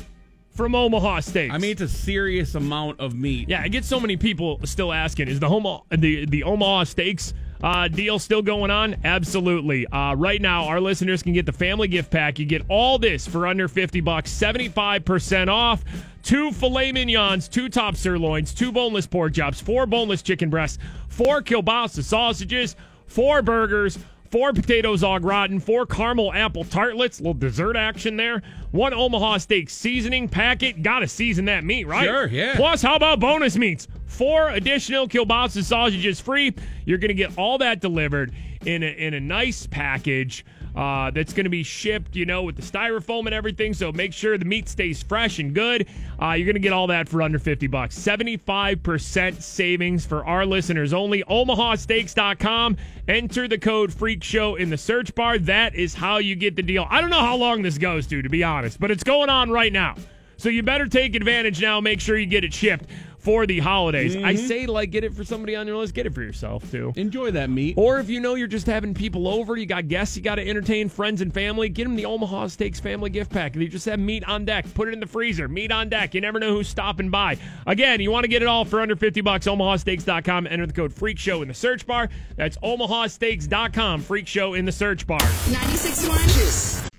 from 0.55 0.73
Omaha 0.73 1.19
Steaks. 1.19 1.53
I 1.53 1.57
mean, 1.57 1.71
it's 1.71 1.81
a 1.81 1.87
serious 1.87 2.55
amount 2.55 2.99
of 2.99 3.13
meat. 3.13 3.49
Yeah, 3.49 3.61
I 3.61 3.67
get 3.67 3.83
so 3.85 3.99
many 3.99 4.15
people 4.17 4.59
still 4.63 4.93
asking, 4.93 5.27
is 5.27 5.39
the 5.39 5.47
Omaha 5.47 5.83
the 5.91 6.25
the 6.25 6.43
Omaha 6.43 6.85
Steaks 6.85 7.33
uh, 7.63 7.87
deal 7.87 8.19
still 8.19 8.41
going 8.41 8.71
on? 8.71 8.95
Absolutely. 9.03 9.87
Uh, 9.87 10.15
right 10.15 10.41
now, 10.41 10.65
our 10.65 10.79
listeners 10.79 11.23
can 11.23 11.33
get 11.33 11.45
the 11.45 11.51
family 11.51 11.87
gift 11.87 12.11
pack. 12.11 12.39
You 12.39 12.45
get 12.45 12.63
all 12.69 12.97
this 12.97 13.27
for 13.27 13.47
under 13.47 13.67
fifty 13.67 14.01
bucks, 14.01 14.31
seventy 14.31 14.69
five 14.69 15.05
percent 15.05 15.49
off. 15.49 15.83
Two 16.23 16.51
filet 16.51 16.91
mignons, 16.91 17.47
two 17.47 17.67
top 17.67 17.95
sirloins, 17.95 18.53
two 18.53 18.71
boneless 18.71 19.07
pork 19.07 19.33
chops, 19.33 19.59
four 19.59 19.85
boneless 19.85 20.21
chicken 20.21 20.49
breasts, 20.49 20.77
four 21.09 21.41
kielbasa 21.41 22.03
sausages, 22.03 22.75
four 23.07 23.41
burgers, 23.41 23.97
four 24.31 24.53
potatoes 24.53 25.03
au 25.03 25.19
gratin, 25.19 25.59
four 25.59 25.85
caramel 25.85 26.31
apple 26.33 26.63
tartlets, 26.63 27.19
little 27.19 27.33
dessert 27.33 27.75
action 27.75 28.15
there, 28.15 28.41
one 28.71 28.93
Omaha 28.93 29.37
steak 29.37 29.69
seasoning 29.69 30.27
packet. 30.29 30.81
Gotta 30.81 31.07
season 31.07 31.45
that 31.45 31.63
meat, 31.63 31.85
right? 31.85 32.05
Sure, 32.05 32.27
yeah. 32.27 32.55
Plus, 32.55 32.81
how 32.81 32.95
about 32.95 33.19
bonus 33.19 33.57
meats? 33.57 33.87
Four 34.07 34.49
additional 34.49 35.07
kielbasa 35.07 35.63
sausages 35.63 36.19
free. 36.19 36.53
You're 36.85 36.97
gonna 36.97 37.13
get 37.13 37.37
all 37.37 37.57
that 37.59 37.81
delivered 37.81 38.33
in 38.65 38.83
a, 38.83 38.87
in 38.87 39.13
a 39.13 39.19
nice 39.19 39.67
package. 39.67 40.45
Uh, 40.75 41.11
that's 41.11 41.33
going 41.33 41.43
to 41.43 41.49
be 41.49 41.63
shipped, 41.63 42.15
you 42.15 42.25
know, 42.25 42.43
with 42.43 42.55
the 42.55 42.61
styrofoam 42.61 43.25
and 43.25 43.33
everything. 43.33 43.73
So 43.73 43.91
make 43.91 44.13
sure 44.13 44.37
the 44.37 44.45
meat 44.45 44.69
stays 44.69 45.03
fresh 45.03 45.39
and 45.39 45.53
good. 45.53 45.87
Uh, 46.21 46.31
you're 46.31 46.45
going 46.45 46.55
to 46.55 46.61
get 46.61 46.73
all 46.73 46.87
that 46.87 47.09
for 47.09 47.21
under 47.21 47.39
50 47.39 47.67
bucks. 47.67 47.97
75% 47.97 49.41
savings 49.41 50.05
for 50.05 50.25
our 50.25 50.45
listeners 50.45 50.93
only. 50.93 51.23
OmahaSteaks.com. 51.23 52.77
Enter 53.07 53.47
the 53.47 53.57
code 53.57 53.93
Freak 53.93 54.23
Show 54.23 54.55
in 54.55 54.69
the 54.69 54.77
search 54.77 55.13
bar. 55.15 55.37
That 55.39 55.75
is 55.75 55.93
how 55.93 56.17
you 56.17 56.35
get 56.35 56.55
the 56.55 56.63
deal. 56.63 56.87
I 56.89 57.01
don't 57.01 57.09
know 57.09 57.19
how 57.19 57.35
long 57.35 57.61
this 57.61 57.77
goes 57.77 58.07
to, 58.07 58.21
to 58.21 58.29
be 58.29 58.43
honest, 58.43 58.79
but 58.79 58.91
it's 58.91 59.03
going 59.03 59.29
on 59.29 59.49
right 59.49 59.73
now. 59.73 59.95
So 60.37 60.49
you 60.49 60.63
better 60.63 60.87
take 60.87 61.15
advantage 61.15 61.61
now. 61.61 61.81
Make 61.81 61.99
sure 62.01 62.17
you 62.17 62.25
get 62.25 62.43
it 62.43 62.53
shipped 62.53 62.85
for 63.21 63.45
the 63.45 63.59
holidays. 63.59 64.15
I 64.15 64.33
Mhm. 64.33 64.47
say, 64.47 64.65
like, 64.65 64.91
get 64.91 65.03
it 65.03 65.13
for 65.13 65.23
somebody 65.23 65.55
on 65.55 65.67
your 65.67 65.77
list, 65.77 65.93
get 65.93 66.05
it 66.05 66.13
for 66.13 66.21
yourself, 66.23 66.69
too. 66.71 66.91
Enjoy 66.95 67.31
that 67.31 67.49
meat. 67.49 67.75
Or 67.77 67.99
if 67.99 68.09
you 68.09 68.19
know 68.19 68.35
you're 68.35 68.47
just 68.47 68.65
having 68.67 68.93
people 68.93 69.27
over, 69.27 69.55
you 69.55 69.65
got 69.65 69.87
guests, 69.87 70.17
you 70.17 70.23
got 70.23 70.35
to 70.35 70.47
entertain 70.47 70.89
friends 70.89 71.21
and 71.21 71.33
family, 71.33 71.69
get 71.69 71.83
them 71.83 71.95
the 71.95 72.05
Omaha 72.05 72.47
Steaks 72.47 72.79
family 72.79 73.09
gift 73.09 73.31
pack. 73.31 73.53
They 73.53 73.67
just 73.67 73.85
have 73.85 73.99
meat 73.99 74.23
on 74.27 74.45
deck. 74.45 74.65
Put 74.73 74.87
it 74.87 74.93
in 74.93 74.99
the 74.99 75.05
freezer. 75.07 75.47
Meat 75.47 75.71
on 75.71 75.89
deck. 75.89 76.13
You 76.13 76.21
never 76.21 76.39
know 76.39 76.51
who's 76.53 76.67
stopping 76.67 77.09
by. 77.09 77.37
Again, 77.67 78.01
you 78.01 78.11
want 78.11 78.23
to 78.23 78.27
get 78.27 78.41
it 78.41 78.47
all 78.47 78.65
for 78.65 78.81
under 78.81 78.95
50 78.95 79.21
bucks. 79.21 79.47
OmahaSteaks.com. 79.47 80.47
Enter 80.49 80.65
the 80.65 80.73
code 80.73 80.93
Freak 80.93 81.17
Show 81.19 81.41
in 81.41 81.47
the 81.47 81.53
search 81.53 81.85
bar. 81.85 82.09
That's 82.37 82.57
OmahaSteaks.com. 82.57 84.01
Freak 84.01 84.27
Show 84.27 84.53
in 84.55 84.65
the 84.65 84.71
search 84.71 85.05
bar. 85.05 85.19
96.1 85.19 86.89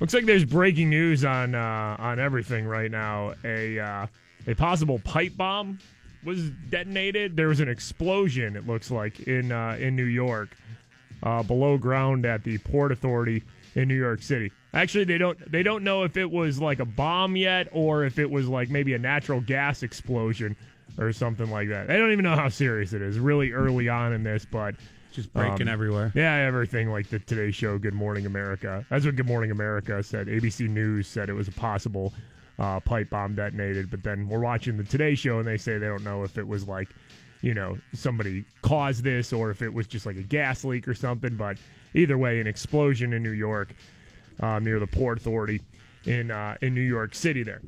Looks 0.00 0.14
like 0.14 0.26
there's 0.26 0.44
breaking 0.44 0.90
news 0.90 1.24
on 1.24 1.54
uh, 1.56 1.96
on 1.98 2.20
everything 2.20 2.66
right 2.66 2.90
now. 2.90 3.34
A 3.44 3.80
uh, 3.80 4.06
a 4.48 4.54
possible 4.54 4.98
pipe 5.04 5.36
bomb 5.36 5.78
was 6.24 6.50
detonated. 6.70 7.36
There 7.36 7.48
was 7.48 7.60
an 7.60 7.68
explosion. 7.68 8.56
It 8.56 8.66
looks 8.66 8.90
like 8.90 9.20
in 9.20 9.52
uh, 9.52 9.76
in 9.78 9.94
New 9.94 10.04
York, 10.04 10.56
uh, 11.22 11.42
below 11.44 11.78
ground 11.78 12.26
at 12.26 12.42
the 12.42 12.58
Port 12.58 12.90
Authority 12.90 13.44
in 13.74 13.86
New 13.88 13.94
York 13.94 14.22
City. 14.22 14.50
Actually, 14.74 15.04
they 15.04 15.18
don't 15.18 15.38
they 15.50 15.62
don't 15.62 15.84
know 15.84 16.02
if 16.02 16.16
it 16.16 16.30
was 16.30 16.60
like 16.60 16.80
a 16.80 16.84
bomb 16.84 17.36
yet 17.36 17.68
or 17.72 18.04
if 18.04 18.18
it 18.18 18.30
was 18.30 18.48
like 18.48 18.68
maybe 18.70 18.94
a 18.94 18.98
natural 18.98 19.40
gas 19.40 19.82
explosion 19.82 20.56
or 20.98 21.12
something 21.12 21.50
like 21.50 21.68
that. 21.68 21.86
They 21.86 21.96
don't 21.96 22.10
even 22.12 22.24
know 22.24 22.34
how 22.34 22.48
serious 22.48 22.92
it 22.92 23.02
is. 23.02 23.18
Really 23.18 23.52
early 23.52 23.88
on 23.88 24.12
in 24.12 24.24
this, 24.24 24.44
but 24.44 24.74
Just 25.12 25.32
breaking 25.32 25.68
everywhere. 25.68 26.10
yeah, 26.14 26.34
everything 26.34 26.90
like 26.90 27.08
the 27.08 27.18
Today 27.20 27.50
Show, 27.52 27.78
Good 27.78 27.94
Morning 27.94 28.26
America. 28.26 28.84
That's 28.90 29.04
what 29.04 29.14
Good 29.14 29.26
Morning 29.26 29.52
America 29.52 30.02
said. 30.02 30.26
ABC 30.26 30.68
News 30.68 31.06
said 31.06 31.28
it 31.28 31.34
was 31.34 31.46
a 31.48 31.52
possible 31.52 32.12
uh, 32.58 32.80
pipe 32.80 33.10
bomb 33.10 33.34
detonated, 33.34 33.90
but 33.90 34.02
then 34.02 34.28
we're 34.28 34.40
watching 34.40 34.76
the 34.76 34.84
Today 34.84 35.14
Show 35.14 35.38
and 35.38 35.46
they 35.46 35.56
say 35.56 35.78
they 35.78 35.86
don't 35.86 36.04
know 36.04 36.24
if 36.24 36.38
it 36.38 36.46
was 36.46 36.66
like, 36.66 36.88
you 37.40 37.54
know, 37.54 37.78
somebody 37.92 38.44
caused 38.62 39.04
this 39.04 39.32
or 39.32 39.50
if 39.50 39.62
it 39.62 39.72
was 39.72 39.86
just 39.86 40.06
like 40.06 40.16
a 40.16 40.22
gas 40.22 40.64
leak 40.64 40.88
or 40.88 40.94
something. 40.94 41.36
But 41.36 41.56
either 41.94 42.18
way, 42.18 42.40
an 42.40 42.46
explosion 42.46 43.12
in 43.12 43.22
New 43.22 43.30
York 43.30 43.74
uh, 44.40 44.58
near 44.58 44.80
the 44.80 44.86
Port 44.86 45.18
Authority 45.18 45.60
in 46.04 46.30
uh, 46.30 46.56
in 46.62 46.74
New 46.74 46.80
York 46.80 47.14
City 47.14 47.42
there. 47.42 47.60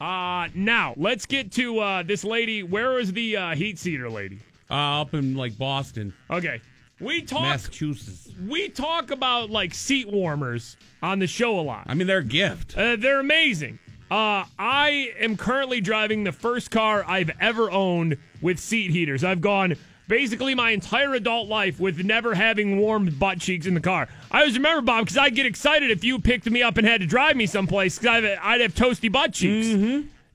Uh, 0.00 0.48
now 0.54 0.92
let's 0.96 1.24
get 1.24 1.52
to 1.52 1.78
uh, 1.78 2.02
this 2.02 2.24
lady. 2.24 2.62
Where 2.62 2.98
is 2.98 3.12
the 3.12 3.36
uh, 3.36 3.54
heat 3.54 3.78
seater 3.78 4.10
lady? 4.10 4.40
Uh, 4.70 5.02
up 5.02 5.14
in 5.14 5.36
like 5.36 5.56
Boston, 5.56 6.12
Okay. 6.30 6.60
We 7.00 7.22
talk 7.22 7.42
Massachusetts. 7.42 8.28
we 8.48 8.68
talk 8.68 9.10
about 9.10 9.50
like 9.50 9.74
seat 9.74 10.08
warmers 10.08 10.76
on 11.02 11.18
the 11.18 11.26
show 11.26 11.58
a 11.58 11.60
lot. 11.60 11.84
I 11.88 11.94
mean, 11.94 12.06
they're 12.06 12.18
a 12.18 12.24
gift. 12.24 12.78
Uh, 12.78 12.94
they're 12.96 13.18
amazing. 13.18 13.80
Uh, 14.14 14.44
I 14.60 15.12
am 15.18 15.36
currently 15.36 15.80
driving 15.80 16.22
the 16.22 16.30
first 16.30 16.70
car 16.70 17.04
I've 17.04 17.32
ever 17.40 17.68
owned 17.68 18.16
with 18.40 18.60
seat 18.60 18.92
heaters. 18.92 19.24
I've 19.24 19.40
gone 19.40 19.74
basically 20.06 20.54
my 20.54 20.70
entire 20.70 21.14
adult 21.14 21.48
life 21.48 21.80
with 21.80 22.04
never 22.04 22.32
having 22.32 22.78
warm 22.78 23.06
butt 23.06 23.40
cheeks 23.40 23.66
in 23.66 23.74
the 23.74 23.80
car. 23.80 24.06
I 24.30 24.38
always 24.38 24.54
remember, 24.54 24.82
Bob, 24.82 25.06
because 25.06 25.16
I'd 25.18 25.34
get 25.34 25.46
excited 25.46 25.90
if 25.90 26.04
you 26.04 26.20
picked 26.20 26.48
me 26.48 26.62
up 26.62 26.76
and 26.76 26.86
had 26.86 27.00
to 27.00 27.08
drive 27.08 27.34
me 27.34 27.46
someplace 27.46 27.98
because 27.98 28.22
I'd, 28.22 28.38
I'd 28.40 28.60
have 28.60 28.72
toasty 28.72 29.10
butt 29.10 29.32
cheeks. 29.32 29.66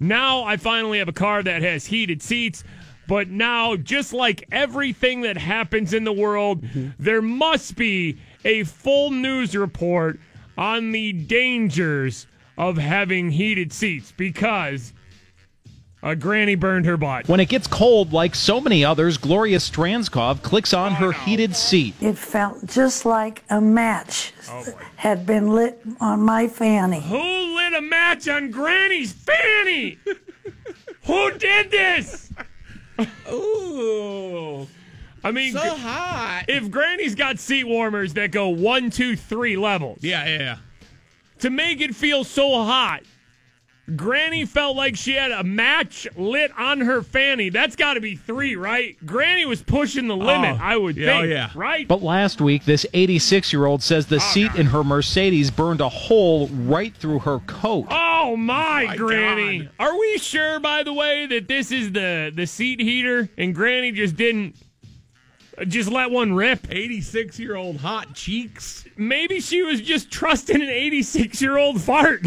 Now 0.01 0.43
I 0.43 0.57
finally 0.57 0.97
have 0.99 1.07
a 1.07 1.13
car 1.13 1.41
that 1.41 1.61
has 1.61 1.85
heated 1.85 2.21
seats. 2.21 2.65
But 3.07 3.29
now, 3.29 3.77
just 3.77 4.11
like 4.11 4.45
everything 4.51 5.21
that 5.21 5.37
happens 5.37 5.93
in 5.93 6.03
the 6.03 6.11
world, 6.11 6.65
there 6.99 7.21
must 7.21 7.77
be 7.77 8.19
a 8.43 8.65
full 8.65 9.11
news 9.11 9.55
report 9.55 10.19
on 10.57 10.91
the 10.91 11.13
dangers 11.13 12.27
of 12.59 12.77
having 12.77 13.31
heated 13.31 13.71
seats 13.71 14.13
because 14.15 14.91
a 16.03 16.15
granny 16.15 16.55
burned 16.55 16.85
her 16.85 16.97
butt. 16.97 17.27
When 17.27 17.39
it 17.39 17.47
gets 17.47 17.67
cold, 17.67 18.11
like 18.13 18.35
so 18.35 18.59
many 18.59 18.83
others, 18.83 19.17
Gloria 19.17 19.57
Stranskov 19.57 20.43
clicks 20.43 20.73
on 20.73 20.91
her 20.91 21.13
heated 21.13 21.55
seat. 21.55 21.95
It 22.01 22.17
felt 22.17 22.65
just 22.67 23.05
like 23.05 23.43
a 23.49 23.61
match 23.61 24.33
oh, 24.49 24.65
had 24.97 25.25
been 25.25 25.47
lit 25.47 25.81
on 26.01 26.21
my 26.21 26.49
fanny. 26.49 26.99
Who 26.99 27.55
lit 27.55 27.73
a 27.73 27.81
match 27.81 28.27
on 28.27 28.51
Granny's 28.51 29.13
fanny? 29.13 29.97
Who 31.05 31.31
did 31.37 31.71
this? 31.71 32.29
Ooh. 33.31 34.67
I 35.23 35.31
mean, 35.31 35.53
So 35.53 35.59
hot. 35.59 36.43
If 36.49 36.69
Granny's 36.69 37.15
got 37.15 37.39
seat 37.39 37.63
warmers 37.63 38.13
that 38.15 38.31
go 38.31 38.49
one, 38.49 38.89
two, 38.89 39.15
three 39.15 39.55
levels, 39.55 39.99
Yeah, 40.01 40.25
yeah, 40.27 40.39
yeah. 40.39 40.57
To 41.39 41.49
make 41.49 41.81
it 41.81 41.95
feel 41.95 42.23
so 42.23 42.63
hot, 42.63 43.03
Granny 43.95 44.45
felt 44.45 44.75
like 44.75 44.95
she 44.95 45.13
had 45.13 45.31
a 45.31 45.43
match 45.43 46.07
lit 46.15 46.51
on 46.57 46.79
her 46.81 47.01
fanny. 47.01 47.49
That's 47.49 47.75
got 47.75 47.95
to 47.95 48.01
be 48.01 48.15
three, 48.15 48.55
right? 48.55 48.95
Granny 49.05 49.45
was 49.47 49.63
pushing 49.63 50.07
the 50.07 50.15
limit, 50.15 50.57
Oh, 50.59 50.63
I 50.63 50.77
would 50.77 50.95
yeah, 50.95 51.17
oh, 51.17 51.21
think. 51.21 51.31
yeah. 51.31 51.49
Right? 51.55 51.87
But 51.87 52.03
last 52.03 52.39
week, 52.39 52.65
this 52.65 52.85
86 52.93 53.51
year 53.51 53.65
old 53.65 53.81
says 53.81 54.05
the 54.05 54.17
oh, 54.17 54.19
seat 54.19 54.53
in 54.55 54.67
her 54.67 54.83
Mercedes 54.83 55.49
burned 55.49 55.81
a 55.81 55.89
hole 55.89 56.47
right 56.49 56.93
through 56.95 57.19
her 57.19 57.39
coat. 57.47 57.87
Oh 57.89 58.35
my, 58.37 58.85
my 58.85 58.95
Granny! 58.95 59.67
Are 59.79 59.97
we 59.97 60.17
sure, 60.19 60.59
by 60.59 60.83
the 60.83 60.93
way, 60.93 61.25
that 61.25 61.47
this 61.47 61.71
is 61.71 61.91
the 61.91 62.31
the 62.35 62.45
seat 62.45 62.79
heater 62.79 63.27
and 63.37 63.55
Granny 63.55 63.91
just 63.91 64.15
didn't 64.15 64.55
just 65.67 65.89
let 65.89 66.11
one 66.11 66.33
rip? 66.33 66.67
Eighty-six 66.69 67.39
year 67.39 67.55
old 67.55 67.77
hot 67.77 68.13
cheeks. 68.13 68.85
Maybe 68.99 69.39
she 69.39 69.61
was 69.61 69.79
just 69.81 70.11
trusting 70.11 70.61
an 70.61 70.69
eighty-six 70.69 71.41
year 71.41 71.57
old 71.57 71.81
fart. 71.81 72.21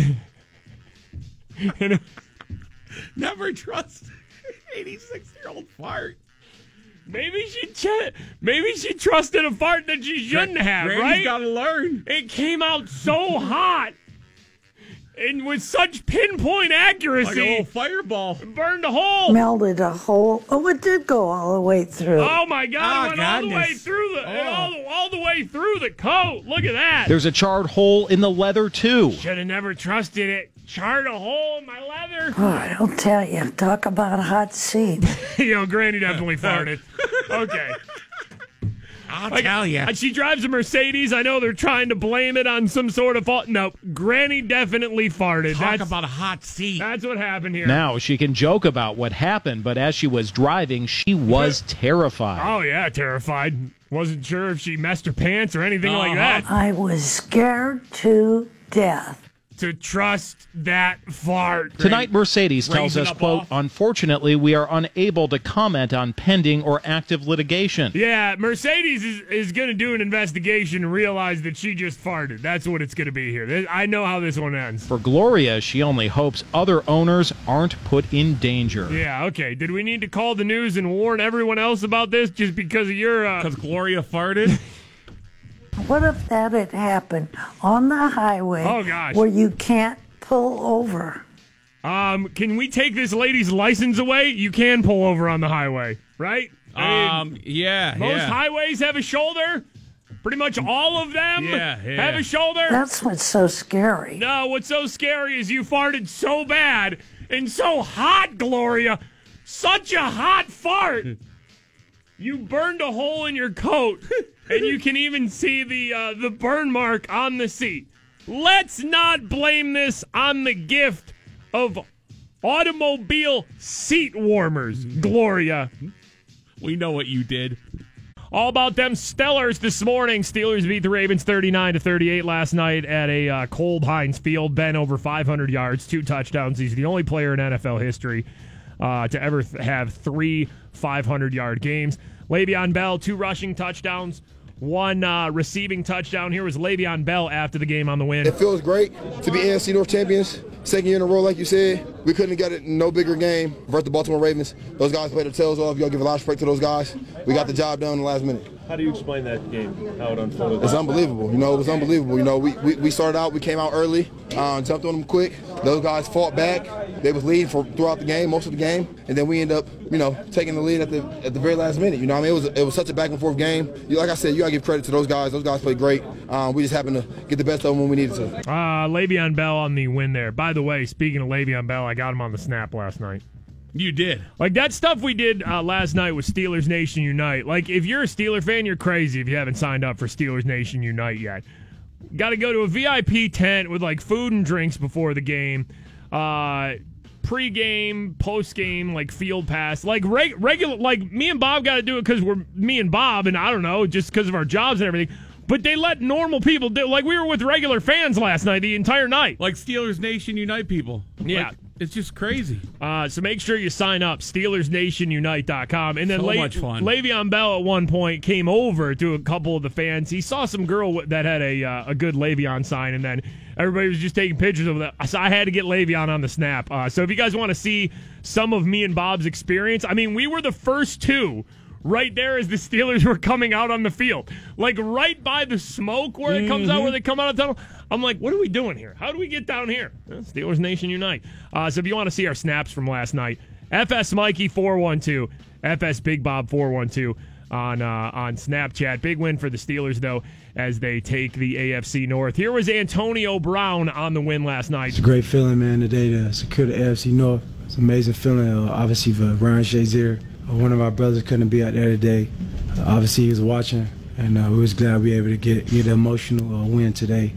Never 3.14 3.52
trust 3.52 4.06
eighty-six 4.74 5.32
year 5.34 5.48
old 5.54 5.68
fart. 5.68 6.16
Maybe 7.06 7.46
she 7.46 7.66
ch- 7.66 8.12
maybe 8.40 8.72
she 8.76 8.94
trusted 8.94 9.44
a 9.44 9.50
fart 9.50 9.86
that 9.88 10.02
she 10.02 10.26
shouldn't 10.26 10.58
have. 10.58 10.86
Granny's 10.86 11.02
right? 11.02 11.24
gotta 11.24 11.48
learn. 11.48 12.04
It 12.06 12.28
came 12.28 12.62
out 12.62 12.88
so 12.88 13.38
hot. 13.38 13.92
And 15.16 15.44
with 15.44 15.62
such 15.62 16.06
pinpoint 16.06 16.72
accuracy, 16.72 17.28
Like 17.28 17.36
a 17.36 17.50
little 17.50 17.64
fireball. 17.66 18.38
burned 18.54 18.84
a 18.84 18.90
hole. 18.90 19.32
Melted 19.32 19.78
a 19.78 19.90
hole. 19.90 20.42
Oh, 20.48 20.66
it 20.68 20.80
did 20.80 21.06
go 21.06 21.28
all 21.28 21.54
the 21.54 21.60
way 21.60 21.84
through. 21.84 22.20
Oh 22.20 22.46
my 22.46 22.66
God! 22.66 22.82
Oh, 22.82 23.12
it 23.12 23.18
went 23.18 23.20
all 23.20 23.42
the 23.42 23.54
way 23.54 23.74
through 23.74 24.14
the 24.14 24.22
Oh. 24.26 24.48
all, 24.50 24.70
the- 24.70 24.86
all 24.88 25.10
the 25.10 25.20
way 25.20 25.44
through 25.44 25.78
the 25.80 25.90
coat. 25.90 26.44
Look 26.46 26.64
at 26.64 26.72
that. 26.72 27.08
There's 27.08 27.26
a 27.26 27.30
charred 27.32 27.66
hole 27.66 28.06
in 28.06 28.20
the 28.20 28.30
leather, 28.30 28.70
too. 28.70 29.12
Should 29.12 29.36
have 29.38 29.46
never 29.46 29.74
trusted 29.74 30.28
it. 30.30 30.50
Charred 30.66 31.06
a 31.06 31.18
hole 31.18 31.58
in 31.58 31.66
my 31.66 31.80
leather. 31.80 32.32
Oh, 32.38 32.46
I 32.48 32.74
don't 32.78 32.98
tell 32.98 33.22
you. 33.28 33.50
Talk 33.50 33.84
about 33.84 34.18
a 34.18 34.22
hot 34.22 34.54
seat. 34.54 35.04
you 35.38 35.54
know, 35.54 35.66
Granny 35.66 35.98
definitely 35.98 36.36
farted. 36.36 36.80
Okay. 37.30 37.70
I'll 39.12 39.30
Like, 39.30 39.44
tell 39.44 39.66
you. 39.66 39.94
She 39.94 40.12
drives 40.12 40.44
a 40.44 40.48
Mercedes. 40.48 41.12
I 41.12 41.22
know 41.22 41.38
they're 41.38 41.52
trying 41.52 41.90
to 41.90 41.94
blame 41.94 42.36
it 42.36 42.46
on 42.46 42.66
some 42.66 42.88
sort 42.88 43.16
of 43.16 43.26
fault. 43.26 43.46
No, 43.46 43.72
Granny 43.92 44.40
definitely 44.40 45.10
farted. 45.10 45.52
Talk 45.54 45.78
that's, 45.78 45.82
about 45.82 46.04
a 46.04 46.08
hot 46.08 46.42
seat. 46.44 46.78
that's 46.78 47.04
what 47.04 47.18
happened 47.18 47.54
here. 47.54 47.66
Now 47.66 47.98
she 47.98 48.16
can 48.16 48.32
joke 48.32 48.64
about 48.64 48.96
what 48.96 49.12
happened, 49.12 49.64
but 49.64 49.76
as 49.76 49.94
she 49.94 50.06
was 50.06 50.30
driving, 50.30 50.86
she 50.86 51.14
was 51.14 51.62
terrified. 51.66 52.40
Oh 52.42 52.60
yeah, 52.62 52.88
terrified. 52.88 53.70
Wasn't 53.90 54.24
sure 54.24 54.48
if 54.48 54.60
she 54.60 54.78
messed 54.78 55.04
her 55.04 55.12
pants 55.12 55.54
or 55.54 55.62
anything 55.62 55.92
like 55.92 56.12
uh-huh. 56.12 56.40
that. 56.40 56.50
I 56.50 56.72
was 56.72 57.04
scared 57.04 57.90
to 57.92 58.48
death. 58.70 59.28
To 59.62 59.72
trust 59.72 60.48
that 60.54 60.98
fart. 61.12 61.78
Tonight, 61.78 62.10
Mercedes 62.10 62.66
tells 62.66 62.96
us, 62.96 63.12
quote, 63.12 63.42
off. 63.42 63.48
unfortunately, 63.52 64.34
we 64.34 64.56
are 64.56 64.66
unable 64.68 65.28
to 65.28 65.38
comment 65.38 65.94
on 65.94 66.14
pending 66.14 66.64
or 66.64 66.80
active 66.84 67.28
litigation. 67.28 67.92
Yeah, 67.94 68.34
Mercedes 68.36 69.04
is, 69.04 69.20
is 69.20 69.52
going 69.52 69.68
to 69.68 69.74
do 69.74 69.94
an 69.94 70.00
investigation 70.00 70.82
and 70.82 70.92
realize 70.92 71.42
that 71.42 71.56
she 71.56 71.76
just 71.76 72.02
farted. 72.02 72.42
That's 72.42 72.66
what 72.66 72.82
it's 72.82 72.92
going 72.92 73.06
to 73.06 73.12
be 73.12 73.30
here. 73.30 73.64
I 73.70 73.86
know 73.86 74.04
how 74.04 74.18
this 74.18 74.36
one 74.36 74.56
ends. 74.56 74.84
For 74.84 74.98
Gloria, 74.98 75.60
she 75.60 75.80
only 75.80 76.08
hopes 76.08 76.42
other 76.52 76.82
owners 76.90 77.32
aren't 77.46 77.80
put 77.84 78.12
in 78.12 78.34
danger. 78.38 78.92
Yeah, 78.92 79.26
okay. 79.26 79.54
Did 79.54 79.70
we 79.70 79.84
need 79.84 80.00
to 80.00 80.08
call 80.08 80.34
the 80.34 80.42
news 80.42 80.76
and 80.76 80.90
warn 80.90 81.20
everyone 81.20 81.60
else 81.60 81.84
about 81.84 82.10
this 82.10 82.30
just 82.30 82.56
because 82.56 82.88
of 82.88 82.96
your. 82.96 83.24
Uh... 83.24 83.44
Because 83.44 83.60
Gloria 83.60 84.02
farted. 84.02 84.60
What 85.86 86.02
if 86.04 86.28
that 86.28 86.52
had 86.52 86.72
happened 86.72 87.28
on 87.62 87.88
the 87.88 88.08
highway 88.08 88.64
Oh, 88.64 88.82
gosh. 88.84 89.14
where 89.14 89.26
you 89.26 89.50
can't 89.50 89.98
pull 90.20 90.60
over? 90.64 91.24
Um, 91.82 92.28
can 92.28 92.56
we 92.56 92.68
take 92.68 92.94
this 92.94 93.12
lady's 93.12 93.50
license 93.50 93.98
away? 93.98 94.28
You 94.28 94.52
can 94.52 94.82
pull 94.82 95.04
over 95.04 95.28
on 95.28 95.40
the 95.40 95.48
highway, 95.48 95.98
right? 96.18 96.50
I 96.74 96.88
mean, 96.88 97.10
um, 97.34 97.38
yeah, 97.44 97.94
most 97.98 98.16
yeah. 98.18 98.26
highways 98.28 98.80
have 98.80 98.96
a 98.96 99.02
shoulder. 99.02 99.64
Pretty 100.22 100.36
much 100.36 100.56
all 100.56 101.02
of 101.02 101.12
them 101.12 101.44
Yeah, 101.46 101.80
yeah. 101.84 102.04
have 102.04 102.14
a 102.14 102.22
shoulder. 102.22 102.68
That's 102.70 103.02
what's 103.02 103.24
so 103.24 103.48
scary. 103.48 104.18
No, 104.18 104.46
what's 104.46 104.68
so 104.68 104.86
scary 104.86 105.40
is 105.40 105.50
you 105.50 105.64
farted 105.64 106.06
so 106.06 106.44
bad 106.44 106.98
and 107.28 107.50
so 107.50 107.82
hot, 107.82 108.38
Gloria. 108.38 109.00
Such 109.44 109.92
a 109.92 110.02
hot 110.02 110.46
fart. 110.46 111.06
You 112.22 112.38
burned 112.38 112.80
a 112.80 112.92
hole 112.92 113.26
in 113.26 113.34
your 113.34 113.50
coat, 113.50 114.00
and 114.48 114.64
you 114.64 114.78
can 114.78 114.96
even 114.96 115.28
see 115.28 115.64
the 115.64 115.92
uh, 115.92 116.14
the 116.14 116.30
burn 116.30 116.70
mark 116.70 117.12
on 117.12 117.36
the 117.36 117.48
seat. 117.48 117.88
Let's 118.28 118.80
not 118.80 119.28
blame 119.28 119.72
this 119.72 120.04
on 120.14 120.44
the 120.44 120.54
gift 120.54 121.12
of 121.52 121.80
automobile 122.44 123.44
seat 123.58 124.14
warmers. 124.14 124.84
Gloria. 124.84 125.68
We 126.60 126.76
know 126.76 126.92
what 126.92 127.06
you 127.06 127.24
did. 127.24 127.58
All 128.30 128.48
about 128.48 128.76
them 128.76 128.92
Steelers 128.92 129.58
this 129.58 129.82
morning. 129.82 130.22
Steelers 130.22 130.66
beat 130.66 130.84
the 130.84 130.90
Ravens 130.90 131.24
39 131.24 131.74
to 131.74 131.80
38 131.80 132.24
last 132.24 132.52
night 132.52 132.84
at 132.84 133.10
a 133.10 133.28
uh, 133.28 133.46
cold 133.46 133.84
Heinz 133.84 134.18
Field. 134.18 134.54
Ben 134.54 134.76
over 134.76 134.96
500 134.96 135.50
yards, 135.50 135.88
two 135.88 136.02
touchdowns. 136.02 136.56
He's 136.56 136.76
the 136.76 136.84
only 136.84 137.02
player 137.02 137.34
in 137.34 137.40
NFL 137.40 137.82
history 137.82 138.24
uh, 138.78 139.08
to 139.08 139.20
ever 139.20 139.42
th- 139.42 139.62
have 139.62 139.92
three 139.92 140.48
500 140.72 141.34
yard 141.34 141.60
games. 141.60 141.98
Le'Veon 142.30 142.72
Bell, 142.72 142.98
two 142.98 143.16
rushing 143.16 143.54
touchdowns, 143.54 144.22
one 144.58 145.02
uh, 145.02 145.30
receiving 145.30 145.82
touchdown. 145.82 146.32
Here 146.32 146.44
was 146.44 146.56
Le'Veon 146.56 147.04
Bell 147.04 147.28
after 147.28 147.58
the 147.58 147.66
game 147.66 147.88
on 147.88 147.98
the 147.98 148.04
win. 148.04 148.26
It 148.26 148.34
feels 148.34 148.60
great 148.60 148.92
to 149.22 149.30
be 149.30 149.40
NFC 149.40 149.74
North 149.74 149.88
champions. 149.88 150.40
Second 150.64 150.86
year 150.86 150.96
in 150.96 151.02
a 151.02 151.06
row, 151.06 151.20
like 151.20 151.36
you 151.36 151.44
said. 151.44 151.84
We 152.04 152.14
couldn't 152.14 152.30
have 152.30 152.38
got 152.38 152.52
it 152.52 152.62
no 152.62 152.92
bigger 152.92 153.16
game 153.16 153.56
versus 153.66 153.84
the 153.84 153.90
Baltimore 153.90 154.20
Ravens. 154.20 154.54
Those 154.74 154.92
guys 154.92 155.10
played 155.10 155.26
their 155.26 155.32
tails 155.32 155.58
off. 155.58 155.76
To 155.76 155.90
give 155.90 156.00
a 156.00 156.04
lot 156.04 156.14
of 156.14 156.20
respect 156.20 156.38
to 156.40 156.44
those 156.44 156.60
guys. 156.60 156.94
We 157.26 157.34
got 157.34 157.48
the 157.48 157.52
job 157.52 157.80
done 157.80 157.94
in 157.94 157.98
the 157.98 158.04
last 158.04 158.22
minute. 158.22 158.46
How 158.72 158.76
do 158.76 158.84
you 158.84 158.88
explain 158.90 159.24
that 159.24 159.50
game? 159.50 159.74
How 159.98 160.14
it 160.14 160.18
unfolded? 160.18 160.64
It's 160.64 160.72
unbelievable. 160.72 161.30
You 161.30 161.36
know, 161.36 161.52
it 161.52 161.58
was 161.58 161.68
unbelievable. 161.68 162.16
You 162.16 162.24
know, 162.24 162.38
we, 162.38 162.52
we, 162.64 162.74
we 162.76 162.90
started 162.90 163.18
out, 163.18 163.34
we 163.34 163.38
came 163.38 163.58
out 163.58 163.74
early, 163.74 164.10
uh, 164.34 164.62
jumped 164.62 164.86
on 164.86 164.94
them 164.94 165.04
quick. 165.04 165.34
Those 165.62 165.82
guys 165.82 166.08
fought 166.08 166.34
back. 166.34 166.64
They 167.02 167.12
was 167.12 167.22
leading 167.22 167.48
for 167.48 167.66
throughout 167.66 167.98
the 167.98 168.06
game, 168.06 168.30
most 168.30 168.46
of 168.46 168.52
the 168.52 168.56
game, 168.56 168.88
and 169.08 169.18
then 169.18 169.26
we 169.26 169.42
end 169.42 169.52
up, 169.52 169.66
you 169.90 169.98
know, 169.98 170.16
taking 170.30 170.54
the 170.54 170.62
lead 170.62 170.80
at 170.80 170.88
the 170.88 171.02
at 171.22 171.34
the 171.34 171.38
very 171.40 171.54
last 171.54 171.78
minute. 171.80 172.00
You 172.00 172.06
know, 172.06 172.14
what 172.14 172.20
I 172.20 172.22
mean, 172.22 172.30
it 172.30 172.34
was 172.34 172.44
it 172.46 172.64
was 172.64 172.74
such 172.74 172.88
a 172.88 172.94
back 172.94 173.10
and 173.10 173.20
forth 173.20 173.36
game. 173.36 173.70
You- 173.90 173.98
Like 173.98 174.08
I 174.08 174.14
said, 174.14 174.32
you 174.32 174.38
gotta 174.38 174.52
give 174.52 174.64
credit 174.64 174.86
to 174.86 174.90
those 174.90 175.06
guys. 175.06 175.32
Those 175.32 175.42
guys 175.42 175.60
played 175.60 175.76
great. 175.76 176.02
Um, 176.30 176.54
we 176.54 176.62
just 176.62 176.72
happened 176.72 176.96
to 177.02 177.06
get 177.28 177.36
the 177.36 177.44
best 177.44 177.66
of 177.66 177.72
them 177.76 177.80
when 177.80 177.90
we 177.90 177.96
needed 177.96 178.14
to. 178.16 178.38
Uh, 178.50 178.88
Le'Veon 178.88 179.36
Bell 179.36 179.54
on 179.58 179.74
the 179.74 179.88
win 179.88 180.14
there. 180.14 180.32
By 180.32 180.54
the 180.54 180.62
way, 180.62 180.86
speaking 180.86 181.20
of 181.20 181.28
Le'Veon 181.28 181.66
Bell, 181.66 181.84
I 181.84 181.92
got 181.92 182.12
him 182.12 182.22
on 182.22 182.32
the 182.32 182.38
snap 182.38 182.72
last 182.72 183.00
night. 183.00 183.20
You 183.74 183.92
did. 183.92 184.22
Like 184.38 184.54
that 184.54 184.72
stuff 184.72 185.00
we 185.00 185.14
did 185.14 185.42
uh, 185.42 185.62
last 185.62 185.94
night 185.94 186.12
with 186.12 186.26
Steelers 186.26 186.68
Nation 186.68 187.02
Unite. 187.02 187.46
Like 187.46 187.70
if 187.70 187.86
you're 187.86 188.02
a 188.02 188.06
Steeler 188.06 188.42
fan, 188.44 188.66
you're 188.66 188.76
crazy 188.76 189.20
if 189.20 189.28
you 189.28 189.36
haven't 189.36 189.54
signed 189.54 189.84
up 189.84 189.98
for 189.98 190.06
Steelers 190.06 190.44
Nation 190.44 190.82
Unite 190.82 191.18
yet. 191.18 191.44
Got 192.14 192.30
to 192.30 192.36
go 192.36 192.52
to 192.52 192.60
a 192.60 192.68
VIP 192.68 193.32
tent 193.32 193.70
with 193.70 193.82
like 193.82 194.00
food 194.00 194.32
and 194.32 194.44
drinks 194.44 194.76
before 194.76 195.14
the 195.14 195.22
game. 195.22 195.66
Uh, 196.10 196.74
pre-game, 197.22 198.14
post-game, 198.18 198.92
like 198.92 199.10
field 199.10 199.46
pass, 199.48 199.84
like 199.84 200.02
reg- 200.04 200.34
regular. 200.42 200.76
Like 200.76 201.10
me 201.10 201.30
and 201.30 201.40
Bob 201.40 201.64
got 201.64 201.76
to 201.76 201.82
do 201.82 201.96
it 201.96 202.04
because 202.04 202.20
we're 202.20 202.44
me 202.54 202.78
and 202.78 202.90
Bob, 202.90 203.26
and 203.26 203.38
I 203.38 203.50
don't 203.50 203.62
know, 203.62 203.86
just 203.86 204.12
because 204.12 204.28
of 204.28 204.34
our 204.34 204.44
jobs 204.44 204.82
and 204.82 204.88
everything. 204.88 205.16
But 205.46 205.62
they 205.62 205.76
let 205.76 206.00
normal 206.00 206.40
people 206.40 206.68
do. 206.68 206.86
Like 206.86 207.04
we 207.04 207.18
were 207.18 207.26
with 207.26 207.40
regular 207.40 207.80
fans 207.80 208.18
last 208.18 208.44
night, 208.44 208.60
the 208.60 208.74
entire 208.74 209.08
night. 209.08 209.40
Like 209.40 209.54
Steelers 209.54 209.98
Nation 209.98 210.36
Unite 210.36 210.68
people. 210.68 211.04
Yeah. 211.18 211.48
Like, 211.48 211.56
it's 211.80 211.92
just 211.92 212.14
crazy. 212.14 212.60
Uh, 212.80 213.08
so 213.08 213.20
make 213.20 213.40
sure 213.40 213.56
you 213.56 213.70
sign 213.70 214.02
up, 214.02 214.20
SteelersNationUnite.com. 214.20 215.98
And 215.98 216.10
then 216.10 216.20
So 216.20 216.26
Le- 216.26 216.34
much 216.36 216.56
fun. 216.56 216.82
Le'Veon 216.84 217.30
Bell 217.30 217.56
at 217.58 217.64
one 217.64 217.86
point 217.86 218.22
came 218.22 218.48
over 218.48 218.94
to 218.94 219.14
a 219.14 219.18
couple 219.18 219.56
of 219.56 219.62
the 219.62 219.70
fans. 219.70 220.10
He 220.10 220.20
saw 220.20 220.44
some 220.44 220.66
girl 220.66 221.04
that 221.06 221.24
had 221.24 221.42
a 221.42 221.64
uh, 221.64 221.84
a 221.88 221.94
good 221.94 222.14
Le'Veon 222.14 222.64
sign, 222.64 222.94
and 222.94 223.04
then 223.04 223.22
everybody 223.56 223.88
was 223.88 223.98
just 223.98 224.14
taking 224.14 224.36
pictures 224.36 224.66
of 224.66 224.78
that. 224.78 224.94
So 225.08 225.18
I 225.18 225.28
had 225.28 225.44
to 225.44 225.50
get 225.50 225.64
Le'Veon 225.64 226.08
on 226.08 226.20
the 226.20 226.28
snap. 226.28 226.70
Uh, 226.70 226.88
so 226.88 227.02
if 227.02 227.10
you 227.10 227.16
guys 227.16 227.34
want 227.34 227.50
to 227.50 227.54
see 227.54 227.90
some 228.22 228.52
of 228.52 228.66
me 228.66 228.84
and 228.84 228.94
Bob's 228.94 229.26
experience, 229.26 229.84
I 229.88 229.94
mean, 229.94 230.14
we 230.14 230.26
were 230.26 230.42
the 230.42 230.52
first 230.52 231.02
two. 231.02 231.44
Right 231.84 232.14
there 232.14 232.38
as 232.38 232.48
the 232.48 232.56
Steelers 232.56 233.04
were 233.04 233.18
coming 233.18 233.52
out 233.52 233.70
on 233.70 233.82
the 233.82 233.90
field. 233.90 234.30
Like 234.56 234.78
right 234.78 235.22
by 235.22 235.44
the 235.44 235.58
smoke 235.58 236.16
where 236.18 236.34
it 236.34 236.46
comes 236.48 236.68
out, 236.68 236.74
Mm-hmm. 236.74 236.82
where 236.82 236.92
they 236.92 237.00
come 237.00 237.18
out 237.20 237.30
of 237.30 237.36
the 237.36 237.42
tunnel. 237.42 237.58
I'm 237.90 238.02
like, 238.02 238.18
what 238.18 238.32
are 238.32 238.38
we 238.38 238.48
doing 238.48 238.76
here? 238.76 238.94
How 238.98 239.10
do 239.12 239.18
we 239.18 239.26
get 239.28 239.46
down 239.46 239.68
here? 239.68 239.92
Steelers 240.08 240.58
Nation 240.58 240.90
Unite. 240.90 241.22
Uh, 241.52 241.68
so 241.70 241.80
if 241.80 241.86
you 241.86 241.94
want 241.96 242.06
to 242.06 242.10
see 242.12 242.26
our 242.26 242.34
snaps 242.34 242.70
from 242.72 242.86
last 242.86 243.14
night, 243.14 243.38
FS 243.70 244.12
Mikey 244.12 244.48
412, 244.48 245.28
FS 245.64 246.00
Big 246.00 246.22
Bob 246.22 246.48
412 246.50 247.16
on 247.50 247.82
uh, 247.82 248.10
on 248.14 248.36
Snapchat. 248.36 249.02
Big 249.02 249.18
win 249.18 249.36
for 249.36 249.50
the 249.50 249.58
Steelers 249.58 249.96
though 249.96 250.22
as 250.56 250.78
they 250.80 251.00
take 251.00 251.32
the 251.34 251.54
AFC 251.56 252.08
North. 252.08 252.36
Here 252.36 252.52
was 252.52 252.68
Antonio 252.68 253.38
Brown 253.38 253.88
on 253.90 254.14
the 254.14 254.20
win 254.22 254.44
last 254.44 254.70
night. 254.70 254.90
It's 254.90 254.98
a 254.98 255.02
great 255.02 255.24
feeling, 255.24 255.58
man, 255.58 255.80
today 255.80 256.10
to 256.10 256.32
secure 256.32 256.66
the 256.66 256.74
AFC 256.74 257.12
North. 257.12 257.42
It's 257.66 257.76
an 257.76 257.84
amazing 257.84 258.14
feeling. 258.14 258.68
Uh, 258.68 258.72
obviously, 258.72 259.12
for 259.12 259.34
Ryan 259.34 259.62
Shazier, 259.64 260.22
one 260.46 260.72
of 260.72 260.80
our 260.80 260.90
brothers 260.90 261.22
couldn't 261.22 261.48
be 261.48 261.62
out 261.64 261.74
there 261.74 261.90
today. 261.90 262.28
Uh, 262.78 262.84
obviously, 262.86 263.24
he 263.24 263.30
was 263.30 263.40
watching, 263.40 263.86
and 264.16 264.38
uh, 264.38 264.48
we 264.50 264.58
was 264.58 264.74
glad 264.74 265.02
we 265.02 265.10
were 265.10 265.16
able 265.18 265.28
to 265.28 265.36
get 265.36 265.66
get 265.66 265.86
an 265.86 265.92
emotional 265.92 266.54
uh, 266.54 266.66
win 266.66 266.92
today 266.92 267.32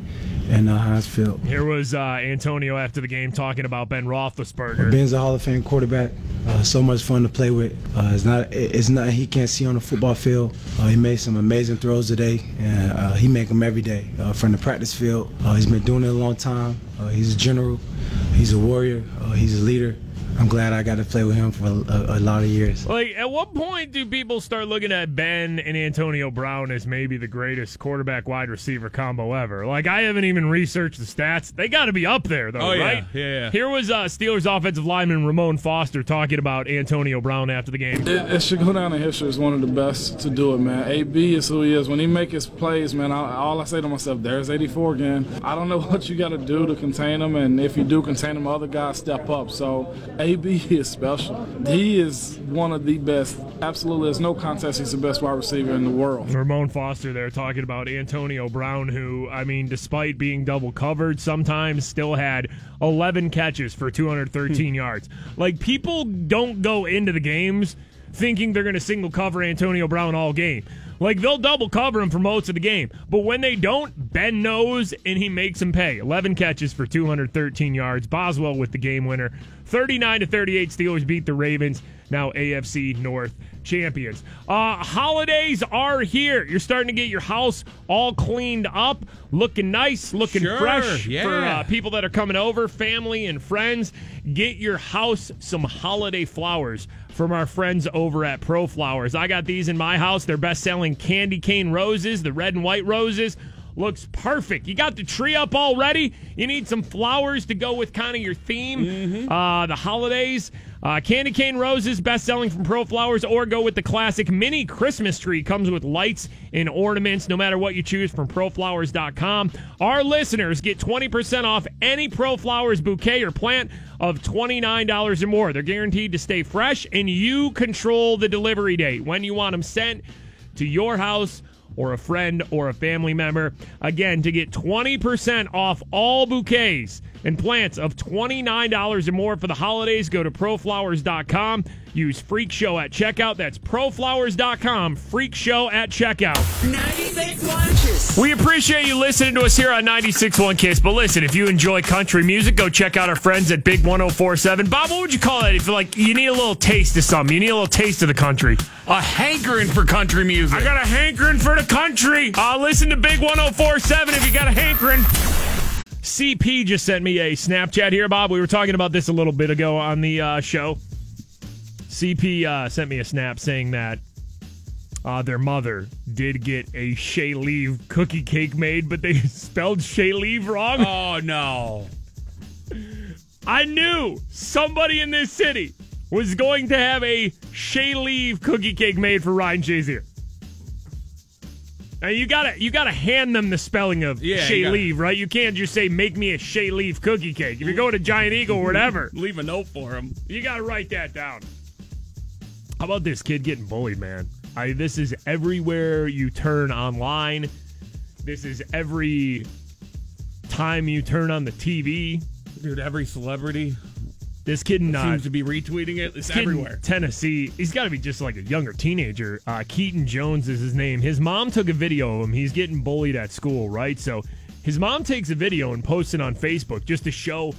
in 0.50 0.68
uh, 0.68 0.78
Heinz 0.78 1.08
Field. 1.08 1.40
Here 1.46 1.64
was 1.64 1.94
uh, 1.94 2.00
Antonio 2.00 2.78
after 2.78 3.02
the 3.02 3.08
game 3.08 3.32
talking 3.32 3.66
about 3.66 3.90
Ben 3.90 4.06
Roethlisberger. 4.06 4.92
Ben's 4.92 5.14
a 5.14 5.20
Hall 5.20 5.36
of 5.36 5.42
Fame 5.42 5.64
quarterback. 5.64 6.12
Uh, 6.48 6.62
so 6.62 6.82
much 6.84 7.02
fun 7.02 7.24
to 7.24 7.30
play 7.30 7.50
with. 7.50 7.74
Uh, 7.98 8.12
it's 8.14 8.24
not 8.24 8.54
it's 8.54 8.90
not 8.90 9.10
he 9.10 9.26
can't 9.26 9.50
see 9.50 9.66
on 9.66 9.74
the 9.76 9.82
football 9.82 10.14
field. 10.14 10.56
Uh, 10.80 10.88
he 10.88 10.96
made 10.96 11.18
some 11.18 11.38
amazing 11.38 11.78
throws 11.78 12.08
today, 12.08 12.40
and 12.60 12.92
uh, 12.92 13.14
he 13.14 13.28
make 13.28 13.48
them 13.48 13.64
every 13.64 13.82
day 13.82 14.08
uh, 14.20 14.32
from 14.32 14.52
the 14.52 14.58
practice 14.58 14.94
field. 14.94 15.34
Uh, 15.44 15.56
he's 15.56 15.66
been 15.66 15.84
doing 15.84 16.04
it 16.04 16.08
a 16.10 16.14
long 16.14 16.36
time. 16.36 16.80
Uh, 17.00 17.08
he's 17.08 17.34
a 17.34 17.38
general. 17.38 17.80
He's 18.34 18.54
a 18.54 18.60
warrior. 18.60 19.04
Uh, 19.22 19.32
he's 19.32 19.60
a 19.60 19.64
leader. 19.64 19.96
I'm 20.38 20.48
glad 20.50 20.74
I 20.74 20.84
got 20.84 20.96
to 20.98 21.06
play 21.06 21.24
with 21.24 21.36
him 21.36 21.52
for 21.52 21.66
a, 21.66 21.70
a, 21.70 22.18
a 22.18 22.20
lot 22.20 22.44
of 22.44 22.50
years. 22.50 22.86
Like, 22.86 23.14
at 23.16 23.30
what 23.30 23.54
point 23.54 23.92
do 23.94 24.06
people 24.06 24.42
start 24.42 24.68
looking 24.68 24.92
at 24.92 25.16
Ben 25.16 25.60
and 25.60 25.78
Antonio 25.78 26.30
Brown 26.30 26.72
as 26.72 26.86
maybe 26.86 27.18
the 27.18 27.28
greatest 27.28 27.80
quarterback 27.80 28.28
wide 28.28 28.50
receiver 28.50 28.90
combo 28.90 29.34
ever? 29.34 29.66
Like, 29.66 29.88
I 29.88 30.02
haven't 30.02 30.26
even 30.26 30.48
researched 30.50 31.00
the 31.00 31.06
stats. 31.06 31.56
They 31.56 31.70
got 31.70 31.86
to 31.86 31.94
be 31.94 32.06
up 32.06 32.24
there, 32.26 32.52
though, 32.52 32.60
Oh, 32.60 32.72
yeah. 32.74 32.84
right? 32.84 33.04
Yeah, 33.14 33.24
yeah. 33.24 33.52
Here 33.52 33.70
was 33.70 33.90
uh, 33.90 34.04
Steelers 34.06 34.46
offensive 34.46 34.86
lineman 34.86 35.26
Ramon 35.26 35.58
Foster 35.58 36.04
talking 36.04 36.38
about 36.40 36.68
Antonio 36.68 37.22
Brown 37.22 37.50
after 37.50 37.72
the 37.72 37.78
game. 37.78 38.02
It, 38.08 38.32
it 38.34 38.44
should 38.44 38.60
go 38.60 38.74
down 38.74 38.92
in 38.94 39.02
history 39.02 39.30
as 39.30 39.40
one 39.40 39.54
of 39.54 39.62
the 39.62 39.68
best 39.68 40.20
to 40.20 40.30
do 40.30 40.54
it, 40.54 40.58
man. 40.58 40.92
AB 40.92 41.34
is 41.36 41.48
who 41.48 41.62
he 41.62 41.74
is. 41.74 41.88
When 41.88 42.00
he 42.00 42.08
make 42.08 42.32
his 42.32 42.46
plays, 42.46 42.94
man, 42.94 43.12
I, 43.12 43.36
all 43.36 43.62
I 43.62 43.64
say 43.64 43.80
to 43.80 43.88
myself, 43.88 44.22
there's 44.22 44.50
84 44.50 44.96
again. 44.96 45.26
I 45.44 45.56
don't 45.56 45.70
know 45.70 45.80
what 45.82 46.10
you 46.10 46.16
got 46.18 46.30
to 46.30 46.38
do 46.38 46.66
to 46.68 46.76
contain 46.76 47.22
him, 47.22 47.36
and 47.38 47.60
if 47.60 47.78
you 47.78 47.84
do 47.86 48.02
contain 48.02 48.36
him, 48.36 48.48
other 48.48 48.68
guys 48.68 48.98
step 48.98 49.30
up. 49.30 49.50
So 49.50 49.94
AB 50.26 50.56
is 50.72 50.90
special. 50.90 51.46
He 51.68 52.00
is 52.00 52.40
one 52.48 52.72
of 52.72 52.84
the 52.84 52.98
best. 52.98 53.40
Absolutely, 53.62 54.06
there's 54.06 54.20
no 54.20 54.34
contest. 54.34 54.80
He's 54.80 54.92
the 54.92 54.98
best 54.98 55.22
wide 55.22 55.34
receiver 55.34 55.72
in 55.74 55.84
the 55.84 55.92
world. 55.92 56.34
Ramon 56.34 56.70
Foster 56.70 57.14
there 57.14 57.30
talking 57.30 57.62
about 57.62 57.88
Antonio 57.88 58.50
Brown, 58.50 58.88
who, 58.88 59.30
I 59.30 59.44
mean, 59.44 59.68
despite 59.68 60.18
being 60.18 60.44
double 60.44 60.72
covered, 60.72 61.20
sometimes 61.20 61.86
still 61.86 62.16
had 62.16 62.48
11 62.82 63.30
catches 63.30 63.76
for 63.76 63.92
213 63.92 64.70
hmm. 64.70 64.74
yards. 64.74 65.10
Like, 65.38 65.60
people 65.60 66.06
don't 66.06 66.64
go 66.64 66.86
into 66.86 67.12
the 67.12 67.20
games 67.20 67.76
thinking 68.12 68.52
they're 68.52 68.64
going 68.64 68.74
to 68.74 68.80
single 68.80 69.12
cover 69.12 69.44
Antonio 69.44 69.88
Brown 69.88 70.16
all 70.16 70.34
game. 70.34 70.64
Like, 71.00 71.20
they'll 71.20 71.38
double 71.38 71.70
cover 71.70 72.02
him 72.02 72.10
for 72.10 72.20
most 72.20 72.50
of 72.50 72.56
the 72.56 72.62
game. 72.62 72.90
But 73.10 73.20
when 73.20 73.42
they 73.42 73.56
don't, 73.56 73.94
Ben 74.14 74.42
knows 74.42 74.94
and 75.06 75.18
he 75.18 75.30
makes 75.30 75.62
him 75.62 75.72
pay. 75.72 75.98
11 75.98 76.36
catches 76.36 76.74
for 76.74 76.86
213 76.86 77.76
yards. 77.76 78.08
Boswell 78.08 78.56
with 78.56 78.72
the 78.72 78.78
game 78.78 79.06
winner. 79.06 79.32
39 79.66 80.20
to 80.22 80.26
38, 80.26 80.70
Steelers 80.70 81.06
beat 81.06 81.26
the 81.26 81.34
Ravens. 81.34 81.82
Now 82.12 82.32
AFC 82.32 82.96
North 82.98 83.34
champions. 83.64 84.24
Uh, 84.48 84.76
holidays 84.78 85.64
are 85.64 86.02
here. 86.02 86.46
You're 86.46 86.60
starting 86.60 86.88
to 86.88 86.94
get 86.94 87.10
your 87.10 87.20
house 87.20 87.64
all 87.88 88.14
cleaned 88.14 88.68
up, 88.72 89.04
looking 89.32 89.72
nice, 89.72 90.14
looking 90.14 90.44
Sure, 90.44 90.58
fresh 90.60 91.08
yeah. 91.08 91.24
for 91.24 91.44
uh, 91.44 91.64
people 91.64 91.92
that 91.92 92.06
are 92.06 92.10
coming 92.10 92.38
over, 92.38 92.68
family 92.68 93.26
and 93.26 93.42
friends. 93.42 93.92
Get 94.34 94.58
your 94.58 94.78
house 94.78 95.32
some 95.40 95.64
holiday 95.64 96.26
flowers 96.26 96.88
from 97.16 97.32
our 97.32 97.46
friends 97.46 97.88
over 97.94 98.26
at 98.26 98.42
Pro 98.42 98.68
Flowers. 98.68 99.16
I 99.16 99.28
got 99.28 99.46
these 99.46 99.70
in 99.70 99.78
my 99.78 99.98
house. 99.98 100.26
They're 100.26 100.36
best 100.36 100.62
selling 100.62 100.98
candy 100.98 101.40
cane 101.40 101.72
roses, 101.72 102.24
the 102.24 102.34
red 102.34 102.56
and 102.56 102.64
white 102.64 102.86
roses. 102.86 103.38
Looks 103.78 104.08
perfect. 104.12 104.68
You 104.68 104.74
got 104.76 104.96
the 104.96 105.04
tree 105.04 105.36
up 105.36 105.54
already. 105.54 106.14
You 106.38 106.48
need 106.48 106.68
some 106.68 106.82
flowers 106.82 107.46
to 107.48 107.56
go 107.56 107.74
with 107.74 107.92
kind 107.92 108.16
of 108.16 108.22
your 108.22 108.34
theme. 108.34 109.30
Uh, 109.30 109.66
the 109.66 109.76
holidays. 109.76 110.52
Uh, 110.82 111.00
candy 111.00 111.32
cane 111.32 111.58
roses, 111.58 112.00
best 112.00 112.26
selling 112.26 112.48
from 112.48 112.64
Pro 112.64 112.86
Flowers, 112.86 113.26
or 113.26 113.48
go 113.48 113.62
with 113.62 113.74
the 113.74 113.82
classic 113.82 114.30
mini 114.30 114.66
Christmas 114.66 115.18
tree. 115.18 115.42
Comes 115.42 115.72
with 115.72 115.84
lights 115.84 116.30
and 116.54 116.70
ornaments, 116.70 117.28
no 117.28 117.36
matter 117.36 117.58
what 117.58 117.74
you 117.74 117.82
choose 117.82 118.12
from 118.12 118.28
ProFlowers.com. 118.28 119.52
Our 119.82 120.04
listeners 120.04 120.62
get 120.62 120.78
20% 120.78 121.44
off 121.44 121.66
any 121.82 122.08
Pro 122.08 122.38
Flowers 122.38 122.82
bouquet 122.82 123.24
or 123.24 123.32
plant 123.32 123.72
of 124.00 124.20
$29 124.22 125.24
or 125.24 125.28
more. 125.28 125.54
They're 125.54 125.64
guaranteed 125.64 126.12
to 126.12 126.20
stay 126.20 126.44
fresh, 126.44 126.86
and 126.92 127.10
you 127.10 127.50
control 127.52 128.18
the 128.18 128.30
delivery 128.30 128.78
date 128.78 129.04
when 129.04 129.24
you 129.24 129.34
want 129.34 129.54
them 129.54 129.64
sent 129.64 130.04
to 130.58 130.66
your 130.66 130.98
house 130.98 131.42
or 131.78 131.94
a 131.94 131.98
friend 131.98 132.44
or 132.52 132.70
a 132.70 132.74
family 132.74 133.14
member. 133.14 133.54
Again, 133.82 134.22
to 134.24 134.32
get 134.32 134.52
20% 134.52 135.54
off 135.54 135.82
all 135.92 136.26
bouquets, 136.26 137.02
and 137.26 137.38
plants 137.38 137.78
of 137.78 137.96
$29 137.98 139.08
or 139.08 139.12
more 139.12 139.36
for 139.36 139.48
the 139.48 139.54
holidays. 139.54 140.08
Go 140.08 140.24
to 140.24 140.32
proflowers.com. 140.32 141.66
Use 141.94 142.20
Freak 142.20 142.52
Show 142.52 142.78
at 142.78 142.92
checkout. 142.92 143.38
That's 143.38 143.58
proflowers.com. 143.58 144.96
Freak 144.98 145.34
Show 145.34 145.72
at 145.72 145.90
checkout. 145.90 146.36
96.1 146.62 147.86
Kiss. 147.86 148.18
We 148.18 148.34
appreciate 148.34 148.86
you 148.86 148.98
listening 148.98 149.34
to 149.36 149.42
us 149.42 149.56
here 149.56 149.72
on 149.72 149.86
96.1 149.86 150.58
Kiss. 150.58 150.80
But 150.80 150.92
listen, 150.92 151.24
if 151.24 151.34
you 151.34 151.48
enjoy 151.48 151.82
country 151.82 152.22
music, 152.22 152.56
go 152.58 152.70
check 152.70 152.98
out 152.98 153.10
our 153.10 153.16
friends 153.16 153.52
at 153.52 153.64
Big 153.64 153.86
1047. 153.86 154.70
Bob, 154.70 154.90
what 154.92 155.02
would 155.02 155.14
you 155.14 155.20
call 155.20 155.46
it 155.46 155.56
if 155.56 155.68
like 155.68 155.98
you 155.98 156.14
need 156.14 156.28
a 156.28 156.34
little 156.34 156.56
taste 156.56 156.98
of 156.98 157.04
something? 157.04 157.34
You 157.34 157.40
need 157.40 157.50
a 157.50 157.56
little 157.56 157.68
taste 157.68 158.02
of 158.02 158.10
the 158.10 158.14
country. 158.14 158.58
A 158.88 159.02
hankering 159.02 159.68
for 159.68 159.86
country 159.86 160.26
music. 160.26 160.60
I 160.60 160.64
got 160.64 160.78
a 160.84 160.88
hankering 160.88 161.40
for 161.40 161.56
the 161.56 161.66
country. 161.66 162.32
Uh, 162.36 162.58
listen 162.60 162.90
to 162.90 162.98
Big 162.98 163.20
1047 163.22 164.14
if 164.14 164.28
you 164.28 164.34
got 164.34 164.48
a 164.48 164.52
hankering. 164.52 165.45
CP 166.16 166.66
just 166.66 166.86
sent 166.86 167.04
me 167.04 167.20
a 167.20 167.34
Snapchat 167.34 167.92
here, 167.92 168.08
Bob. 168.08 168.32
We 168.32 168.40
were 168.40 168.48
talking 168.48 168.74
about 168.74 168.94
this 168.94 169.10
a 169.10 169.12
little 169.12 169.34
bit 169.34 169.50
ago 169.50 169.76
on 169.76 170.00
the 170.00 170.22
uh, 170.22 170.40
show. 170.40 170.78
CP 171.90 172.46
uh, 172.46 172.70
sent 172.70 172.90
me 172.90 173.00
a 173.00 173.04
snap 173.04 173.38
saying 173.38 173.72
that 173.72 174.00
uh, 175.04 175.24
their 175.24 175.38
mother 175.38 175.90
did 176.14 176.42
get 176.42 176.70
a 176.74 176.96
Shalieve 176.96 177.86
cookie 177.90 178.24
cake 178.24 178.56
made, 178.56 178.88
but 178.88 179.02
they 179.02 179.14
spelled 179.28 179.80
Shalieve 179.80 180.48
wrong. 180.48 180.86
Oh 180.86 181.20
no. 181.22 181.88
I 183.46 183.66
knew 183.66 184.18
somebody 184.30 185.02
in 185.02 185.12
this 185.12 185.34
city 185.34 185.74
was 186.12 186.34
going 186.34 186.70
to 186.70 186.78
have 186.78 187.04
a 187.04 187.32
Shalieve 187.52 188.42
cookie 188.42 188.74
cake 188.74 188.98
made 188.98 189.22
for 189.22 189.34
Ryan 189.34 189.62
Shazier. 189.62 190.06
Now 192.06 192.12
you 192.12 192.28
gotta 192.28 192.54
you 192.62 192.70
gotta 192.70 192.92
hand 192.92 193.36
them 193.36 193.50
the 193.50 193.58
spelling 193.58 194.04
of 194.04 194.22
Yeah, 194.22 194.38
Shalieve, 194.38 195.00
right? 195.00 195.18
You 195.18 195.28
can't 195.28 195.56
just 195.56 195.74
say 195.74 195.90
make 195.90 196.16
me 196.16 196.34
a 196.34 196.38
Shalieve 196.38 197.02
cookie 197.02 197.34
cake. 197.34 197.60
If 197.60 197.62
you're 197.62 197.74
going 197.74 197.94
to 197.94 198.00
Giant 198.00 198.32
Eagle 198.32 198.58
or 198.60 198.64
whatever, 198.66 199.10
Leave 199.14 199.40
a 199.40 199.44
note 199.44 199.66
for 199.66 199.96
him. 199.96 200.14
you 200.28 200.44
gotta 200.44 200.62
write 200.62 200.92
that 200.92 201.14
down. 201.14 201.42
How 202.78 202.86
about 202.86 203.04
this 203.04 203.24
kid 203.24 203.42
getting 203.42 203.66
bullied, 203.66 203.98
man? 203.98 204.30
I 204.56 204.74
this 204.74 205.00
is 205.00 205.16
everywhere 205.26 206.08
you 206.08 206.30
turn 206.30 206.72
online. 206.72 207.50
This 208.24 208.46
is 208.46 208.62
every 208.72 209.48
time 210.50 210.88
you 210.88 211.02
turn 211.02 211.32
on 211.32 211.44
the 211.44 211.54
TV. 211.54 212.24
Dude, 212.62 212.78
every 212.78 213.06
celebrity 213.06 213.76
This 214.46 214.62
kid 214.62 214.82
in 214.82 214.96
uh, 214.96 215.04
seems 215.04 215.24
to 215.24 215.32
be 215.32 215.42
retweeting 215.42 215.98
it. 215.98 216.16
It's 216.16 216.30
everywhere. 216.30 216.80
Tennessee. 216.84 217.48
He's 217.58 217.72
got 217.72 217.86
to 217.86 217.90
be 217.90 217.98
just 217.98 218.22
like 218.22 218.38
a 218.38 218.44
younger 218.44 218.74
teenager. 218.74 219.42
Uh, 219.48 219.64
Keaton 219.68 220.06
Jones 220.06 220.48
is 220.48 220.60
his 220.60 220.76
name. 220.76 221.02
His 221.02 221.20
mom 221.20 221.50
took 221.50 221.68
a 221.68 221.74
video 221.74 222.20
of 222.20 222.26
him. 222.26 222.34
He's 222.34 222.52
getting 222.52 222.82
bullied 222.82 223.16
at 223.16 223.32
school, 223.32 223.70
right? 223.70 224.00
So 224.00 224.22
his 224.62 224.78
mom 224.78 225.04
takes 225.04 225.32
a 225.32 225.36
video 225.36 225.74
and 225.74 225.84
posts 225.84 226.14
it 226.14 226.22
on 226.22 226.36
Facebook 226.36 226.86
just 226.86 227.04
to 227.06 227.12
show, 227.12 227.56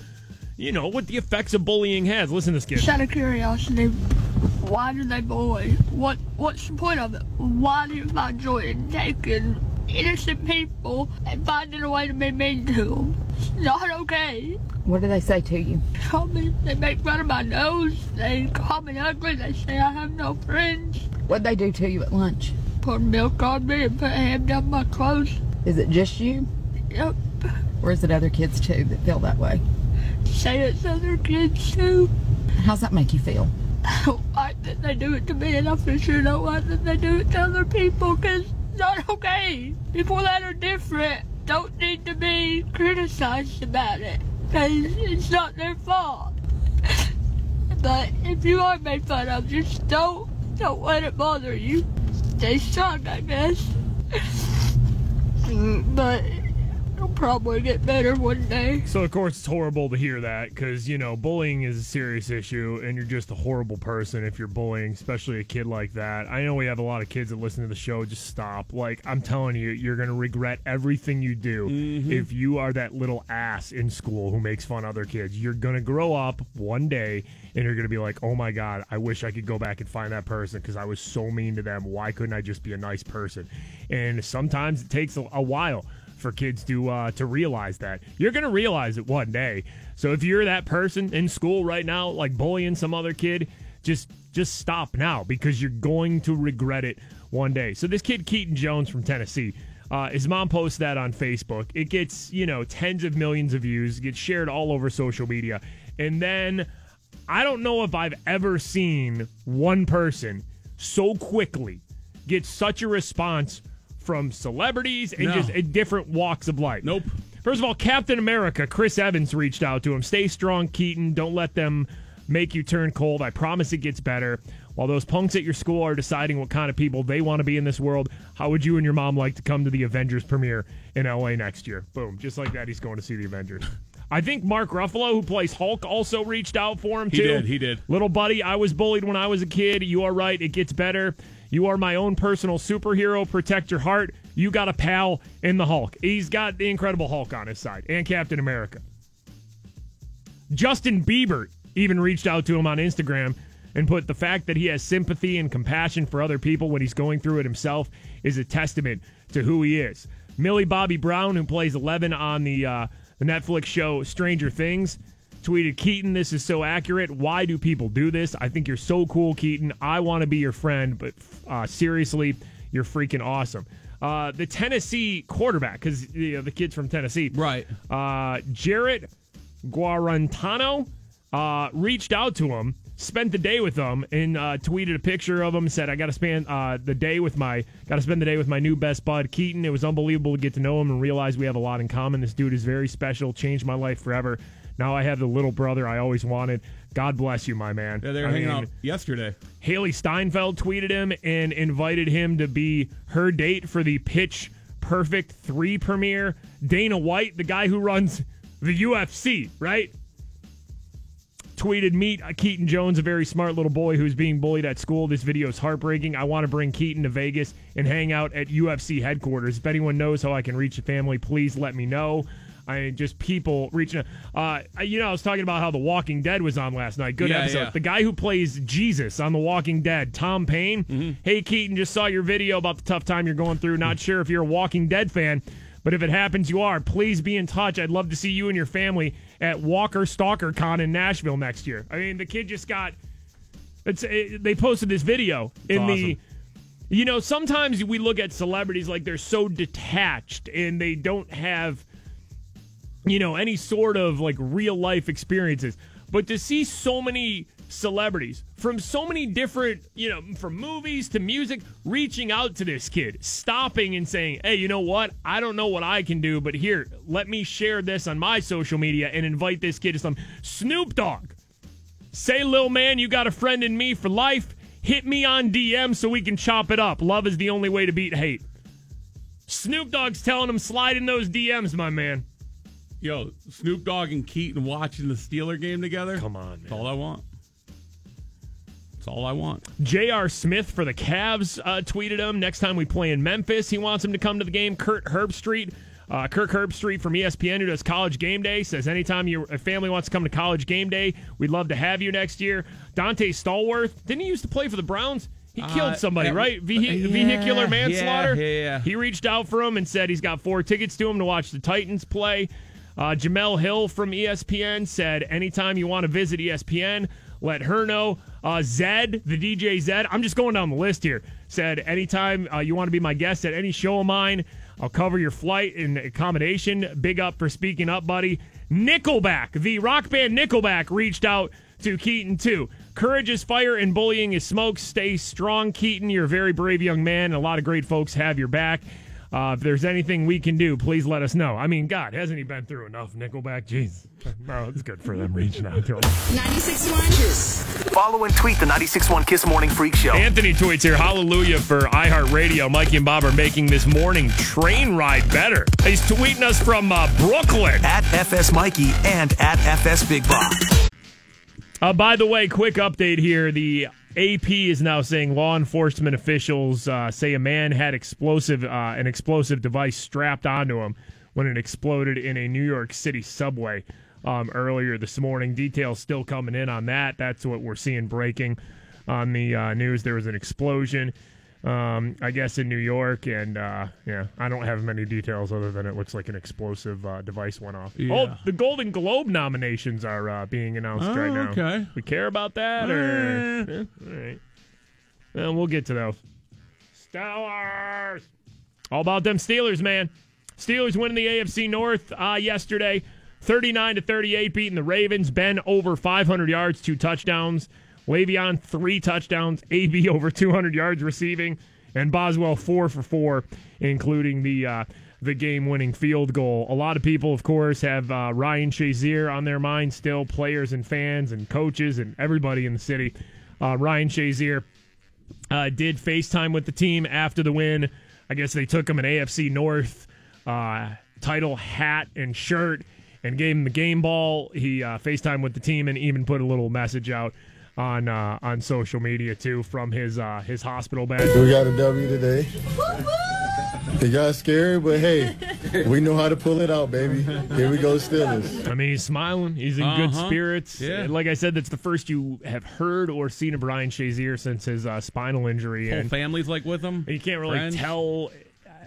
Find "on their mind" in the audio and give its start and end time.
419.33-419.93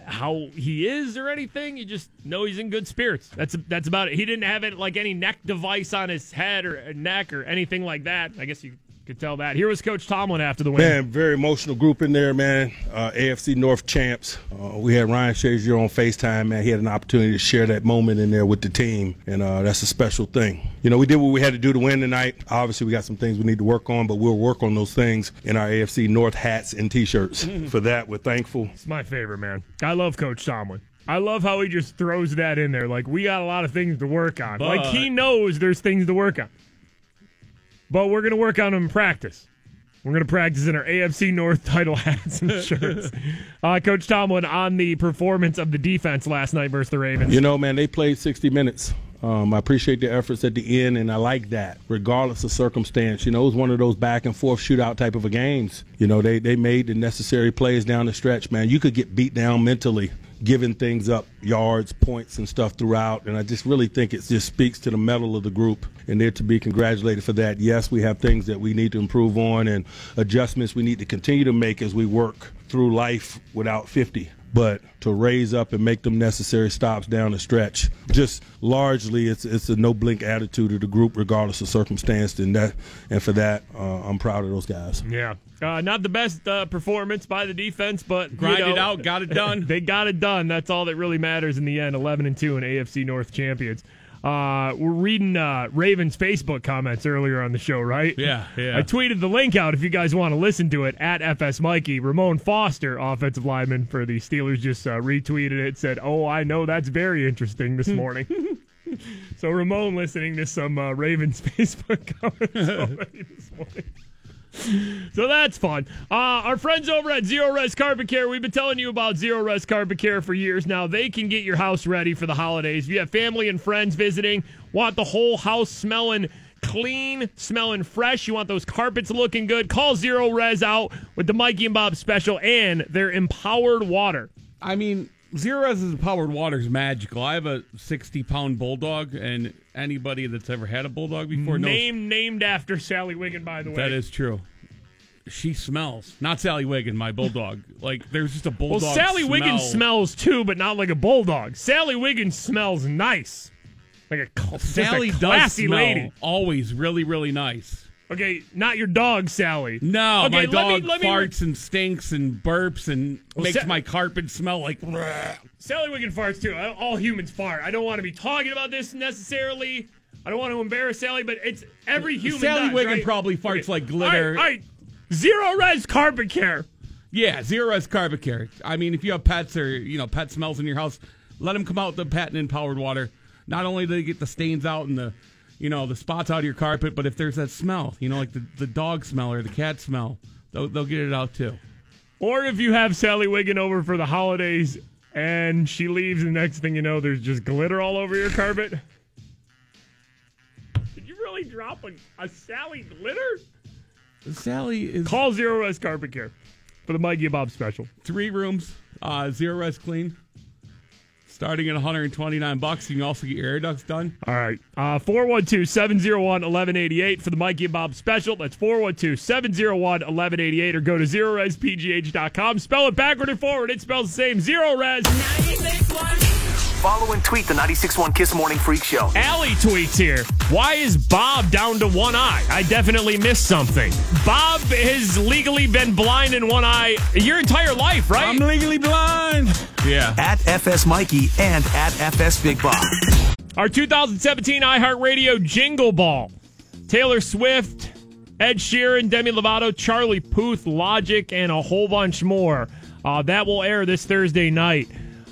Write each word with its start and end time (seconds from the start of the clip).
how 0.10 0.48
he 0.56 0.88
is 0.88 1.18
or 1.18 1.30
anything. 1.30 1.78
You 1.78 1.86
just 1.86 2.10
know 2.24 2.44
he's 2.46 2.60
in 2.60 2.70
good 2.70 2.88
spirits. 2.88 3.30
That's 3.30 3.56
that's 3.68 3.88
about 3.88 4.10
it. 4.10 4.16
He 4.16 4.26
didn't 4.26 4.44
have 4.44 4.64
it 4.64 4.78
like 4.78 4.98
any 4.98 5.14
neck 5.14 5.38
device 5.46 5.94
on 5.94 6.10
his 6.10 6.32
head 6.32 6.66
or 6.66 6.94
neck 6.94 7.32
or 7.32 7.44
anything 7.44 7.84
like 7.84 8.04
that. 8.06 8.32
I 8.40 8.46
guess 8.46 8.64
you 8.64 8.74
could 9.10 9.20
tell 9.20 9.38
that. 9.38 9.56
Here 9.56 9.68
was 9.68 9.82
Coach 9.82 10.06
Tomlin 10.06 10.40
after 10.40 10.64
the 10.64 10.70
win. 10.72 10.82
Man, 10.82 11.06
very 11.08 11.34
emotional 11.34 11.76
group 11.76 12.04
in 12.04 12.12
there, 12.12 12.32
man. 12.32 12.72
Uh, 12.94 13.10
AFC 13.10 13.56
North 13.56 13.88
champs. 13.88 14.38
Uh, 14.52 14.78
we 14.78 14.94
had 14.94 15.10
Ryan 15.10 15.34
Shazier 15.34 15.82
on 15.82 15.90
FaceTime, 15.90 16.50
man. 16.50 16.64
He 16.64 16.70
had 16.70 16.80
an 16.80 16.88
opportunity 16.88 17.32
to 17.32 17.40
share 17.40 17.66
that 17.66 17.84
moment 17.84 18.20
in 18.20 18.30
there 18.30 18.46
with 18.46 18.62
the 18.62 18.70
team, 18.70 19.16
and 19.26 19.42
uh, 19.42 19.64
that's 19.64 19.82
a 19.82 19.88
special 19.88 20.28
thing. 20.28 20.70
You 20.84 20.92
know, 20.92 21.00
we 21.00 21.08
did 21.08 21.16
what 21.16 21.30
we 21.30 21.42
had 21.42 21.54
to 21.54 21.58
do 21.60 21.74
to 21.74 21.80
win 21.80 22.02
tonight. 22.02 22.36
Obviously, 22.52 22.86
we 22.86 22.92
got 22.92 23.04
some 23.04 23.18
things 23.18 23.40
we 23.40 23.46
need 23.46 23.58
to 23.58 23.64
work 23.64 23.90
on, 23.90 24.06
but 24.06 24.20
we'll 24.20 24.38
work 24.38 24.62
on 24.62 24.76
those 24.76 24.94
things 24.94 25.32
in 25.44 25.58
our 25.58 25.70
AFC 25.70 26.08
North 26.08 26.36
hats 26.36 26.74
and 26.74 26.92
T-shirts. 26.92 27.48
For 27.70 27.80
that, 27.80 28.08
we're 28.08 28.20
thankful. 28.20 28.70
It's 28.76 28.86
my 28.86 29.02
favorite, 29.02 29.40
man. 29.40 29.64
I 29.82 29.94
love 29.94 30.18
Coach 30.18 30.46
Tomlin. 30.46 30.82
I 31.08 31.18
love 31.18 31.42
how 31.42 31.62
he 31.62 31.68
just 31.68 31.98
throws 31.98 32.36
that 32.36 32.60
in 32.60 32.72
there. 32.72 32.88
Like, 32.88 33.08
we 33.08 33.24
got 33.24 33.42
a 33.42 33.46
lot 33.46 33.66
of 33.66 33.72
things 33.72 33.98
to 33.98 34.06
work 34.06 34.40
on. 34.40 34.60
like, 34.60 34.86
he 34.86 35.10
knows 35.10 35.58
there's 35.58 35.80
things 35.82 36.06
to 36.06 36.14
work 36.14 36.38
on. 36.38 36.50
But 37.92 38.08
we're 38.08 38.22
going 38.22 38.32
to 38.32 38.38
work 38.38 38.60
on 38.60 38.74
them 38.74 38.84
in 38.84 38.90
practice. 38.90 39.48
We're 40.04 40.14
going 40.14 40.24
to 40.26 40.30
practice 40.30 40.68
in 40.68 40.76
our 40.76 40.86
AFC 40.86 41.34
North 41.34 41.66
title 41.66 41.96
hats 41.98 42.42
and 42.42 42.52
shirts. 42.64 43.12
uh, 43.62 43.80
Coach 43.84 44.08
Tomlin 44.08 44.46
on 44.46 44.78
the 44.78 44.96
performance 44.96 45.58
of 45.58 45.72
the 45.72 45.78
defense 45.78 46.26
last 46.26 46.54
night 46.54 46.72
versus 46.72 46.90
the 46.90 47.00
Ravens. 47.00 47.34
You 47.34 47.42
know, 47.42 47.58
man, 47.58 47.76
they 47.76 47.88
played 47.88 48.18
60 48.18 48.50
minutes. 48.50 48.94
Um, 49.22 49.54
I 49.54 49.58
appreciate 49.58 50.00
the 50.00 50.10
efforts 50.10 50.46
at 50.46 50.56
the 50.56 50.82
end, 50.82 50.98
and 50.98 51.12
I 51.12 51.18
like 51.18 51.50
that, 51.50 51.78
regardless 51.90 52.46
of 52.46 52.54
circumstance. 52.54 53.26
You 53.26 53.34
know, 53.34 53.42
it 53.42 53.46
was 53.48 53.56
one 53.56 53.70
of 53.70 53.78
those 53.78 53.98
back 53.98 54.26
and 54.26 54.34
forth 54.34 54.62
shootout 54.62 54.96
type 54.96 55.16
of 55.16 55.26
a 55.26 55.30
games. 55.30 55.84
You 55.98 56.08
know, 56.08 56.22
they 56.22 56.40
they 56.40 56.56
made 56.56 56.88
the 56.88 56.94
necessary 56.94 57.52
plays 57.52 57.84
down 57.84 58.06
the 58.06 58.14
stretch. 58.14 58.50
Man, 58.50 58.70
you 58.70 58.80
could 58.80 58.94
get 58.94 59.16
beat 59.16 59.34
down 59.34 59.66
mentally, 59.66 60.10
giving 60.44 60.74
things 60.74 61.10
up, 61.10 61.26
yards, 61.42 61.92
points, 61.92 62.38
and 62.38 62.48
stuff 62.48 62.74
throughout. 62.74 63.26
And 63.26 63.38
I 63.38 63.44
just 63.44 63.66
really 63.66 63.88
think 63.88 64.14
it 64.14 64.22
just 64.24 64.48
speaks 64.48 64.80
to 64.80 64.92
the 64.92 64.98
mettle 64.98 65.36
of 65.36 65.44
the 65.44 65.50
group, 65.50 65.86
and 66.08 66.20
they're 66.20 66.32
to 66.32 66.44
be 66.44 66.60
congratulated 66.60 67.24
for 67.24 67.34
that. 67.34 67.60
Yes, 67.60 67.92
we 67.92 68.02
have 68.02 68.20
things 68.20 68.46
that 68.46 68.60
we 68.60 68.74
need 68.74 68.92
to 68.94 69.00
improve 69.00 69.38
on, 69.38 69.68
and 69.68 69.86
adjustments 70.18 70.76
we 70.76 70.84
need 70.84 71.00
to 71.00 71.06
continue 71.06 71.44
to 71.44 71.54
make 71.54 71.82
as 71.82 71.94
we 71.94 72.06
work 72.06 72.52
through 72.68 72.94
life 72.94 73.40
without 73.54 73.90
50 73.90 74.30
but 74.54 74.82
to 75.02 75.14
raise 75.14 75.54
up 75.54 75.74
and 75.74 75.84
make 75.84 76.02
them 76.02 76.18
necessary 76.18 76.70
stops 76.70 77.08
down 77.08 77.32
the 77.32 77.40
stretch, 77.40 77.90
just 78.12 78.44
largely 78.62 79.28
it's 79.28 79.46
it's 79.46 79.70
a 79.70 79.76
no 79.76 79.94
blink 79.94 80.24
attitude 80.24 80.72
of 80.72 80.82
the 80.82 80.88
group, 80.88 81.16
regardless 81.18 81.62
of 81.62 81.68
circumstance, 81.68 82.40
and 82.40 82.56
that 82.56 82.74
and 83.10 83.22
for 83.22 83.32
that 83.34 83.64
uh, 83.76 84.02
I'm 84.02 84.20
proud 84.20 84.44
of 84.44 84.50
those 84.50 84.66
guys. 84.66 85.04
Yeah. 85.08 85.36
Uh, 85.62 85.82
not 85.82 86.04
the 86.04 86.10
best 86.10 86.48
uh, 86.48 86.66
performance 86.66 87.26
by 87.26 87.46
the 87.46 87.54
defense, 87.54 88.02
but 88.02 88.32
you 88.32 88.38
Grind 88.38 88.62
it 88.62 88.78
out, 88.78 89.04
got 89.04 89.22
it 89.22 89.30
done. 89.30 89.66
they 89.68 89.82
got 89.82 90.08
it 90.08 90.20
done. 90.20 90.48
That's 90.48 90.70
all 90.70 90.86
that 90.86 90.96
really 90.96 91.18
matters 91.18 91.58
in 91.58 91.66
the 91.66 91.80
end. 91.82 91.96
Eleven 91.96 92.26
and 92.26 92.38
two 92.38 92.56
and 92.56 92.66
AFC 92.66 93.06
North 93.06 93.32
champions. 93.34 93.84
Uh, 94.24 94.74
we're 94.76 94.92
reading 94.92 95.38
uh, 95.38 95.70
Ravens 95.72 96.18
Facebook 96.18 96.62
comments 96.62 97.06
earlier 97.06 97.42
on 97.42 97.54
the 97.54 97.58
show, 97.58 97.80
right? 97.80 98.14
Yeah, 98.18 98.48
yeah. 98.58 98.78
I 98.78 98.82
tweeted 98.82 99.22
the 99.22 99.30
link 99.30 99.56
out 99.56 99.74
if 99.74 99.82
you 99.82 99.90
guys 99.90 100.14
want 100.14 100.34
to 100.34 100.36
listen 100.36 100.70
to 100.72 100.84
it 100.86 100.96
at 101.00 101.22
FS 101.22 101.62
Mikey. 101.62 102.00
Ramon 102.02 102.38
Foster, 102.38 102.98
offensive 102.98 103.46
lineman 103.46 103.86
for 103.86 104.06
the 104.06 104.20
Steelers, 104.20 104.60
just 104.60 104.86
uh, 104.86 104.92
retweeted 105.00 105.60
it. 105.66 105.78
Said, 105.78 106.00
"Oh, 106.02 106.26
I 106.26 106.44
know 106.44 106.66
that's 106.66 106.90
very 106.90 107.28
interesting 107.28 107.78
this 107.78 107.88
morning." 107.90 108.28
so 109.38 109.50
Ramon 109.50 109.96
listening 109.96 110.36
to 110.36 110.46
some 110.46 110.78
uh, 110.78 110.92
Ravens 110.92 111.40
Facebook 111.46 112.20
comments 112.20 112.56
already 112.70 113.24
this 113.24 113.52
morning. 113.56 113.84
So 115.14 115.28
that's 115.28 115.58
fun. 115.58 115.88
Uh, 116.12 116.14
our 116.14 116.58
friends 116.58 116.90
over 116.90 117.12
at 117.12 117.24
Zerorez 117.24 117.76
Carpet 117.76 118.08
Care, 118.08 118.30
we've 118.30 118.42
been 118.42 118.52
telling 118.52 118.80
you 118.80 118.90
about 118.90 119.16
Zerorez 119.16 119.68
Carpet 119.68 119.98
Care 119.98 120.22
for 120.22 120.34
years 120.34 120.68
now. 120.68 120.88
They 120.88 121.10
can 121.10 121.30
get 121.30 121.44
your 121.44 121.56
house 121.56 121.88
ready 121.88 122.14
for 122.14 122.26
the 122.26 122.36
holidays. 122.36 122.86
If 122.86 122.92
you 122.92 123.00
have 123.00 123.10
family 123.10 123.50
and 123.50 123.60
friends 123.62 123.96
visiting, 123.96 124.44
want 124.72 124.96
the 124.96 125.04
whole 125.04 125.38
house 125.38 125.70
smelling 125.70 126.30
clean, 126.62 127.30
smelling 127.36 127.84
fresh, 127.84 128.28
you 128.28 128.34
want 128.34 128.48
those 128.48 128.66
carpets 128.66 129.10
looking 129.10 129.48
good, 129.48 129.70
call 129.70 129.96
Zerorez 129.96 130.62
out 130.62 130.92
with 131.16 131.28
the 131.28 131.34
Mikey 131.34 131.66
and 131.66 131.74
Bob 131.74 131.96
special 131.96 132.40
and 132.42 132.82
their 132.90 133.12
empowered 133.12 133.84
water. 133.84 134.30
I 134.62 134.76
mean, 134.76 135.10
Zerorez's 135.36 135.96
powered 136.00 136.32
water 136.32 136.58
is 136.58 136.70
magical. 136.70 137.22
I 137.22 137.36
have 137.36 137.46
a 137.46 137.64
60 137.78 138.24
pound 138.24 138.58
bulldog, 138.58 139.14
and 139.14 139.54
anybody 139.76 140.28
that's 140.28 140.50
ever 140.50 140.66
had 140.66 140.86
a 140.86 140.90
bulldog 140.90 141.30
before 141.30 141.60
knows 141.60 141.68
Name 141.70 142.08
named 142.10 142.42
after 142.44 142.80
Sally 142.80 143.16
Wiggin, 143.16 143.44
by 143.44 143.62
the 143.62 143.70
way. 143.70 143.76
that 143.76 143.92
is 143.92 144.10
true. 144.10 144.42
She 145.28 145.54
smells. 145.54 146.16
Not 146.20 146.40
Sally 146.40 146.66
Wiggin, 146.66 146.98
my 146.98 147.12
bulldog. 147.12 147.62
like, 147.82 148.10
there's 148.10 148.34
just 148.34 148.48
a 148.48 148.52
bulldog. 148.52 148.82
Well. 148.82 148.96
Sally 148.96 149.22
smell. 149.22 149.32
Wiggin 149.32 149.60
smells 149.60 150.16
too, 150.16 150.44
but 150.44 150.58
not 150.58 150.78
like 150.78 150.90
a 150.90 150.96
bulldog. 150.96 151.56
Sally 151.56 151.96
Wiggin 151.96 152.32
smells 152.32 152.86
nice, 152.86 153.52
like 154.10 154.22
a 154.22 154.28
just 154.36 154.54
a 154.64 154.68
Sally 154.68 155.12
does 155.12 155.20
classy 155.20 155.68
smell 155.68 155.78
lady. 155.78 156.12
always 156.22 156.74
really, 156.74 157.04
really 157.04 157.32
nice. 157.32 157.86
Okay, 158.12 158.42
not 158.56 158.78
your 158.78 158.88
dog, 158.88 159.30
Sally. 159.30 159.78
No, 159.84 160.26
okay, 160.26 160.30
my 160.36 160.46
dog 160.48 160.82
me, 160.82 160.88
let 160.90 161.02
me 161.02 161.08
farts 161.08 161.42
and 161.42 161.56
stinks 161.56 162.12
and 162.12 162.42
burps 162.42 162.88
and 162.88 163.20
Well, 163.36 163.44
makes 163.44 163.60
Sa- 163.60 163.68
my 163.68 163.82
carpet 163.82 164.32
smell 164.32 164.60
like. 164.60 164.80
Sally 165.60 165.90
Wiggin 165.90 166.12
farts 166.12 166.42
too. 166.42 166.56
All 166.80 166.96
humans 166.96 167.30
fart. 167.30 167.62
I 167.64 167.70
don't 167.70 167.86
want 167.86 168.00
to 168.00 168.04
be 168.04 168.12
talking 168.12 168.52
about 168.52 168.72
this 168.72 168.94
necessarily. 168.96 169.88
I 170.26 170.32
don't 170.32 170.40
want 170.40 170.52
to 170.54 170.60
embarrass 170.62 171.00
Sally, 171.00 171.22
but 171.24 171.38
it's 171.44 171.64
every 171.88 172.18
human. 172.18 172.40
Sally 172.42 172.60
does, 172.62 172.74
Wiggin 172.74 172.94
right? 172.94 173.04
probably 173.04 173.38
farts 173.38 173.64
Okay. 173.64 173.72
like 173.74 173.88
glitter. 173.88 174.30
All 174.30 174.34
right, 174.34 174.38
all 174.38 174.44
right. 174.44 174.64
Zerorez 175.12 175.88
carpet 175.88 176.30
care. 176.30 176.66
Yeah, 177.12 177.40
zerorez 177.42 177.90
carpet 177.90 178.22
care. 178.22 178.50
I 178.64 178.78
mean, 178.78 178.94
if 178.94 179.04
you 179.04 179.12
have 179.14 179.24
pets 179.24 179.56
or 179.56 179.70
you 179.78 179.98
know 179.98 180.08
pet 180.08 180.32
smells 180.32 180.60
in 180.60 180.66
your 180.66 180.76
house, 180.76 181.00
let 181.40 181.54
them 181.54 181.64
come 181.66 181.78
out 181.78 181.96
with 181.96 181.96
the 181.98 182.06
patent 182.06 182.38
empowered 182.38 182.78
water. 182.78 183.10
Not 183.48 183.66
only 183.66 183.86
do 183.88 183.94
they 183.96 184.04
get 184.04 184.20
the 184.20 184.28
stains 184.28 184.66
out 184.66 184.88
and 184.88 184.98
the 184.98 185.14
you 185.60 185.70
know 185.70 185.86
the 185.86 185.96
spots 185.96 186.32
out 186.32 186.40
of 186.40 186.46
your 186.46 186.54
carpet, 186.54 186.96
but 186.96 187.06
if 187.06 187.16
there's 187.16 187.36
that 187.36 187.50
smell, 187.50 187.94
you 188.00 188.10
know, 188.10 188.18
like 188.18 188.32
the, 188.32 188.44
the 188.58 188.68
dog 188.68 189.06
smell 189.06 189.32
or 189.32 189.44
the 189.44 189.50
cat 189.50 189.80
smell, 189.80 190.18
they'll, 190.52 190.68
they'll 190.68 190.86
get 190.86 191.00
it 191.00 191.14
out 191.14 191.34
too. 191.34 191.58
Or 192.20 192.46
if 192.46 192.60
you 192.60 192.74
have 192.74 192.96
Sally 192.96 193.28
Wiggin 193.28 193.58
over 193.58 193.84
for 193.84 193.96
the 193.98 194.06
holidays 194.06 194.78
and 195.14 195.68
she 195.70 195.88
leaves, 195.88 196.24
and 196.24 196.34
next 196.34 196.60
thing 196.60 196.76
you 196.76 196.82
know, 196.82 197.00
there's 197.00 197.22
just 197.22 197.44
glitter 197.44 197.82
all 197.82 197.98
over 197.98 198.16
your 198.16 198.30
carpet. 198.30 198.74
Did 200.96 201.08
you 201.08 201.16
really 201.16 201.44
drop 201.44 201.84
a, 201.84 201.92
a 202.24 202.28
Sally 202.28 202.82
glitter? 202.82 203.40
Sally 204.32 204.84
is 204.94 205.08
Call 205.08 205.32
Zerorez 205.32 205.80
Carpet 205.80 206.12
Care 206.12 206.32
for 206.86 206.94
the 206.94 207.00
Mikey 207.00 207.26
and 207.26 207.32
Bob 207.32 207.52
special. 207.52 207.88
three 208.04 208.30
rooms, 208.30 208.76
uh, 209.02 209.26
zerorez 209.26 209.80
clean, 209.80 210.16
starting 211.30 211.70
at 211.70 211.76
129 211.76 212.60
bucks. 212.60 212.90
You 212.90 212.98
can 212.98 213.04
also 213.04 213.28
get 213.28 213.38
your 213.38 213.48
air 213.48 213.60
ducts 213.60 213.84
done. 213.84 214.18
All 214.28 214.36
right. 214.36 214.60
Uh, 214.76 215.00
412 215.00 215.68
701 215.68 216.24
1188 216.42 217.22
for 217.22 217.30
the 217.30 217.38
Mikey 217.38 217.66
and 217.66 217.74
Bob 217.74 217.94
special. 217.94 218.36
That's 218.36 218.56
412 218.56 219.20
701 219.20 219.82
1188 219.82 220.76
or 220.76 220.82
go 220.82 220.98
to 220.98 221.04
zerorezpgh.com. 221.04 222.60
Spell 222.60 222.88
it 222.88 222.96
backward 222.96 223.30
and 223.30 223.40
forward. 223.40 223.72
It 223.72 223.82
spells 223.82 224.08
the 224.08 224.14
same. 224.14 224.38
Zerorez. 224.40 225.06
Follow 226.80 227.12
and 227.12 227.22
tweet 227.26 227.46
the 227.46 227.54
96.1 227.54 228.16
Kiss 228.16 228.34
Morning 228.34 228.58
Freak 228.58 228.86
Show. 228.86 229.12
Allie 229.14 229.50
tweets 229.50 229.98
here. 229.98 230.24
Why 230.50 230.76
is 230.76 230.96
Bob 230.96 231.52
down 231.52 231.78
to 231.80 231.90
one 231.90 232.16
eye? 232.16 232.42
I 232.50 232.64
definitely 232.64 233.18
missed 233.18 233.48
something. 233.48 233.92
Bob 234.26 234.62
has 234.62 235.18
legally 235.18 235.68
been 235.68 235.94
blind 235.94 236.34
in 236.34 236.48
one 236.48 236.64
eye 236.64 236.96
your 237.14 237.38
entire 237.38 237.74
life, 237.74 238.10
right? 238.10 238.30
I'm 238.30 238.38
legally 238.38 238.78
blind. 238.78 239.50
Yeah. 239.86 240.14
At 240.18 240.46
FS 240.48 240.86
Mikey 240.86 241.30
and 241.40 241.66
at 241.68 242.00
FS 242.00 242.42
Big 242.44 242.62
Bob. 242.62 242.84
Our 243.58 243.70
2017 243.70 244.62
iHeartRadio 244.62 245.42
Jingle 245.42 245.92
Ball. 245.92 246.32
Taylor 246.88 247.22
Swift, 247.22 247.92
Ed 248.40 248.58
Sheeran, 248.58 249.10
Demi 249.10 249.32
Lovato, 249.32 249.76
Charlie 249.76 250.20
Puth, 250.20 250.66
Logic, 250.66 251.32
and 251.32 251.52
a 251.52 251.62
whole 251.62 251.88
bunch 251.88 252.24
more. 252.24 252.68
Uh, 253.06 253.22
that 253.24 253.46
will 253.46 253.64
air 253.64 253.86
this 253.86 254.06
Thursday 254.06 254.50
night, 254.50 254.90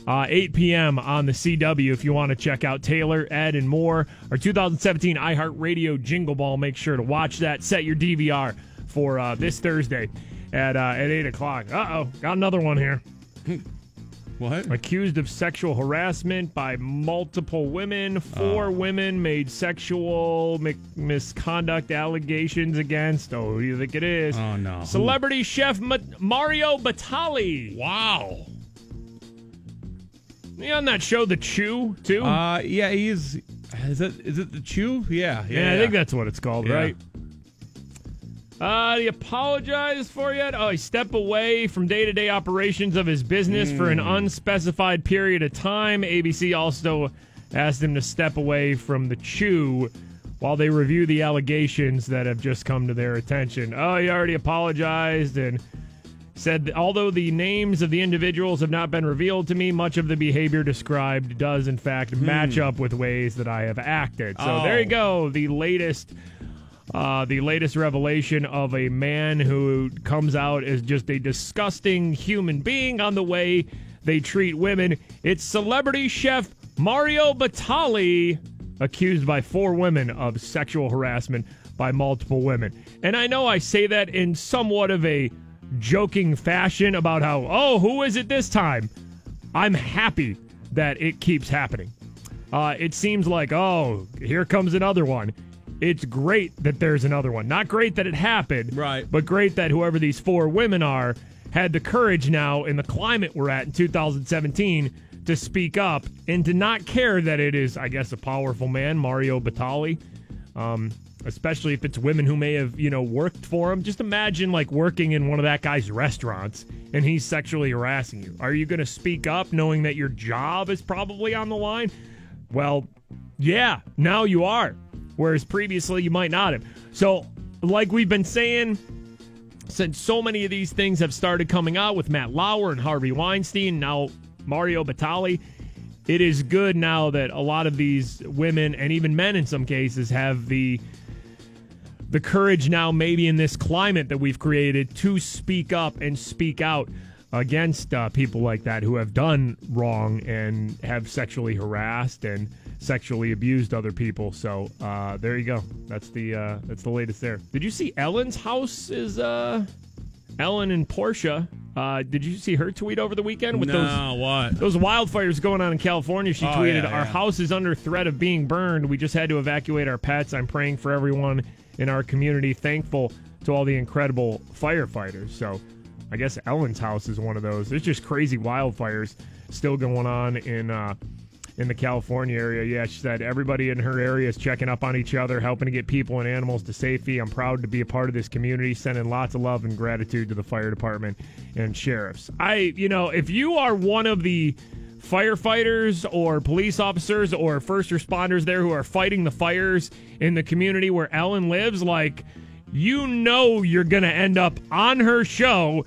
uh, 0.08 0.26
8 0.30 0.54
p.m. 0.54 1.00
on 1.00 1.26
the 1.26 1.32
CW. 1.32 1.92
If 1.92 2.04
you 2.04 2.14
want 2.14 2.30
to 2.30 2.36
check 2.36 2.64
out 2.64 2.82
Taylor, 2.82 3.28
Ed, 3.32 3.56
and 3.56 3.68
more, 3.68 4.08
our 4.32 4.38
2017 4.38 5.18
iHeartRadio 5.18 6.02
Jingle 6.02 6.36
Ball. 6.36 6.58
Make 6.58 6.78
sure 6.78 6.96
to 6.96 7.04
watch 7.04 7.40
that. 7.40 7.64
Set 7.64 7.84
your 7.84 7.96
DVR 7.96 8.56
for 8.88 9.20
uh, 9.20 9.36
this 9.36 9.60
Thursday 9.60 10.10
at 10.54 10.76
uh, 10.78 10.94
at 10.96 11.10
8 11.10 11.26
o'clock. 11.28 11.72
Uh 11.72 11.88
oh, 11.92 12.04
got 12.22 12.38
another 12.38 12.60
one 12.60 12.78
here. 12.78 13.02
What? 14.40 14.72
Accused 14.72 15.18
of 15.18 15.28
sexual 15.30 15.74
harassment 15.74 16.54
by 16.54 16.78
multiple 16.78 17.66
women. 17.68 18.20
Four 18.20 18.70
women 18.70 19.20
made 19.22 19.50
sexual 19.50 20.60
mi- 20.60 20.76
misconduct 20.96 21.90
allegations 21.92 22.78
against. 22.78 23.34
Oh, 23.34 23.54
who 23.54 23.62
do 23.62 23.66
you 23.66 23.78
think 23.80 23.96
it 23.96 24.04
is? 24.04 24.38
Oh, 24.38 24.56
no. 24.56 24.84
Celebrity 24.84 25.42
chef 25.42 25.80
Ma- 25.80 25.98
Mario 26.20 26.78
Batali. 26.78 27.76
Wow. 27.76 28.46
He 30.60 30.72
on 30.72 30.86
that 30.86 31.02
show, 31.02 31.26
The 31.26 31.38
Chew, 31.38 31.96
too? 32.04 32.24
Uh, 32.24 32.60
yeah, 32.60 32.90
he's. 32.92 33.40
Is 33.86 34.02
it 34.02 34.20
is 34.26 34.40
it 34.40 34.52
the 34.54 34.62
chew? 34.62 35.06
Yeah, 35.10 35.46
yeah. 35.50 35.60
yeah, 35.60 35.74
I 35.74 35.78
think 35.78 35.92
that's 35.92 36.14
what 36.14 36.26
it's 36.28 36.40
called, 36.40 36.68
Yeah. 36.68 36.74
right? 36.74 36.96
Uh, 38.60 38.98
he 38.98 39.08
apologized 39.08 40.10
for 40.10 40.34
yet? 40.34 40.56
Oh, 40.56 40.70
he 40.70 40.78
stepped 40.78 41.14
away 41.14 41.68
from 41.68 41.86
day 41.88 42.06
to 42.06 42.14
day 42.14 42.30
operations 42.30 42.96
of 42.96 43.06
his 43.06 43.22
business 43.22 43.72
for 43.72 43.92
an 43.92 44.00
Hmm. 44.00 44.08
unspecified 44.08 45.04
period 45.04 45.44
of 45.44 45.54
time. 45.54 46.02
ABC 46.04 46.54
also 46.54 47.12
asked 47.54 47.84
him 47.84 47.94
to 47.94 48.02
step 48.02 48.38
away 48.38 48.74
from 48.74 49.08
the 49.10 49.16
chew 49.18 49.90
while 50.40 50.56
they 50.56 50.70
review 50.70 51.06
the 51.06 51.22
allegations 51.22 52.08
that 52.08 52.26
have 52.26 52.42
just 52.42 52.66
come 52.66 52.88
to 52.88 52.94
their 52.96 53.14
attention. 53.16 53.74
Oh, 53.76 53.98
he 53.98 54.10
already 54.10 54.34
apologized 54.34 55.38
and 55.38 55.60
said 56.36 56.72
although 56.76 57.10
the 57.12 57.32
names 57.32 57.82
of 57.82 57.90
the 57.90 58.02
individuals 58.02 58.62
have 58.62 58.70
not 58.70 58.90
been 58.92 59.06
revealed 59.06 59.48
to 59.48 59.56
me, 59.56 59.72
much 59.72 59.98
of 59.98 60.08
the 60.08 60.16
behavior 60.16 60.64
described 60.64 61.38
does 61.38 61.68
in 61.68 61.78
fact 61.78 62.16
match 62.16 62.58
up 62.60 62.80
with 62.80 62.94
ways 62.94 63.36
that 63.36 63.48
I 63.48 63.64
have 63.64 63.80
acted. 63.80 64.36
So 64.40 64.46
Oh. 64.48 64.64
there 64.64 64.80
you 64.80 64.86
go, 64.86 65.30
the 65.30 65.48
latest 65.48 66.14
uh, 66.94 67.26
the 67.26 67.42
latest 67.42 67.76
revelation 67.76 68.46
of 68.46 68.74
a 68.74 68.90
man 68.90 69.40
who 69.40 69.90
comes 70.04 70.36
out 70.36 70.64
as 70.64 70.82
just 70.82 71.10
a 71.10 71.20
disgusting 71.20 72.14
human 72.14 72.60
being 72.60 73.02
on 73.02 73.16
the 73.16 73.24
way 73.24 73.66
they 74.04 74.20
treat 74.20 74.56
women. 74.56 74.98
It's 75.24 75.44
celebrity 75.44 76.08
chef 76.08 76.50
Mario 76.78 77.34
Batali, 77.34 78.38
accused 78.80 79.26
by 79.26 79.42
four 79.42 79.74
women 79.74 80.12
of 80.12 80.40
sexual 80.40 80.90
harassment 80.90 81.46
by 81.76 81.92
multiple 81.92 82.42
women. 82.42 82.84
And 83.04 83.18
I 83.18 83.28
know 83.28 83.48
I 83.48 83.58
say 83.58 83.88
that 83.88 84.10
in 84.10 84.34
somewhat 84.36 84.92
of 84.92 85.06
a 85.06 85.30
joking 85.80 86.36
fashion 86.36 86.96
about 86.96 87.22
how, 87.22 87.46
oh, 87.50 87.80
who 87.80 88.04
is 88.04 88.16
it 88.16 88.30
this 88.30 88.48
time? 88.48 88.90
I'm 89.54 89.74
happy 89.74 90.38
that 90.72 91.02
it 91.02 91.20
keeps 91.20 91.50
happening. 91.50 91.92
uh, 92.54 92.76
it 92.78 92.94
seems 92.94 93.28
like, 93.28 93.52
oh, 93.52 94.08
here 94.20 94.46
comes 94.46 94.74
another 94.74 95.06
one. 95.06 95.34
It's 95.82 96.06
great 96.06 96.56
that 96.64 96.80
there's 96.80 97.06
another 97.06 97.32
one. 97.32 97.48
Not 97.48 97.68
great 97.68 97.96
that 97.96 98.08
it 98.08 98.14
happened, 98.16 98.76
Right. 98.76 99.06
but 99.10 99.26
great 99.26 99.56
that 99.56 99.70
whoever 99.72 100.00
these 100.00 100.20
four 100.20 100.50
women 100.50 100.82
are 100.82 101.16
had 101.52 101.72
the 101.74 101.80
courage 101.80 102.30
now 102.30 102.64
in 102.66 102.76
the 102.76 102.84
climate 102.84 103.36
we're 103.36 103.50
at 103.50 103.66
in 103.68 103.72
2017 103.72 104.92
to 105.26 105.36
speak 105.36 105.78
up 105.78 106.06
and 106.28 106.44
to 106.46 106.54
not 106.54 106.86
care 106.86 107.22
that 107.22 107.40
it 107.40 107.54
is, 107.56 107.78
I 107.78 107.90
guess, 107.90 108.12
a 108.12 108.18
powerful 108.18 108.68
man, 108.68 108.98
Mario 108.98 109.40
Batali. 109.40 109.98
Um, 110.56 110.92
especially 111.26 111.74
if 111.74 111.84
it's 111.84 111.98
women 111.98 112.26
who 112.26 112.38
may 112.38 112.54
have, 112.54 112.80
you 112.80 112.90
know, 112.90 113.02
worked 113.04 113.46
for 113.46 113.72
him. 113.72 113.84
Just 113.84 114.00
imagine 114.00 114.52
like 114.52 114.72
working 114.72 115.12
in 115.12 115.28
one 115.28 115.40
of 115.40 115.44
that 115.44 115.62
guy's 115.62 115.92
restaurants 115.92 116.66
and 116.94 117.04
he's 117.04 117.26
sexually 117.26 117.72
harassing 117.72 118.24
you. 118.24 118.34
Are 118.40 118.54
you 118.54 118.66
going 118.66 118.80
to 118.80 118.86
speak 118.86 119.28
up 119.28 119.52
knowing 119.52 119.84
that 119.84 119.96
your 119.98 120.08
job 120.10 120.70
is 120.70 120.82
probably 120.82 121.36
on 121.36 121.50
the 121.50 121.56
line? 121.56 121.92
Well, 122.54 122.88
yeah, 123.38 123.82
now 123.98 124.24
you 124.24 124.46
are. 124.46 124.76
Whereas 125.18 125.44
previously 125.44 126.04
you 126.04 126.12
might 126.12 126.32
not 126.32 126.54
have. 126.54 126.64
So, 126.94 127.26
like 127.62 127.92
we've 127.92 128.10
been 128.10 128.24
saying, 128.24 128.78
since 129.68 129.98
so 129.98 130.22
many 130.22 130.46
of 130.46 130.52
these 130.52 130.72
things 130.72 131.00
have 131.00 131.14
started 131.14 131.50
coming 131.50 131.76
out 131.76 131.96
with 131.96 132.10
Matt 132.10 132.32
Lauer 132.32 132.72
and 132.72 132.80
Harvey 132.80 133.12
Weinstein, 133.12 133.80
now 133.80 134.10
Mario 134.46 134.84
Batali, 134.84 135.40
it 136.08 136.22
is 136.22 136.42
good 136.42 136.76
now 136.76 137.10
that 137.12 137.32
a 137.32 137.40
lot 137.40 137.68
of 137.68 137.76
these 137.76 138.22
women 138.26 138.74
and 138.76 138.94
even 138.94 139.16
men 139.16 139.36
in 139.36 139.46
some 139.46 139.66
cases 139.66 140.10
have 140.10 140.48
the 140.48 140.80
the 142.10 142.20
courage 142.22 142.70
now 142.70 142.90
maybe 142.90 143.28
in 143.28 143.36
this 143.36 143.58
climate 143.58 144.08
that 144.08 144.18
we've 144.18 144.40
created 144.40 144.96
to 144.96 145.20
speak 145.20 145.74
up 145.74 146.00
and 146.00 146.18
speak 146.18 146.62
out 146.62 146.88
against 147.34 147.94
uh, 147.94 148.08
people 148.10 148.40
like 148.40 148.64
that 148.64 148.82
who 148.82 148.96
have 148.96 149.14
done 149.14 149.58
wrong 149.72 150.22
and 150.26 150.80
have 150.84 151.10
sexually 151.10 151.54
harassed 151.54 152.24
and 152.24 152.50
sexually 152.80 153.32
abused 153.32 153.74
other 153.74 153.92
people. 153.92 154.32
So 154.32 154.70
uh, 154.82 155.18
there 155.18 155.38
you 155.38 155.44
go. 155.46 155.64
That's 155.88 156.10
the 156.10 156.36
uh, 156.36 156.58
that's 156.66 156.84
the 156.84 156.90
latest 156.90 157.22
there. 157.22 157.38
Did 157.52 157.64
you 157.64 157.72
see 157.72 157.94
Ellen's 157.98 158.36
house 158.36 158.90
is 158.90 159.20
uh, 159.20 159.66
Ellen 160.40 160.72
and 160.72 160.88
Portia? 160.88 161.48
Uh, 161.76 162.02
did 162.02 162.26
you 162.26 162.38
see 162.38 162.56
her 162.56 162.72
tweet 162.72 162.98
over 162.98 163.14
the 163.14 163.22
weekend 163.22 163.60
with 163.60 163.70
No, 163.70 163.84
those 163.84 164.18
what? 164.20 164.60
those 164.60 164.76
wildfires 164.78 165.40
going 165.42 165.62
on 165.62 165.72
in 165.72 165.78
California? 165.78 166.34
She 166.34 166.46
Oh, 166.46 166.50
tweeted, 166.50 166.84
yeah, 166.84 166.90
"Our 166.92 167.00
yeah. 167.02 167.06
house 167.06 167.40
is 167.40 167.52
under 167.52 167.76
threat 167.76 168.08
of 168.08 168.18
being 168.18 168.48
burned. 168.48 168.86
We 168.88 168.98
just 168.98 169.14
had 169.14 169.30
to 169.30 169.38
evacuate 169.40 169.88
our 169.88 169.98
pets. 169.98 170.34
I'm 170.34 170.48
praying 170.48 170.78
for 170.78 170.92
everyone 170.92 171.44
in 171.78 171.90
our 171.90 172.02
community. 172.04 172.54
Thankful 172.54 173.12
to 173.44 173.54
all 173.54 173.64
the 173.66 173.76
incredible 173.76 174.42
firefighters." 174.54 175.30
So, 175.30 175.62
I 176.12 176.18
guess 176.18 176.40
Ellen's 176.48 176.80
house 176.80 177.10
is 177.10 177.20
one 177.20 177.38
of 177.38 177.44
those. 177.44 177.70
There's 177.70 177.84
just 177.84 178.04
crazy 178.04 178.38
wildfires 178.40 179.16
still 179.52 179.78
going 179.78 180.08
on 180.08 180.38
in 180.38 180.72
uh, 180.72 180.96
in 181.58 181.68
the 181.68 181.74
California 181.74 182.38
area. 182.38 182.64
Yeah, 182.64 182.86
she 182.86 183.00
said 183.00 183.22
everybody 183.22 183.70
in 183.70 183.80
her 183.80 184.00
area 184.00 184.30
is 184.30 184.38
checking 184.38 184.70
up 184.70 184.84
on 184.84 184.96
each 184.96 185.16
other, 185.16 185.40
helping 185.40 185.66
to 185.66 185.72
get 185.72 185.88
people 185.88 186.20
and 186.20 186.30
animals 186.30 186.64
to 186.64 186.74
safety. 186.74 187.20
I'm 187.20 187.30
proud 187.30 187.62
to 187.64 187.68
be 187.68 187.82
a 187.82 187.86
part 187.86 188.10
of 188.10 188.14
this 188.14 188.28
community, 188.28 188.74
sending 188.74 189.10
lots 189.10 189.34
of 189.36 189.42
love 189.42 189.66
and 189.66 189.76
gratitude 189.76 190.30
to 190.30 190.36
the 190.36 190.44
fire 190.44 190.70
department 190.70 191.18
and 191.56 191.76
sheriffs. 191.76 192.30
I, 192.40 192.74
you 192.76 192.90
know, 192.90 193.10
if 193.10 193.30
you 193.30 193.56
are 193.56 193.74
one 193.74 194.06
of 194.06 194.22
the 194.22 194.56
firefighters 195.00 196.06
or 196.12 196.42
police 196.42 196.80
officers 196.80 197.34
or 197.34 197.60
first 197.60 197.90
responders 197.90 198.44
there 198.46 198.62
who 198.62 198.72
are 198.72 198.84
fighting 198.84 199.24
the 199.24 199.32
fires 199.32 199.90
in 200.20 200.34
the 200.34 200.44
community 200.44 200.90
where 200.90 201.14
Ellen 201.14 201.50
lives, 201.50 201.82
like, 201.82 202.24
you 202.72 203.08
know, 203.08 203.62
you're 203.64 203.84
going 203.84 204.04
to 204.04 204.14
end 204.14 204.38
up 204.38 204.60
on 204.72 205.00
her 205.00 205.24
show 205.24 205.86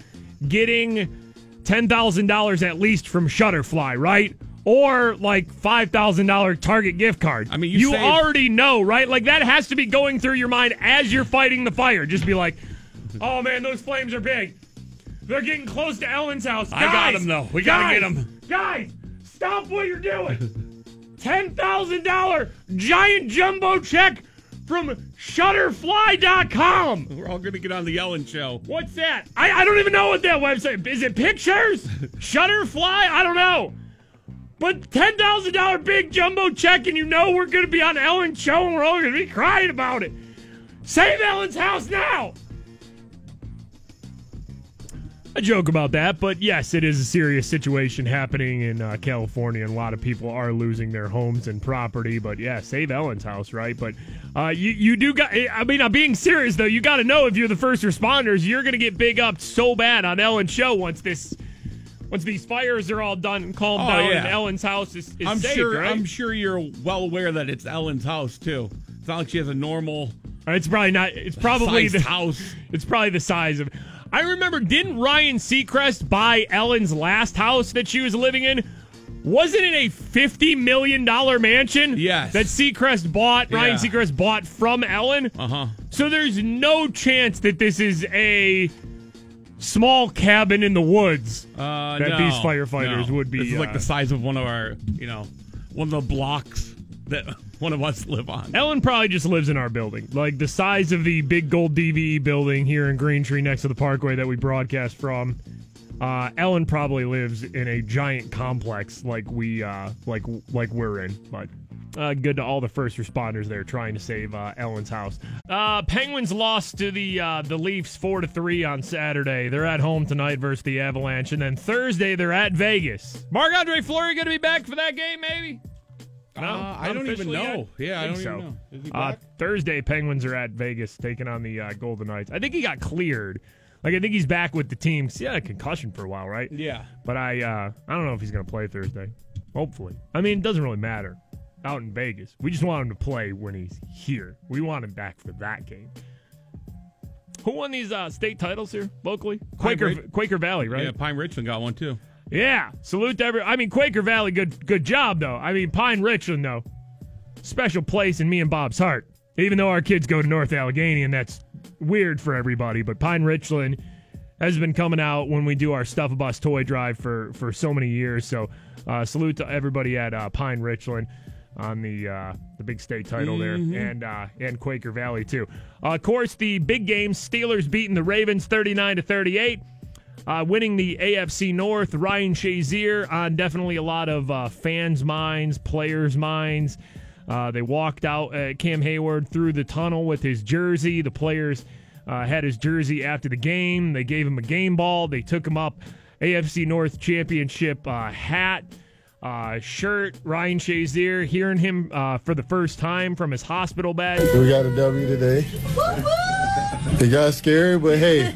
getting 0.48 1.34
$10,000 1.64 2.66
at 2.66 2.78
least 2.80 3.08
from 3.08 3.28
Shutterfly, 3.28 3.98
right? 3.98 4.34
Or 4.72 5.16
like 5.16 5.52
$5,000 5.52 6.60
Target 6.60 6.96
gift 6.96 7.20
card. 7.20 7.48
I 7.50 7.56
mean, 7.56 7.72
you, 7.72 7.78
you 7.78 7.90
saved- 7.90 8.04
already 8.04 8.48
know, 8.48 8.80
right? 8.80 9.08
Like 9.08 9.24
that 9.24 9.42
has 9.42 9.66
to 9.68 9.74
be 9.74 9.84
going 9.84 10.20
through 10.20 10.34
your 10.34 10.46
mind 10.46 10.76
as 10.80 11.12
you're 11.12 11.24
fighting 11.24 11.64
the 11.64 11.72
fire. 11.72 12.06
Just 12.06 12.24
be 12.24 12.34
like, 12.34 12.56
oh 13.20 13.42
man, 13.42 13.64
those 13.64 13.82
flames 13.82 14.14
are 14.14 14.20
big. 14.20 14.54
They're 15.22 15.40
getting 15.42 15.66
close 15.66 15.98
to 15.98 16.08
Ellen's 16.08 16.44
house. 16.44 16.70
I 16.72 16.82
got 16.82 17.14
them 17.14 17.26
though. 17.26 17.48
We 17.52 17.62
gotta 17.62 17.98
get 17.98 18.00
them. 18.02 18.40
Guys, 18.48 18.92
stop 19.24 19.66
what 19.66 19.88
you're 19.88 19.98
doing. 19.98 20.36
$10,000 21.16 22.50
giant 22.76 23.28
jumbo 23.28 23.80
check 23.80 24.22
from 24.68 24.90
Shutterfly.com. 25.18 27.08
We're 27.16 27.28
all 27.28 27.40
to 27.40 27.50
get 27.58 27.72
on 27.72 27.84
the 27.84 27.98
Ellen 27.98 28.24
show. 28.24 28.60
What's 28.66 28.94
that? 28.94 29.24
I, 29.36 29.50
I 29.50 29.64
don't 29.64 29.80
even 29.80 29.92
know 29.92 30.10
what 30.10 30.22
that 30.22 30.40
website 30.40 30.86
is. 30.86 31.02
It 31.02 31.16
pictures? 31.16 31.84
Shutterfly? 32.18 32.84
I 32.84 33.24
don't 33.24 33.34
know. 33.34 33.74
But 34.60 34.90
ten 34.90 35.16
thousand 35.16 35.54
dollar 35.54 35.78
big 35.78 36.12
jumbo 36.12 36.50
check, 36.50 36.86
and 36.86 36.96
you 36.96 37.06
know 37.06 37.32
we're 37.32 37.46
going 37.46 37.64
to 37.64 37.70
be 37.70 37.80
on 37.80 37.96
Ellen's 37.96 38.38
show, 38.38 38.66
and 38.66 38.74
we're 38.76 38.84
all 38.84 39.00
going 39.00 39.14
to 39.14 39.18
be 39.18 39.26
crying 39.26 39.70
about 39.70 40.02
it. 40.02 40.12
Save 40.84 41.20
Ellen's 41.22 41.56
house 41.56 41.88
now. 41.88 42.34
I 45.34 45.40
joke 45.40 45.68
about 45.68 45.92
that, 45.92 46.20
but 46.20 46.42
yes, 46.42 46.74
it 46.74 46.84
is 46.84 47.00
a 47.00 47.04
serious 47.04 47.46
situation 47.46 48.04
happening 48.04 48.62
in 48.62 48.82
uh, 48.82 48.98
California, 49.00 49.62
and 49.62 49.70
a 49.70 49.74
lot 49.76 49.94
of 49.94 50.00
people 50.00 50.28
are 50.28 50.52
losing 50.52 50.92
their 50.92 51.08
homes 51.08 51.48
and 51.48 51.62
property. 51.62 52.18
But 52.18 52.38
yeah, 52.38 52.60
save 52.60 52.90
Ellen's 52.90 53.24
house, 53.24 53.54
right? 53.54 53.78
But 53.78 53.94
uh, 54.36 54.48
you 54.48 54.72
you 54.72 54.94
do 54.96 55.14
got. 55.14 55.32
I 55.32 55.64
mean, 55.64 55.80
I'm 55.80 55.92
being 55.92 56.14
serious 56.14 56.56
though. 56.56 56.64
You 56.64 56.82
got 56.82 56.96
to 56.96 57.04
know 57.04 57.26
if 57.26 57.34
you're 57.34 57.48
the 57.48 57.56
first 57.56 57.82
responders, 57.82 58.44
you're 58.44 58.62
going 58.62 58.72
to 58.72 58.78
get 58.78 58.98
big 58.98 59.20
up 59.20 59.40
so 59.40 59.74
bad 59.74 60.04
on 60.04 60.20
Ellen's 60.20 60.50
show 60.50 60.74
once 60.74 61.00
this. 61.00 61.34
Once 62.10 62.24
these 62.24 62.44
fires 62.44 62.90
are 62.90 63.00
all 63.00 63.16
done 63.16 63.42
and 63.44 63.56
calmed 63.56 63.84
Oh, 63.84 63.88
down, 63.88 64.10
yeah. 64.10 64.16
and 64.18 64.26
Ellen's 64.26 64.62
house 64.62 64.94
is, 64.96 65.08
is 65.18 65.26
I'm 65.26 65.38
safe, 65.38 65.54
sure. 65.54 65.78
right? 65.80 65.90
I'm 65.90 66.04
sure 66.04 66.32
you're 66.34 66.60
well 66.82 67.04
aware 67.04 67.30
that 67.32 67.48
it's 67.48 67.66
Ellen's 67.66 68.04
house 68.04 68.36
too. 68.36 68.68
It's 68.98 69.08
not 69.08 69.18
like 69.18 69.28
she 69.28 69.38
has 69.38 69.48
a 69.48 69.54
normal. 69.54 70.10
It's 70.48 70.66
probably 70.66 70.90
not. 70.90 71.10
It's 71.10 71.36
probably 71.36 71.88
the 71.88 72.00
house. 72.00 72.40
It's 72.72 72.84
probably 72.84 73.10
the 73.10 73.20
size 73.20 73.60
of. 73.60 73.68
I 74.12 74.20
remember. 74.22 74.58
Didn't 74.60 74.98
Ryan 74.98 75.36
Seacrest 75.36 76.08
buy 76.08 76.46
Ellen's 76.50 76.92
last 76.92 77.36
house 77.36 77.72
that 77.72 77.86
she 77.88 78.00
was 78.00 78.14
living 78.14 78.44
in? 78.44 78.64
Wasn't 79.22 79.62
it 79.62 79.74
a 79.74 79.88
fifty 79.88 80.54
million 80.54 81.04
dollar 81.04 81.38
mansion? 81.38 81.94
Yes. 81.98 82.32
That 82.32 82.46
Seacrest 82.46 83.12
bought. 83.12 83.52
Ryan 83.52 83.72
Yeah. 83.82 83.90
Seacrest 83.90 84.16
bought 84.16 84.46
from 84.46 84.82
Ellen. 84.82 85.30
Uh 85.38 85.46
huh. 85.48 85.66
So 85.90 86.08
there's 86.08 86.38
no 86.42 86.88
chance 86.88 87.40
that 87.40 87.58
this 87.58 87.78
is 87.80 88.04
a 88.12 88.68
small 89.60 90.08
cabin 90.10 90.62
in 90.62 90.74
the 90.74 90.80
woods 90.80 91.46
Uh, 91.56 91.98
that 91.98 92.08
no, 92.08 92.18
these 92.18 92.34
firefighters 92.34 93.08
no. 93.08 93.14
would 93.14 93.30
be. 93.30 93.38
This 93.38 93.52
is 93.52 93.58
like 93.58 93.70
uh, 93.70 93.74
the 93.74 93.80
size 93.80 94.10
of 94.12 94.22
one 94.22 94.36
of 94.36 94.46
our, 94.46 94.74
you 94.94 95.06
know, 95.06 95.26
one 95.72 95.86
of 95.86 95.92
the 95.92 96.14
blocks 96.14 96.74
that 97.06 97.24
one 97.60 97.72
of 97.72 97.82
us 97.82 98.06
live 98.06 98.28
on. 98.30 98.54
Ellen 98.54 98.80
probably 98.80 99.08
just 99.08 99.26
lives 99.26 99.48
in 99.48 99.56
our 99.56 99.68
building, 99.68 100.08
like 100.12 100.38
the 100.38 100.48
size 100.48 100.92
of 100.92 101.04
the 101.04 101.20
big 101.20 101.50
gold 101.50 101.74
DVE 101.74 102.22
building 102.24 102.64
here 102.66 102.88
in 102.90 102.96
Green 102.96 103.22
Tree 103.22 103.42
next 103.42 103.62
to 103.62 103.68
the 103.68 103.74
Parkway 103.74 104.16
that 104.16 104.26
we 104.26 104.36
broadcast 104.36 104.96
from. 104.96 105.38
Uh, 106.00 106.30
Ellen 106.38 106.64
probably 106.64 107.04
lives 107.04 107.44
in 107.44 107.68
a 107.68 107.82
giant 107.82 108.32
complex 108.32 109.04
like 109.04 109.30
we 109.30 109.62
uh, 109.62 109.90
like 110.06 110.22
like 110.52 110.70
we're 110.70 111.04
in, 111.04 111.12
but. 111.30 111.48
Uh, 111.96 112.14
good 112.14 112.36
to 112.36 112.42
all 112.42 112.60
the 112.60 112.68
first 112.68 112.96
responders 112.98 113.46
there 113.46 113.64
trying 113.64 113.94
to 113.94 114.00
save 114.00 114.34
uh, 114.34 114.52
Ellen's 114.56 114.88
house. 114.88 115.18
Uh, 115.48 115.82
Penguins 115.82 116.32
lost 116.32 116.78
to 116.78 116.90
the 116.92 117.18
uh, 117.20 117.42
the 117.42 117.56
Leafs 117.58 117.96
four 117.96 118.20
to 118.20 118.26
three 118.28 118.62
on 118.64 118.80
Saturday. 118.82 119.48
They're 119.48 119.66
at 119.66 119.80
home 119.80 120.06
tonight 120.06 120.38
versus 120.38 120.62
the 120.62 120.80
Avalanche, 120.80 121.32
and 121.32 121.42
then 121.42 121.56
Thursday 121.56 122.14
they're 122.14 122.32
at 122.32 122.52
Vegas. 122.52 123.24
Marc 123.30 123.52
Andre 123.54 123.80
Fleury 123.80 124.14
going 124.14 124.26
to 124.26 124.30
be 124.30 124.38
back 124.38 124.66
for 124.66 124.76
that 124.76 124.94
game, 124.96 125.20
maybe? 125.20 125.60
No, 126.36 126.42
Uh, 126.46 126.76
I 126.78 126.92
don't 126.92 127.08
even 127.08 127.32
know. 127.32 127.66
yet? 127.78 127.88
Yeah, 127.88 128.00
I 128.00 128.04
Think 128.14 128.22
don't 128.24 128.34
even 128.38 128.44
know. 128.50 128.56
Is 128.70 128.84
he 128.84 128.90
Uh, 128.92 129.10
back? 129.10 129.20
Thursday, 129.38 129.82
Penguins 129.82 130.24
are 130.24 130.34
at 130.36 130.50
Vegas 130.52 130.96
taking 130.96 131.26
on 131.28 131.42
the 131.42 131.60
uh, 131.60 131.72
Golden 131.72 132.06
Knights. 132.06 132.30
I 132.30 132.38
think 132.38 132.54
he 132.54 132.62
got 132.62 132.78
cleared. 132.80 133.40
Like 133.82 133.94
I 133.94 133.98
think 133.98 134.12
he's 134.12 134.26
back 134.26 134.54
with 134.54 134.68
the 134.68 134.76
team. 134.76 135.08
He 135.08 135.24
had 135.24 135.34
a 135.36 135.40
concussion 135.40 135.90
for 135.90 136.04
a 136.04 136.08
while, 136.08 136.28
right? 136.28 136.50
Yeah. 136.52 136.84
But 137.04 137.16
I, 137.16 137.42
uh, 137.42 137.72
I 137.88 137.94
don't 137.94 138.06
know 138.06 138.14
if 138.14 138.20
he's 138.20 138.30
going 138.30 138.44
to 138.44 138.50
play 138.50 138.66
Thursday. 138.68 139.08
Hopefully. 139.54 139.94
I 140.14 140.20
mean, 140.20 140.38
it 140.38 140.42
doesn't 140.42 140.62
really 140.62 140.76
matter. 140.76 141.16
Out 141.64 141.82
in 141.82 141.92
Vegas, 141.92 142.36
we 142.40 142.50
just 142.50 142.62
want 142.64 142.82
him 142.82 142.88
to 142.88 142.94
play 142.94 143.32
when 143.32 143.54
he's 143.54 143.78
here. 143.86 144.36
We 144.48 144.60
want 144.60 144.84
him 144.84 144.92
back 144.92 145.20
for 145.20 145.32
that 145.40 145.66
game. 145.66 145.90
Who 147.44 147.52
won 147.52 147.70
these 147.70 147.92
uh, 147.92 148.08
state 148.10 148.38
titles 148.38 148.72
here 148.72 148.88
locally? 149.04 149.40
Quaker 149.58 149.94
Quaker 150.08 150.38
Valley, 150.38 150.68
right? 150.68 150.84
Yeah, 150.84 150.92
Pine 150.92 151.16
Richland 151.16 151.46
got 151.46 151.60
one 151.60 151.74
too. 151.74 151.98
Yeah, 152.30 152.70
salute 152.82 153.18
to 153.18 153.24
every. 153.24 153.42
I 153.42 153.56
mean, 153.56 153.70
Quaker 153.70 154.02
Valley, 154.02 154.30
good 154.30 154.64
good 154.66 154.84
job 154.84 155.20
though. 155.20 155.36
I 155.36 155.52
mean, 155.52 155.70
Pine 155.70 156.00
Richland 156.00 156.44
though, 156.44 156.64
special 157.42 157.82
place 157.82 158.20
in 158.20 158.28
me 158.28 158.40
and 158.40 158.50
Bob's 158.50 158.78
heart. 158.78 159.08
Even 159.36 159.58
though 159.58 159.68
our 159.68 159.80
kids 159.80 160.06
go 160.06 160.20
to 160.20 160.28
North 160.28 160.52
Allegheny, 160.52 161.02
and 161.02 161.14
that's 161.14 161.40
weird 161.78 162.20
for 162.20 162.34
everybody, 162.34 162.82
but 162.82 162.98
Pine 162.98 163.22
Richland 163.22 163.82
has 164.38 164.58
been 164.58 164.72
coming 164.72 165.00
out 165.00 165.28
when 165.28 165.44
we 165.44 165.54
do 165.54 165.72
our 165.72 165.84
Stuff 165.84 166.12
a 166.12 166.16
Bus 166.16 166.38
toy 166.38 166.62
drive 166.62 166.98
for 166.98 167.32
for 167.34 167.52
so 167.52 167.72
many 167.72 167.88
years. 167.88 168.24
So, 168.26 168.48
uh, 168.86 169.04
salute 169.04 169.36
to 169.38 169.48
everybody 169.50 169.96
at 169.96 170.14
uh, 170.14 170.28
Pine 170.30 170.60
Richland 170.60 171.06
on 171.60 171.82
the 171.82 172.08
uh, 172.08 172.32
the 172.58 172.64
big 172.64 172.80
state 172.80 173.06
title 173.06 173.36
Mhm. 173.38 173.70
there, 173.72 173.80
and 173.90 174.04
uh, 174.04 174.26
and 174.40 174.58
Quaker 174.58 174.90
Valley 174.92 175.24
too. 175.24 175.46
Uh, 175.82 175.94
of 175.94 176.02
course, 176.02 176.34
the 176.34 176.58
big 176.58 176.86
game: 176.86 177.12
Steelers 177.12 177.70
beating 177.70 177.94
the 177.94 178.02
Ravens 178.02 178.46
thirty 178.46 178.74
nine 178.74 178.96
to 178.96 179.02
thirty 179.02 179.38
eight. 179.38 179.60
Uh, 180.26 180.44
winning 180.46 180.76
the 180.76 180.98
AFC 181.00 181.52
North, 181.54 181.94
Ryan 181.94 182.34
Shazier 182.34 183.10
on 183.10 183.36
definitely 183.36 183.76
a 183.76 183.82
lot 183.82 184.08
of 184.10 184.30
uh, 184.30 184.48
fans' 184.50 185.02
minds, 185.02 185.56
players' 185.56 186.14
minds. 186.16 186.76
Uh, 187.26 187.50
they 187.50 187.62
walked 187.62 188.04
out 188.04 188.34
uh, 188.34 188.52
Cam 188.54 188.82
Hayward 188.82 189.28
through 189.30 189.54
the 189.54 189.64
tunnel 189.64 190.04
with 190.04 190.22
his 190.22 190.42
jersey. 190.42 191.00
The 191.00 191.10
players 191.10 191.64
uh, 192.06 192.26
had 192.26 192.44
his 192.44 192.58
jersey 192.58 193.02
after 193.02 193.28
the 193.30 193.36
game. 193.36 193.92
They 193.94 194.04
gave 194.04 194.26
him 194.26 194.36
a 194.36 194.42
game 194.42 194.76
ball. 194.76 195.08
They 195.08 195.22
took 195.22 195.46
him 195.46 195.56
up 195.56 195.80
AFC 196.20 196.66
North 196.66 197.00
Championship 197.00 197.86
uh, 197.86 198.10
hat, 198.10 198.64
uh, 199.22 199.60
shirt. 199.60 200.18
Ryan 200.24 200.58
Shazier, 200.58 201.26
hearing 201.26 201.58
him 201.58 201.90
uh, 201.92 202.18
for 202.18 202.34
the 202.34 202.42
first 202.42 202.78
time 202.78 203.14
from 203.16 203.30
his 203.30 203.42
hospital 203.42 203.94
bed. 203.94 204.20
We 204.38 204.48
got 204.48 204.66
a 204.66 204.74
W 204.74 205.06
today. 205.06 205.46
It 207.00 207.10
got 207.10 207.34
scary, 207.34 207.78
but 207.78 207.98
hey, 207.98 208.34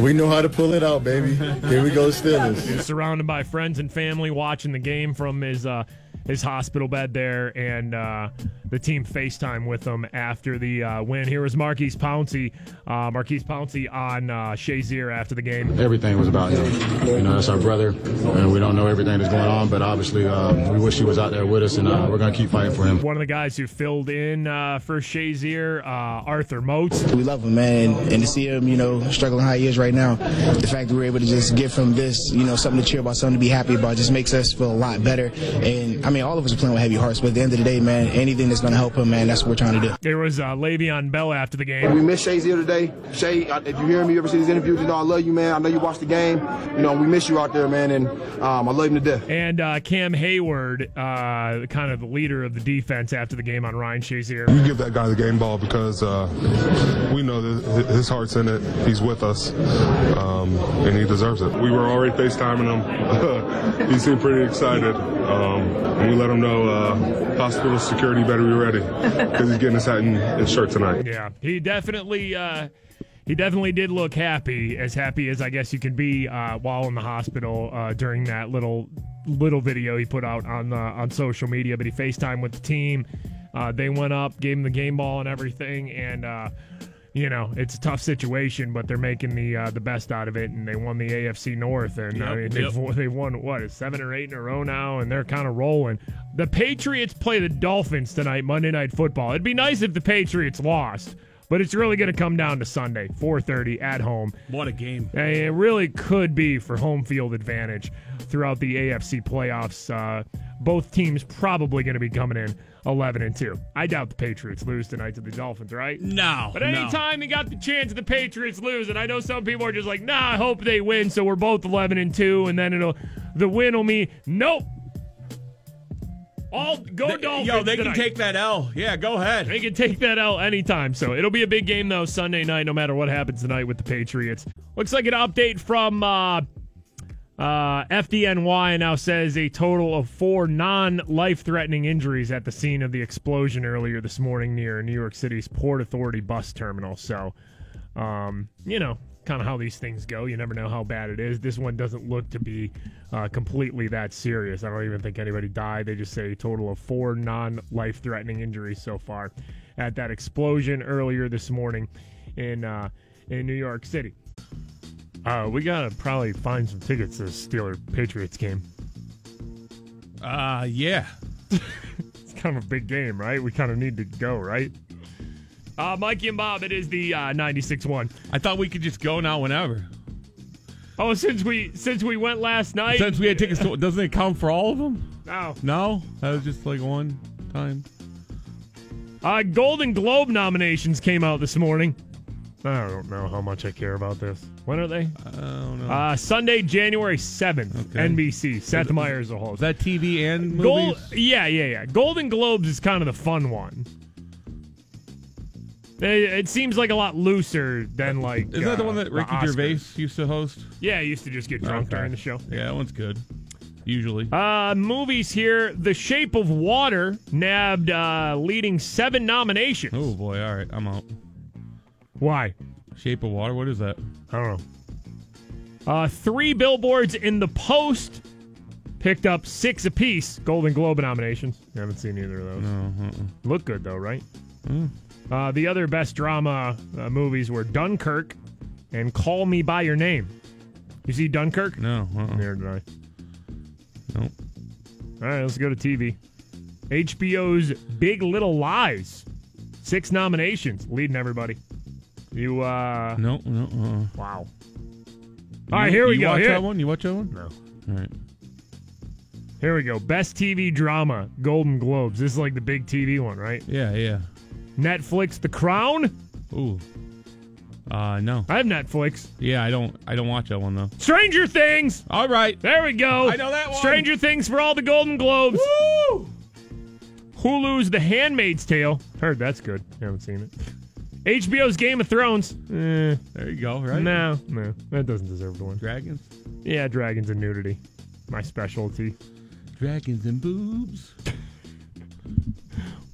we 0.00 0.12
know 0.12 0.28
how 0.28 0.42
to 0.42 0.48
pull 0.48 0.74
it 0.74 0.82
out, 0.82 1.04
baby. 1.04 1.34
Here 1.34 1.82
we 1.82 1.90
go, 1.90 2.08
Steelers. 2.08 2.82
Surrounded 2.82 3.26
by 3.26 3.42
friends 3.42 3.78
and 3.78 3.92
family 3.92 4.30
watching 4.30 4.72
the 4.72 4.78
game 4.78 5.14
from 5.14 5.40
his 5.40 5.66
uh, 5.66 5.84
his 6.26 6.42
hospital 6.42 6.88
bed 6.88 7.12
there, 7.12 7.56
and 7.56 7.94
uh, 7.94 8.28
the 8.70 8.78
team 8.78 9.04
FaceTime 9.04 9.66
with 9.66 9.86
him 9.86 10.06
after 10.12 10.58
the 10.58 10.82
uh, 10.82 11.02
win. 11.02 11.28
Here 11.28 11.42
was 11.42 11.56
Maurkice 11.56 11.96
Pouncey, 11.96 12.52
uh, 12.86 13.10
Maurkice 13.10 13.42
Pouncey 13.42 13.92
on 13.92 14.30
uh, 14.30 14.52
Shazier 14.52 15.14
after 15.14 15.34
the 15.34 15.42
game. 15.42 15.78
Everything 15.78 16.18
was 16.18 16.28
about 16.28 16.52
him. 16.52 16.64
You 17.06 17.22
know, 17.22 17.34
that's 17.34 17.48
our 17.48 17.58
brother, 17.58 17.88
and 17.88 18.52
we 18.52 18.58
don't 18.58 18.76
know 18.76 18.86
everything 18.86 19.18
that's 19.18 19.30
going 19.30 19.44
on, 19.44 19.68
but 19.68 19.82
obviously 19.82 20.26
uh, 20.26 20.72
we 20.72 20.80
wish 20.80 20.98
he 20.98 21.04
was 21.04 21.18
out 21.18 21.30
there 21.30 21.46
with 21.46 21.62
us, 21.62 21.76
and 21.76 21.86
uh, 21.88 22.06
we're 22.10 22.18
going 22.18 22.32
to 22.32 22.36
keep 22.36 22.50
fighting 22.50 22.74
for 22.74 22.84
him. 22.84 23.02
One 23.02 23.16
of 23.16 23.20
the 23.20 23.26
guys 23.26 23.56
who 23.56 23.66
filled 23.66 24.08
in 24.08 24.46
uh, 24.46 24.78
for 24.78 25.00
Shazier, 25.00 25.80
uh, 25.84 26.24
Arthur 26.24 26.60
Moats. 26.60 27.02
We 27.12 27.22
love 27.22 27.44
him, 27.44 27.54
man, 27.54 27.94
and 28.12 28.22
to 28.22 28.26
see 28.26 28.48
him, 28.48 28.66
you 28.66 28.76
know, 28.76 29.00
struggling 29.10 29.44
how 29.44 29.52
he 29.52 29.66
is 29.66 29.78
right 29.78 29.94
now, 29.94 30.14
the 30.14 30.68
fact 30.70 30.88
that 30.88 30.94
we're 30.94 31.04
able 31.04 31.20
to 31.20 31.26
just 31.26 31.54
give 31.54 31.74
him 31.74 31.94
this, 31.94 32.32
you 32.32 32.44
know, 32.44 32.56
something 32.56 32.82
to 32.82 32.88
cheer 32.88 33.00
about, 33.00 33.16
something 33.16 33.38
to 33.38 33.40
be 33.40 33.48
happy 33.48 33.74
about, 33.74 33.96
just 33.96 34.10
makes 34.10 34.32
us 34.32 34.52
feel 34.52 34.70
a 34.70 34.72
lot 34.72 35.02
better. 35.04 35.30
And 35.62 36.04
I 36.04 36.10
mean, 36.14 36.24
all 36.24 36.38
of 36.38 36.44
us 36.44 36.52
are 36.52 36.56
playing 36.56 36.74
with 36.74 36.82
heavy 36.82 36.94
hearts, 36.94 37.20
but 37.20 37.28
at 37.28 37.34
the 37.34 37.40
end 37.42 37.52
of 37.52 37.58
the 37.58 37.64
day, 37.64 37.80
man, 37.80 38.06
anything 38.08 38.48
that's 38.48 38.60
going 38.60 38.72
to 38.72 38.78
help 38.78 38.94
him, 38.94 39.10
man, 39.10 39.26
that's 39.26 39.42
what 39.42 39.50
we're 39.50 39.56
trying 39.56 39.80
to 39.80 39.88
do. 39.88 39.94
There 40.00 40.18
was 40.18 40.40
uh, 40.40 40.46
Le'Veon 40.48 41.10
Bell 41.10 41.32
after 41.32 41.56
the 41.56 41.64
game. 41.64 41.92
We 41.92 42.00
miss 42.00 42.22
Shay's 42.22 42.44
here 42.44 42.56
today. 42.56 42.92
Shay, 43.12 43.48
uh, 43.50 43.60
if 43.60 43.78
you 43.78 43.86
hear 43.86 44.04
me, 44.04 44.14
you 44.14 44.20
ever 44.20 44.28
see 44.28 44.38
these 44.38 44.48
interviews, 44.48 44.80
you 44.80 44.86
know 44.86 44.96
I 44.96 45.02
love 45.02 45.22
you, 45.22 45.32
man. 45.32 45.52
I 45.52 45.58
know 45.58 45.68
you 45.68 45.80
watched 45.80 46.00
the 46.00 46.06
game. 46.06 46.38
You 46.76 46.82
know 46.82 46.92
we 46.92 47.06
miss 47.06 47.28
you 47.28 47.38
out 47.38 47.52
there, 47.52 47.68
man, 47.68 47.90
and 47.90 48.08
um, 48.40 48.68
I 48.68 48.72
love 48.72 48.92
you 48.92 48.98
to 48.98 49.04
death. 49.04 49.28
And 49.28 49.60
uh, 49.60 49.80
Cam 49.80 50.12
Hayward, 50.14 50.90
uh, 50.96 51.66
kind 51.66 51.90
of 51.90 52.00
the 52.00 52.06
leader 52.06 52.44
of 52.44 52.54
the 52.54 52.60
defense 52.60 53.12
after 53.12 53.36
the 53.36 53.42
game 53.42 53.64
on 53.64 53.74
Ryan 53.74 54.00
Shazier. 54.00 54.48
You 54.48 54.64
give 54.64 54.78
that 54.78 54.92
guy 54.92 55.08
the 55.08 55.16
game 55.16 55.38
ball 55.38 55.58
because 55.58 56.02
uh, 56.02 56.28
we 57.14 57.22
know 57.22 57.40
that 57.40 57.86
his 57.86 58.08
heart's 58.08 58.36
in 58.36 58.48
it. 58.48 58.60
He's 58.86 59.02
with 59.02 59.22
us, 59.22 59.50
um, 60.16 60.56
and 60.86 60.96
he 60.96 61.04
deserves 61.04 61.40
it. 61.42 61.52
We 61.52 61.70
were 61.70 61.86
already 61.86 62.12
FaceTiming 62.16 62.70
him. 62.70 63.90
he 63.90 63.98
seemed 63.98 64.20
pretty 64.20 64.44
excited. 64.44 64.94
Um, 64.94 66.03
we 66.08 66.14
let 66.14 66.30
him 66.30 66.40
know 66.40 66.68
uh, 66.68 67.36
hospital 67.36 67.78
security 67.78 68.22
better 68.22 68.42
be 68.42 68.52
ready 68.52 68.80
because 68.80 69.48
he's 69.48 69.58
getting 69.58 69.74
his 69.74 69.84
hat 69.84 69.98
and 69.98 70.16
his 70.16 70.50
shirt 70.50 70.70
tonight. 70.70 71.06
Yeah, 71.06 71.30
he 71.40 71.60
definitely 71.60 72.34
uh, 72.34 72.68
he 73.26 73.34
definitely 73.34 73.72
did 73.72 73.90
look 73.90 74.14
happy, 74.14 74.76
as 74.76 74.94
happy 74.94 75.28
as 75.28 75.40
I 75.40 75.50
guess 75.50 75.72
you 75.72 75.78
can 75.78 75.94
be 75.94 76.28
uh, 76.28 76.58
while 76.58 76.86
in 76.88 76.94
the 76.94 77.00
hospital 77.00 77.70
uh, 77.72 77.92
during 77.92 78.24
that 78.24 78.50
little 78.50 78.88
little 79.26 79.60
video 79.60 79.96
he 79.96 80.04
put 80.04 80.24
out 80.24 80.44
on 80.44 80.72
uh, 80.72 80.76
on 80.76 81.10
social 81.10 81.48
media. 81.48 81.76
But 81.76 81.86
he 81.86 81.92
FaceTime 81.92 82.42
with 82.42 82.52
the 82.52 82.60
team. 82.60 83.06
Uh, 83.54 83.70
they 83.72 83.88
went 83.88 84.12
up, 84.12 84.38
gave 84.40 84.56
him 84.56 84.64
the 84.64 84.70
game 84.70 84.96
ball 84.96 85.20
and 85.20 85.28
everything, 85.28 85.90
and 85.92 86.24
you 87.14 87.30
know 87.30 87.52
it's 87.56 87.76
a 87.76 87.80
tough 87.80 88.02
situation, 88.02 88.72
but 88.72 88.88
they're 88.88 88.98
making 88.98 89.34
the 89.36 89.56
uh, 89.56 89.70
the 89.70 89.80
best 89.80 90.10
out 90.10 90.26
of 90.26 90.36
it, 90.36 90.50
and 90.50 90.66
they 90.66 90.74
won 90.74 90.98
the 90.98 91.08
AFC 91.08 91.56
North, 91.56 91.96
and 91.96 92.22
I 92.22 92.34
mean 92.34 92.50
they've, 92.50 92.76
yep. 92.76 92.94
they've 92.94 93.12
won 93.12 93.40
what 93.40 93.70
seven 93.70 94.02
or 94.02 94.12
eight 94.12 94.30
in 94.30 94.34
a 94.34 94.40
row 94.40 94.64
now, 94.64 94.98
and 94.98 95.10
they're 95.10 95.24
kind 95.24 95.46
of 95.46 95.56
rolling. 95.56 95.98
The 96.34 96.48
Patriots 96.48 97.14
play 97.14 97.38
the 97.38 97.48
Dolphins 97.48 98.12
tonight, 98.14 98.44
Monday 98.44 98.72
Night 98.72 98.92
Football. 98.92 99.30
It'd 99.30 99.44
be 99.44 99.54
nice 99.54 99.80
if 99.82 99.94
the 99.94 100.00
Patriots 100.00 100.58
lost, 100.58 101.14
but 101.48 101.60
it's 101.60 101.72
really 101.72 101.94
going 101.94 102.12
to 102.12 102.18
come 102.18 102.36
down 102.36 102.58
to 102.58 102.64
Sunday, 102.64 103.06
4:30 103.20 103.80
at 103.80 104.00
home. 104.00 104.32
What 104.48 104.66
a 104.66 104.72
game! 104.72 105.08
And 105.14 105.36
It 105.36 105.52
really 105.52 105.88
could 105.88 106.34
be 106.34 106.58
for 106.58 106.76
home 106.76 107.04
field 107.04 107.32
advantage 107.32 107.92
throughout 108.18 108.58
the 108.58 108.74
AFC 108.74 109.24
playoffs. 109.24 109.88
Uh, 109.88 110.24
both 110.64 110.90
teams 110.90 111.22
probably 111.22 111.82
going 111.82 111.94
to 111.94 112.00
be 112.00 112.10
coming 112.10 112.36
in 112.38 112.54
11 112.86 113.22
and 113.22 113.36
2. 113.36 113.58
I 113.76 113.86
doubt 113.86 114.08
the 114.10 114.16
Patriots 114.16 114.64
lose 114.64 114.88
tonight 114.88 115.14
to 115.14 115.20
the 115.20 115.30
Dolphins, 115.30 115.72
right? 115.72 116.00
No. 116.00 116.50
But 116.52 116.62
no. 116.62 116.68
anytime 116.68 117.22
you 117.22 117.28
got 117.28 117.48
the 117.48 117.56
chance 117.56 117.92
of 117.92 117.96
the 117.96 118.02
Patriots 118.02 118.60
lose, 118.60 118.88
and 118.88 118.98
I 118.98 119.06
know 119.06 119.20
some 119.20 119.44
people 119.44 119.66
are 119.66 119.72
just 119.72 119.86
like, 119.86 120.02
nah, 120.02 120.32
I 120.32 120.36
hope 120.36 120.62
they 120.64 120.80
win, 120.80 121.10
so 121.10 121.24
we're 121.24 121.36
both 121.36 121.64
11 121.64 121.98
and 121.98 122.14
2, 122.14 122.46
and 122.46 122.58
then 122.58 122.72
it'll 122.72 122.96
the 123.36 123.48
win 123.48 123.74
will 123.76 123.84
mean 123.84 124.08
nope. 124.26 124.62
All 126.52 126.76
go 126.76 127.08
They- 127.08 127.16
Dolphins. 127.16 127.48
Yo, 127.48 127.62
they 127.64 127.76
can 127.76 127.92
take 127.94 128.14
that 128.16 128.36
L. 128.36 128.70
Yeah, 128.76 128.96
go 128.96 129.14
ahead. 129.14 129.46
They 129.46 129.58
can 129.58 129.74
take 129.74 129.98
that 129.98 130.18
out 130.18 130.38
anytime. 130.38 130.94
So 130.94 131.12
it'll 131.14 131.30
be 131.32 131.42
a 131.42 131.48
big 131.48 131.66
game 131.66 131.88
though 131.88 132.04
Sunday 132.04 132.44
night, 132.44 132.64
no 132.64 132.72
matter 132.72 132.94
what 132.94 133.08
happens 133.08 133.42
tonight 133.42 133.64
with 133.64 133.76
the 133.76 133.82
Patriots. 133.82 134.46
Looks 134.76 134.92
like 134.92 135.06
an 135.06 135.14
update 135.14 135.58
from 135.58 136.04
uh, 136.04 136.42
uh, 137.38 137.84
FDNY 137.86 138.78
now 138.78 138.94
says 138.94 139.36
a 139.36 139.48
total 139.48 139.96
of 139.96 140.08
four 140.08 140.46
non-life-threatening 140.46 141.84
injuries 141.84 142.30
at 142.30 142.44
the 142.44 142.52
scene 142.52 142.82
of 142.82 142.92
the 142.92 143.02
explosion 143.02 143.64
earlier 143.64 144.00
this 144.00 144.18
morning 144.20 144.54
near 144.54 144.82
New 144.82 144.92
York 144.92 145.14
City's 145.14 145.48
Port 145.48 145.80
Authority 145.80 146.20
bus 146.20 146.52
terminal. 146.52 146.94
So, 146.94 147.34
um, 147.96 148.48
you 148.64 148.78
know, 148.78 148.98
kind 149.24 149.40
of 149.40 149.46
how 149.46 149.56
these 149.56 149.78
things 149.78 150.06
go. 150.06 150.26
You 150.26 150.36
never 150.36 150.54
know 150.54 150.68
how 150.68 150.84
bad 150.84 151.10
it 151.10 151.18
is. 151.18 151.40
This 151.40 151.58
one 151.58 151.76
doesn't 151.76 152.08
look 152.08 152.30
to 152.30 152.38
be 152.38 152.70
uh, 153.12 153.28
completely 153.28 153.88
that 153.88 154.12
serious. 154.12 154.62
I 154.62 154.68
don't 154.68 154.84
even 154.84 155.00
think 155.00 155.18
anybody 155.18 155.48
died. 155.48 155.86
They 155.86 155.96
just 155.96 156.12
say 156.12 156.32
a 156.32 156.36
total 156.36 156.70
of 156.70 156.78
four 156.78 157.16
non-life 157.16 158.00
threatening 158.00 158.40
injuries 158.40 158.80
so 158.80 158.98
far 158.98 159.32
at 159.76 159.96
that 159.96 160.10
explosion 160.10 160.82
earlier 160.82 161.28
this 161.28 161.50
morning 161.50 161.88
in 162.36 162.64
uh, 162.64 162.90
in 163.28 163.46
New 163.46 163.54
York 163.54 163.86
City. 163.86 164.14
Uh, 165.24 165.48
we 165.50 165.62
gotta 165.62 165.94
probably 165.96 166.32
find 166.32 166.68
some 166.68 166.80
tickets 166.80 167.16
to 167.16 167.24
the 167.24 167.30
Steeler 167.30 167.78
Patriots 167.92 168.36
game. 168.36 168.62
Uh, 170.22 170.66
yeah. 170.68 171.06
It's 171.98 172.32
kind 172.34 172.56
of 172.56 172.64
a 172.64 172.66
big 172.66 172.86
game, 172.88 173.18
right? 173.18 173.40
We 173.42 173.52
kind 173.52 173.70
of 173.70 173.78
need 173.78 173.96
to 173.98 174.04
go, 174.04 174.36
right? 174.36 174.70
Uh, 175.78 175.96
Mikey 175.98 176.28
and 176.28 176.36
Bob, 176.36 176.62
it 176.62 176.72
is 176.72 176.88
the 176.88 177.14
uh, 177.14 177.18
96-1. 177.32 178.10
I 178.32 178.38
thought 178.38 178.58
we 178.58 178.68
could 178.68 178.82
just 178.82 179.00
go 179.00 179.20
now 179.20 179.38
whenever. 179.38 179.84
Oh, 180.98 181.14
since 181.14 181.42
we 181.44 181.70
since 181.74 182.02
we 182.04 182.16
went 182.16 182.40
last 182.40 182.74
night, 182.74 182.98
Since 182.98 183.18
we 183.18 183.26
had 183.26 183.38
tickets, 183.38 183.60
to, 183.60 183.76
doesn't 183.76 184.02
it 184.04 184.12
count 184.12 184.36
for 184.38 184.50
all 184.50 184.72
of 184.72 184.78
them? 184.78 185.10
No. 185.26 185.54
No, 185.62 186.02
that 186.20 186.30
was 186.30 186.44
just 186.44 186.64
like 186.66 186.80
one 186.80 187.18
time. 187.52 187.82
Uh, 189.22 189.42
Golden 189.42 189.92
Globe 189.92 190.28
nominations 190.28 191.00
came 191.00 191.24
out 191.24 191.40
this 191.40 191.56
morning. 191.56 191.94
I 192.66 192.88
don't 192.88 193.10
know 193.10 193.28
how 193.28 193.42
much 193.42 193.66
I 193.66 193.72
care 193.72 193.92
about 193.94 194.18
this. 194.18 194.42
When 194.64 194.78
are 194.78 194.86
they? 194.86 195.08
I 195.26 195.30
don't 195.32 195.86
know. 195.86 195.92
Uh, 195.92 196.16
Sunday, 196.16 196.62
January 196.62 197.18
7th, 197.18 197.90
Okay. 197.90 198.08
NBC. 198.08 198.62
Seth 198.62 198.90
Meyers 198.90 199.28
the 199.28 199.36
host. 199.38 199.54
Is 199.54 199.60
that 199.60 199.78
TV 199.78 200.24
and 200.34 200.58
Gold, 200.60 200.96
movies? 200.96 201.12
yeah, 201.12 201.46
yeah, 201.46 201.64
yeah. 201.66 201.86
Golden 201.86 202.30
Globes 202.30 202.66
is 202.68 202.80
kind 202.80 203.02
of 203.02 203.06
the 203.06 203.12
fun 203.22 203.50
one. 203.50 203.84
It, 206.00 206.32
it 206.32 206.48
seems 206.48 206.76
like 206.78 206.88
a 206.90 206.94
lot 206.94 207.14
looser 207.14 207.84
than 207.94 208.20
like. 208.22 208.46
Is 208.54 208.64
that 208.64 208.78
the 208.78 208.82
uh, 208.82 208.86
one 208.86 208.96
that 208.96 209.12
Ricky 209.12 209.30
Oscars. 209.30 209.46
Gervais 209.46 210.00
used 210.00 210.16
to 210.16 210.26
host? 210.26 210.60
Yeah, 210.80 211.00
he 211.02 211.08
used 211.08 211.24
to 211.24 211.30
just 211.30 211.48
get 211.50 211.62
drunk 211.62 211.88
Okay. 211.88 211.96
during 211.96 212.10
the 212.12 212.16
show. 212.16 212.38
Yeah, 212.50 212.64
that 212.66 212.74
one's 212.74 212.92
good. 212.92 213.18
Usually. 213.84 214.26
Uh, 214.32 214.74
movies 214.74 215.30
here. 215.30 215.74
The 215.74 215.92
Shape 215.92 216.34
of 216.34 216.48
Water 216.48 217.16
nabbed 217.30 217.90
uh, 217.90 218.36
leading 218.38 218.78
seven 218.78 219.26
nominations. 219.26 219.92
Oh 219.94 220.14
boy! 220.14 220.42
All 220.42 220.56
right, 220.56 220.66
I'm 220.72 220.88
out. 220.88 221.04
Why? 222.24 222.54
Shape 222.96 223.22
of 223.22 223.30
Water. 223.32 223.52
What 223.52 223.68
is 223.68 223.78
that? 223.80 223.98
I 224.32 224.42
don't 224.42 224.58
know. 224.58 225.92
Uh, 225.92 226.08
three 226.08 226.54
billboards 226.54 227.14
in 227.14 227.38
the 227.38 227.48
post 227.48 228.22
picked 228.98 229.26
up 229.26 229.44
six 229.44 229.84
apiece 229.84 230.38
Golden 230.38 230.72
Globe 230.72 230.98
nominations. 231.00 231.58
haven't 231.76 231.98
seen 231.98 232.16
either 232.16 232.40
of 232.40 232.46
those. 232.46 232.62
No. 232.62 232.92
Uh-uh. 233.04 233.10
Look 233.44 233.66
good 233.66 233.84
though, 233.84 233.96
right? 233.96 234.22
Mm. 234.66 234.88
Uh, 235.30 235.52
the 235.52 235.66
other 235.66 235.86
best 235.86 236.16
drama 236.16 236.74
uh, 236.98 237.10
movies 237.10 237.50
were 237.50 237.62
Dunkirk 237.62 238.34
and 238.92 239.12
Call 239.12 239.44
Me 239.44 239.60
by 239.60 239.82
Your 239.82 239.96
Name. 239.96 240.26
You 241.04 241.12
see 241.12 241.28
Dunkirk? 241.28 241.78
No. 241.78 242.08
Uh-uh. 242.16 242.26
Neither 242.36 242.54
did 242.54 242.66
I. 242.66 242.80
Nope. 244.18 244.32
All 245.20 245.28
right, 245.28 245.42
let's 245.42 245.58
go 245.58 245.68
to 245.68 245.76
TV. 245.76 246.16
HBO's 246.88 247.78
Big 247.98 248.22
Little 248.22 248.56
Lies. 248.56 249.26
Six 249.82 250.10
nominations, 250.10 250.86
leading 250.88 251.16
everybody. 251.16 251.58
You, 252.34 252.60
uh. 252.62 253.16
No. 253.18 253.40
No. 253.44 253.64
Uh-uh. 253.64 254.06
Wow. 254.16 254.46
All 255.72 255.78
right, 255.78 255.90
here 255.90 256.06
we 256.06 256.16
you 256.16 256.20
go. 256.22 256.28
Watch 256.32 256.40
Here- 256.40 256.48
that 256.50 256.62
one? 256.62 256.78
You 256.78 256.86
watch 256.86 257.02
that 257.04 257.14
one? 257.14 257.32
No. 257.32 257.48
All 257.92 257.98
right. 258.00 258.10
Here 259.60 259.74
we 259.74 259.82
go. 259.82 259.98
Best 259.98 260.36
TV 260.36 260.74
drama, 260.74 261.30
Golden 261.40 261.78
Globes. 261.78 262.18
This 262.20 262.32
is 262.32 262.38
like 262.38 262.52
the 262.54 262.60
big 262.60 262.86
TV 262.86 263.18
one, 263.18 263.38
right? 263.38 263.62
Yeah. 263.66 263.92
Yeah. 263.94 264.18
Netflix, 264.78 265.40
The 265.40 265.48
Crown. 265.48 266.14
Ooh. 266.52 266.78
Uh, 267.90 268.20
no. 268.20 268.44
I 268.48 268.56
have 268.58 268.66
Netflix. 268.66 269.28
Yeah, 269.38 269.62
I 269.62 269.70
don't. 269.70 269.94
I 270.06 270.16
don't 270.16 270.28
watch 270.28 270.48
that 270.48 270.58
one 270.58 270.74
though. 270.74 270.90
Stranger 270.98 271.46
Things. 271.46 272.02
All 272.10 272.28
right. 272.28 272.60
There 272.60 272.82
we 272.82 272.92
go. 272.94 273.28
I 273.28 273.36
know 273.36 273.50
that 273.50 273.68
one. 273.70 273.78
Stranger 273.78 274.16
Things 274.16 274.48
for 274.48 274.60
all 274.60 274.74
the 274.74 274.82
Golden 274.82 275.16
Globes. 275.16 275.58
Woo! 276.10 276.28
Hulu's 277.38 277.90
The 277.90 278.00
Handmaid's 278.00 278.64
Tale. 278.66 279.00
Heard 279.20 279.38
that's 279.38 279.60
good. 279.60 279.82
haven't 280.00 280.20
seen 280.20 280.40
it. 280.40 280.50
HBO's 281.24 281.76
Game 281.76 282.00
of 282.00 282.08
Thrones. 282.08 282.52
Eh, 282.70 283.16
There 283.34 283.48
you 283.50 283.56
go. 283.56 283.80
Right. 283.80 284.02
no, 284.02 284.38
no, 284.48 284.74
that 284.90 285.06
doesn't 285.06 285.26
deserve 285.26 285.56
to 285.58 285.64
win. 285.64 285.78
Dragons. 285.78 286.20
Yeah, 286.62 286.86
dragons 286.88 287.30
and 287.30 287.40
nudity, 287.40 287.78
my 288.30 288.42
specialty. 288.42 289.14
Dragons 289.78 290.26
and 290.26 290.40
boobs. 290.40 291.14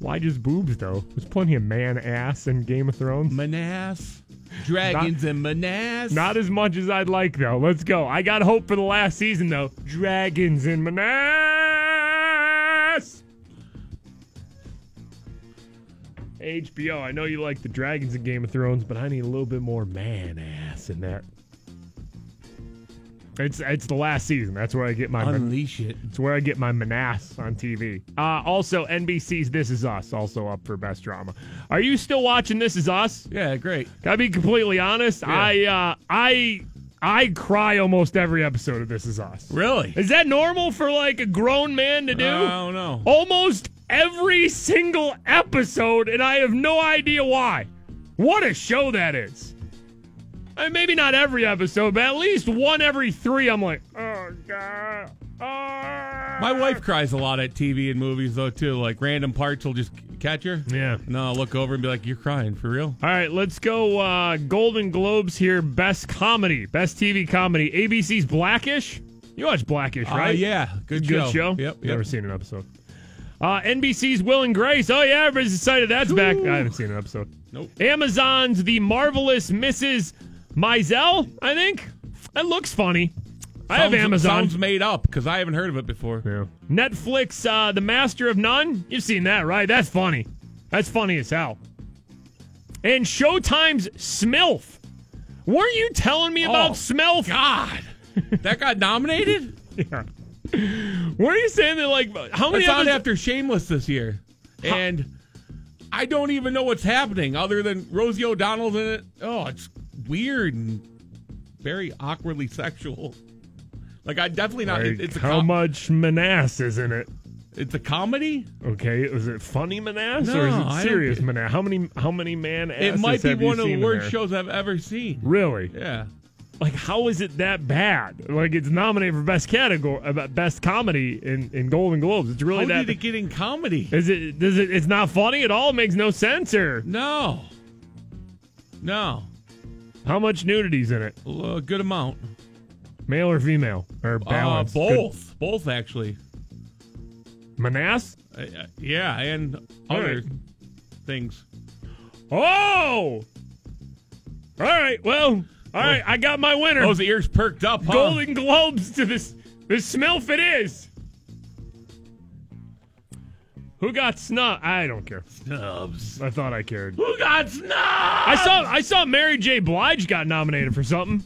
Why 0.01 0.19
just 0.19 0.43
boobs 0.43 0.77
though? 0.77 1.05
There's 1.15 1.25
plenty 1.29 1.55
of 1.55 1.63
man 1.63 1.99
ass 1.99 2.47
in 2.47 2.63
Game 2.63 2.89
of 2.89 2.97
Thrones. 2.97 3.33
Manas. 3.33 4.23
Dragons 4.65 5.23
and 5.25 5.41
Manas. 5.43 6.13
Not 6.13 6.37
as 6.37 6.51
much 6.51 6.77
as 6.77 6.91
I'd 6.91 7.09
like 7.09 7.37
though. 7.39 7.59
Let's 7.59 7.85
go. 7.85 8.07
I 8.09 8.23
got 8.23 8.43
hope 8.43 8.67
for 8.67 8.75
the 8.77 8.83
last 8.83 9.19
season 9.19 9.49
though. 9.49 9.71
Dragons 9.85 10.67
in 10.67 10.83
Manas. 10.83 11.70
HBO, 16.41 17.03
I 17.03 17.13
know 17.13 17.25
you 17.25 17.41
like 17.43 17.63
the 17.63 17.69
dragons 17.69 18.15
in 18.15 18.23
Game 18.23 18.45
of 18.45 18.51
Thrones, 18.51 18.85
but 18.85 18.97
I 18.97 19.09
need 19.09 19.25
a 19.25 19.27
little 19.27 19.47
bit 19.47 19.61
more 19.61 19.85
man 19.85 20.39
ass 20.39 20.91
in 20.91 21.01
that. 21.01 21.23
It's 23.39 23.61
it's 23.61 23.87
the 23.87 23.95
last 23.95 24.27
season. 24.27 24.55
That's 24.55 24.75
where 24.75 24.85
I 24.87 24.93
get 24.93 25.11
my 25.11 25.23
Unleash 25.23 25.81
it. 25.81 25.97
it's 26.07 26.19
where 26.19 26.35
I 26.35 26.41
get 26.41 26.59
my 26.59 26.73
menace 26.73 27.39
on 27.39 27.55
TV. 27.55 28.03
Uh, 28.19 28.43
also, 28.45 28.85
NBC's 28.87 29.51
This 29.51 29.71
Is 29.71 29.85
Us 29.85 30.13
also 30.13 30.47
up 30.47 30.61
for 30.65 30.77
best 30.77 31.03
drama. 31.03 31.35
Are 31.71 31.81
you 31.81 31.97
still 31.97 32.23
watching 32.23 32.59
This 32.59 32.77
Is 32.77 32.89
Us? 32.89 33.27
Yeah, 33.31 33.57
great. 33.57 33.89
Gotta 34.03 34.19
be 34.19 34.29
completely 34.29 34.79
honest. 34.79 35.23
Yeah. 35.23 35.29
I 35.35 35.65
uh, 35.65 35.95
I 36.11 36.61
I 37.01 37.29
cry 37.29 37.79
almost 37.79 38.15
every 38.17 38.45
episode 38.45 38.83
of 38.83 38.89
This 38.89 39.07
Is 39.07 39.19
Us. 39.19 39.51
Really? 39.51 39.95
Is 39.97 40.11
that 40.11 40.27
normal 40.27 40.71
for 40.71 40.91
like 40.91 41.21
a 41.21 41.27
grown 41.27 41.75
man 41.75 42.09
to 42.09 42.15
do? 42.15 42.27
I 42.27 42.49
don't 42.49 42.75
know. 42.75 43.01
Almost 43.07 43.71
every 43.91 44.49
single 44.49 45.15
episode, 45.27 46.09
and 46.09 46.23
I 46.23 46.37
have 46.37 46.53
no 46.53 46.81
idea 46.81 47.25
why. 47.25 47.67
What 48.17 48.43
a 48.45 48.55
show 48.55 48.91
that 48.93 49.15
is. 49.15 49.55
I 50.57 50.65
mean, 50.65 50.73
maybe 50.73 50.95
not 50.95 51.15
every 51.15 51.45
episode, 51.47 51.95
but 51.95 52.03
at 52.05 52.17
least 52.17 52.49
one 52.49 52.81
every 52.81 53.11
three. 53.13 53.49
I'm 53.49 53.63
like, 53.63 53.83
oh 53.97 54.31
god. 54.47 55.11
My 55.41 56.53
wife 56.53 56.83
cries 56.83 57.13
a 57.13 57.17
lot 57.17 57.41
at 57.41 57.55
TV 57.55 57.91
and 57.91 57.99
movies 57.99 58.35
though 58.35 58.51
too. 58.51 58.75
Like 58.81 59.01
random 59.01 59.33
parts 59.33 59.65
will 59.65 59.73
just 59.75 59.91
catch 60.21 60.45
her. 60.45 60.63
Yeah. 60.69 60.99
Then 61.07 61.17
I'll 61.17 61.35
look 61.35 61.55
over 61.55 61.75
and 61.75 61.83
be 61.83 61.89
like, 61.89 62.05
"You're 62.05 62.17
crying 62.17 62.55
for 62.55 62.69
real?" 62.69 62.95
All 63.03 63.09
right, 63.09 63.31
let's 63.31 63.59
go. 63.59 63.99
Uh, 63.99 64.37
Golden 64.37 64.91
Globes 64.91 65.37
here. 65.37 65.63
Best 65.63 66.09
comedy, 66.09 66.67
best 66.67 66.99
TV 66.99 67.27
comedy. 67.27 67.71
ABC's 67.71 68.27
Blackish. 68.27 69.01
You 69.37 69.47
watch 69.47 69.65
Blackish, 69.67 70.09
Uh, 70.11 70.17
right? 70.17 70.37
yeah. 70.37 70.69
Good 70.87 71.07
Good 71.09 71.25
show. 71.27 71.31
show. 71.33 71.51
Yep, 71.59 71.77
yep. 71.77 71.83
Never 71.83 72.05
seen 72.05 72.27
an 72.27 72.31
episode. 72.33 72.67
Uh, 73.41 73.61
NBC's 73.63 74.23
Will 74.23 74.43
and 74.43 74.55
Grace. 74.55 74.91
Oh 74.91 75.03
yeah, 75.03 75.25
everybody's 75.25 75.55
excited 75.55 75.89
that's 75.89 76.13
back. 76.13 76.37
I 76.37 76.59
haven't 76.59 76.73
seen 76.73 76.91
an 76.91 76.99
episode. 76.99 77.29
Nope. 77.53 77.71
Amazon's 77.81 78.63
The 78.65 78.81
Marvelous 78.81 79.51
Mrs. 79.51 80.13
Maisel. 80.55 81.29
I 81.41 81.55
think 81.55 81.89
that 82.35 82.45
looks 82.47 82.75
funny. 82.75 83.13
I 83.71 83.79
have 83.79 83.95
Amazon. 83.95 84.49
Sounds 84.49 84.59
made 84.59 84.83
up 84.83 85.03
because 85.03 85.27
I 85.27 85.39
haven't 85.39 85.55
heard 85.55 85.71
of 85.71 85.77
it 85.77 85.87
before. 85.87 86.23
Yeah. 86.27 86.45
Netflix, 86.69 87.49
uh, 87.49 87.71
The 87.73 87.81
Master 87.81 88.29
of 88.29 88.37
None. 88.37 88.85
You've 88.89 89.05
seen 89.05 89.23
that, 89.25 89.47
right? 89.47 89.67
That's 89.67 89.89
funny. 89.89 90.27
That's 90.71 90.89
funny 90.89 91.19
as 91.19 91.31
hell. 91.31 91.57
And 92.83 93.05
Showtime's 93.05 93.89
Smilf. 93.91 94.79
Weren't 95.47 95.75
you 95.77 95.91
telling 95.95 96.33
me 96.35 96.45
about 96.45 96.71
Oh, 96.71 96.75
Smilf? 96.75 97.29
God, 97.29 97.81
that 98.43 98.59
got 98.61 98.79
nominated. 98.79 99.59
Yeah. 99.77 100.03
Weren't 100.53 101.39
you 101.41 101.49
saying 101.51 101.77
that, 101.79 101.89
like, 101.89 102.15
how 102.33 102.51
many 102.51 102.65
It's 102.65 102.73
on 102.73 102.89
after 102.89 103.17
Shameless 103.17 103.69
this 103.69 103.89
year, 103.89 104.21
and 104.65 105.05
I 105.93 106.07
don't 106.07 106.31
even 106.31 106.53
know 106.55 106.63
what's 106.63 106.83
happening 106.83 107.37
other 107.37 107.63
than 107.63 107.87
Rosie 107.91 108.25
O'Donnell's 108.25 108.75
in 108.75 108.87
it. 108.87 109.05
Oh, 109.21 109.47
it's 109.47 109.69
weird 110.09 110.55
and 110.55 110.81
very 111.61 111.93
awkwardly 112.01 112.47
sexual. 112.47 113.15
Like 114.05 114.19
I 114.19 114.29
definitely 114.29 114.65
not. 114.65 114.79
Like, 114.81 114.93
it- 114.93 115.01
it's 115.01 115.17
a 115.17 115.21
how 115.21 115.37
com- 115.39 115.47
much 115.47 115.89
Manass 115.91 116.61
is 116.61 116.79
in 116.79 116.91
it? 116.93 117.09
It's 117.57 117.75
a 117.75 117.79
comedy. 117.81 118.47
Okay, 118.65 119.03
is 119.03 119.27
it 119.27 119.43
funny 119.43 119.81
Manass 119.81 120.27
No, 120.27 120.41
or 120.41 120.47
is 120.49 120.55
it 120.55 120.83
serious 120.83 121.19
Manass? 121.19 121.51
How 121.51 121.61
many 121.61 121.89
how 121.97 122.11
many 122.11 122.35
man 122.37 122.71
It 122.71 122.99
might 122.99 123.23
be 123.23 123.35
one 123.35 123.59
of 123.61 123.67
the 123.67 123.77
worst 123.77 124.11
shows 124.11 124.33
I've 124.33 124.49
ever 124.49 124.79
seen. 124.79 125.19
Really? 125.23 125.71
Yeah. 125.75 126.07
Like 126.61 126.75
how 126.75 127.09
is 127.09 127.23
it 127.23 127.39
that 127.39 127.67
bad? 127.67 128.29
Like 128.29 128.55
it's 128.55 128.69
nominated 128.69 129.15
for 129.15 129.23
best 129.23 129.49
category, 129.49 130.03
uh, 130.05 130.27
best 130.29 130.61
comedy 130.61 131.19
in, 131.25 131.49
in 131.55 131.71
Golden 131.71 132.01
Globes. 132.01 132.31
It's 132.31 132.43
really 132.43 132.67
How 132.67 132.69
that. 132.69 132.87
did 132.87 132.91
it 132.91 133.01
get 133.01 133.15
in 133.15 133.31
comedy? 133.31 133.89
Is 133.91 134.11
it? 134.11 134.39
Does 134.39 134.59
it? 134.59 134.71
It's 134.71 134.87
not 134.87 135.09
funny 135.09 135.43
at 135.43 135.51
all. 135.51 135.71
It 135.71 135.75
makes 135.77 135.95
no 135.95 136.11
sense. 136.11 136.53
Or 136.53 136.83
No. 136.85 137.41
No. 138.83 139.23
how 140.07 140.19
much 140.19 140.45
nudity's 140.45 140.91
in 140.91 141.01
it? 141.03 141.17
Well, 141.25 141.57
a 141.57 141.61
good 141.63 141.81
amount. 141.81 142.19
Male 143.07 143.31
or 143.31 143.41
female 143.41 143.87
or 144.03 144.17
Uh, 144.17 144.19
balance? 144.19 144.73
both. 144.75 145.39
Both 145.39 145.67
actually. 145.67 146.17
Manass? 147.59 148.17
Uh, 148.37 148.43
uh, 148.43 148.67
yeah, 148.79 149.19
and 149.19 149.57
other 149.89 150.17
right. 150.17 150.25
things. 151.07 151.45
Oh. 152.31 153.23
All 154.61 154.67
right. 154.67 155.03
Well. 155.05 155.45
All 155.73 155.81
right. 155.81 156.03
I 156.07 156.17
got 156.17 156.41
my 156.41 156.55
winner. 156.55 156.81
Those 156.81 157.01
ears 157.01 157.29
perked 157.29 157.65
up, 157.65 157.85
huh? 157.85 157.93
Golden 157.93 158.35
Globes 158.35 158.91
to 158.93 159.05
this 159.05 159.35
this 159.67 159.95
Smilf 159.95 160.29
it 160.31 160.41
is. 160.41 160.89
Who 163.79 163.93
got 163.93 164.19
snub? 164.19 164.61
I 164.63 164.87
don't 164.87 165.07
care. 165.07 165.25
Snubs. 165.27 166.21
I 166.21 166.29
thought 166.29 166.53
I 166.53 166.63
cared. 166.63 166.97
Who 166.97 167.17
got 167.17 167.49
snubs? 167.49 167.73
I 167.75 168.35
saw 168.45 168.63
I 168.63 168.81
saw 168.83 169.05
Mary 169.07 169.39
J. 169.39 169.59
Blige 169.61 170.07
got 170.07 170.27
nominated 170.27 170.75
for 170.75 170.83
something. 170.83 171.23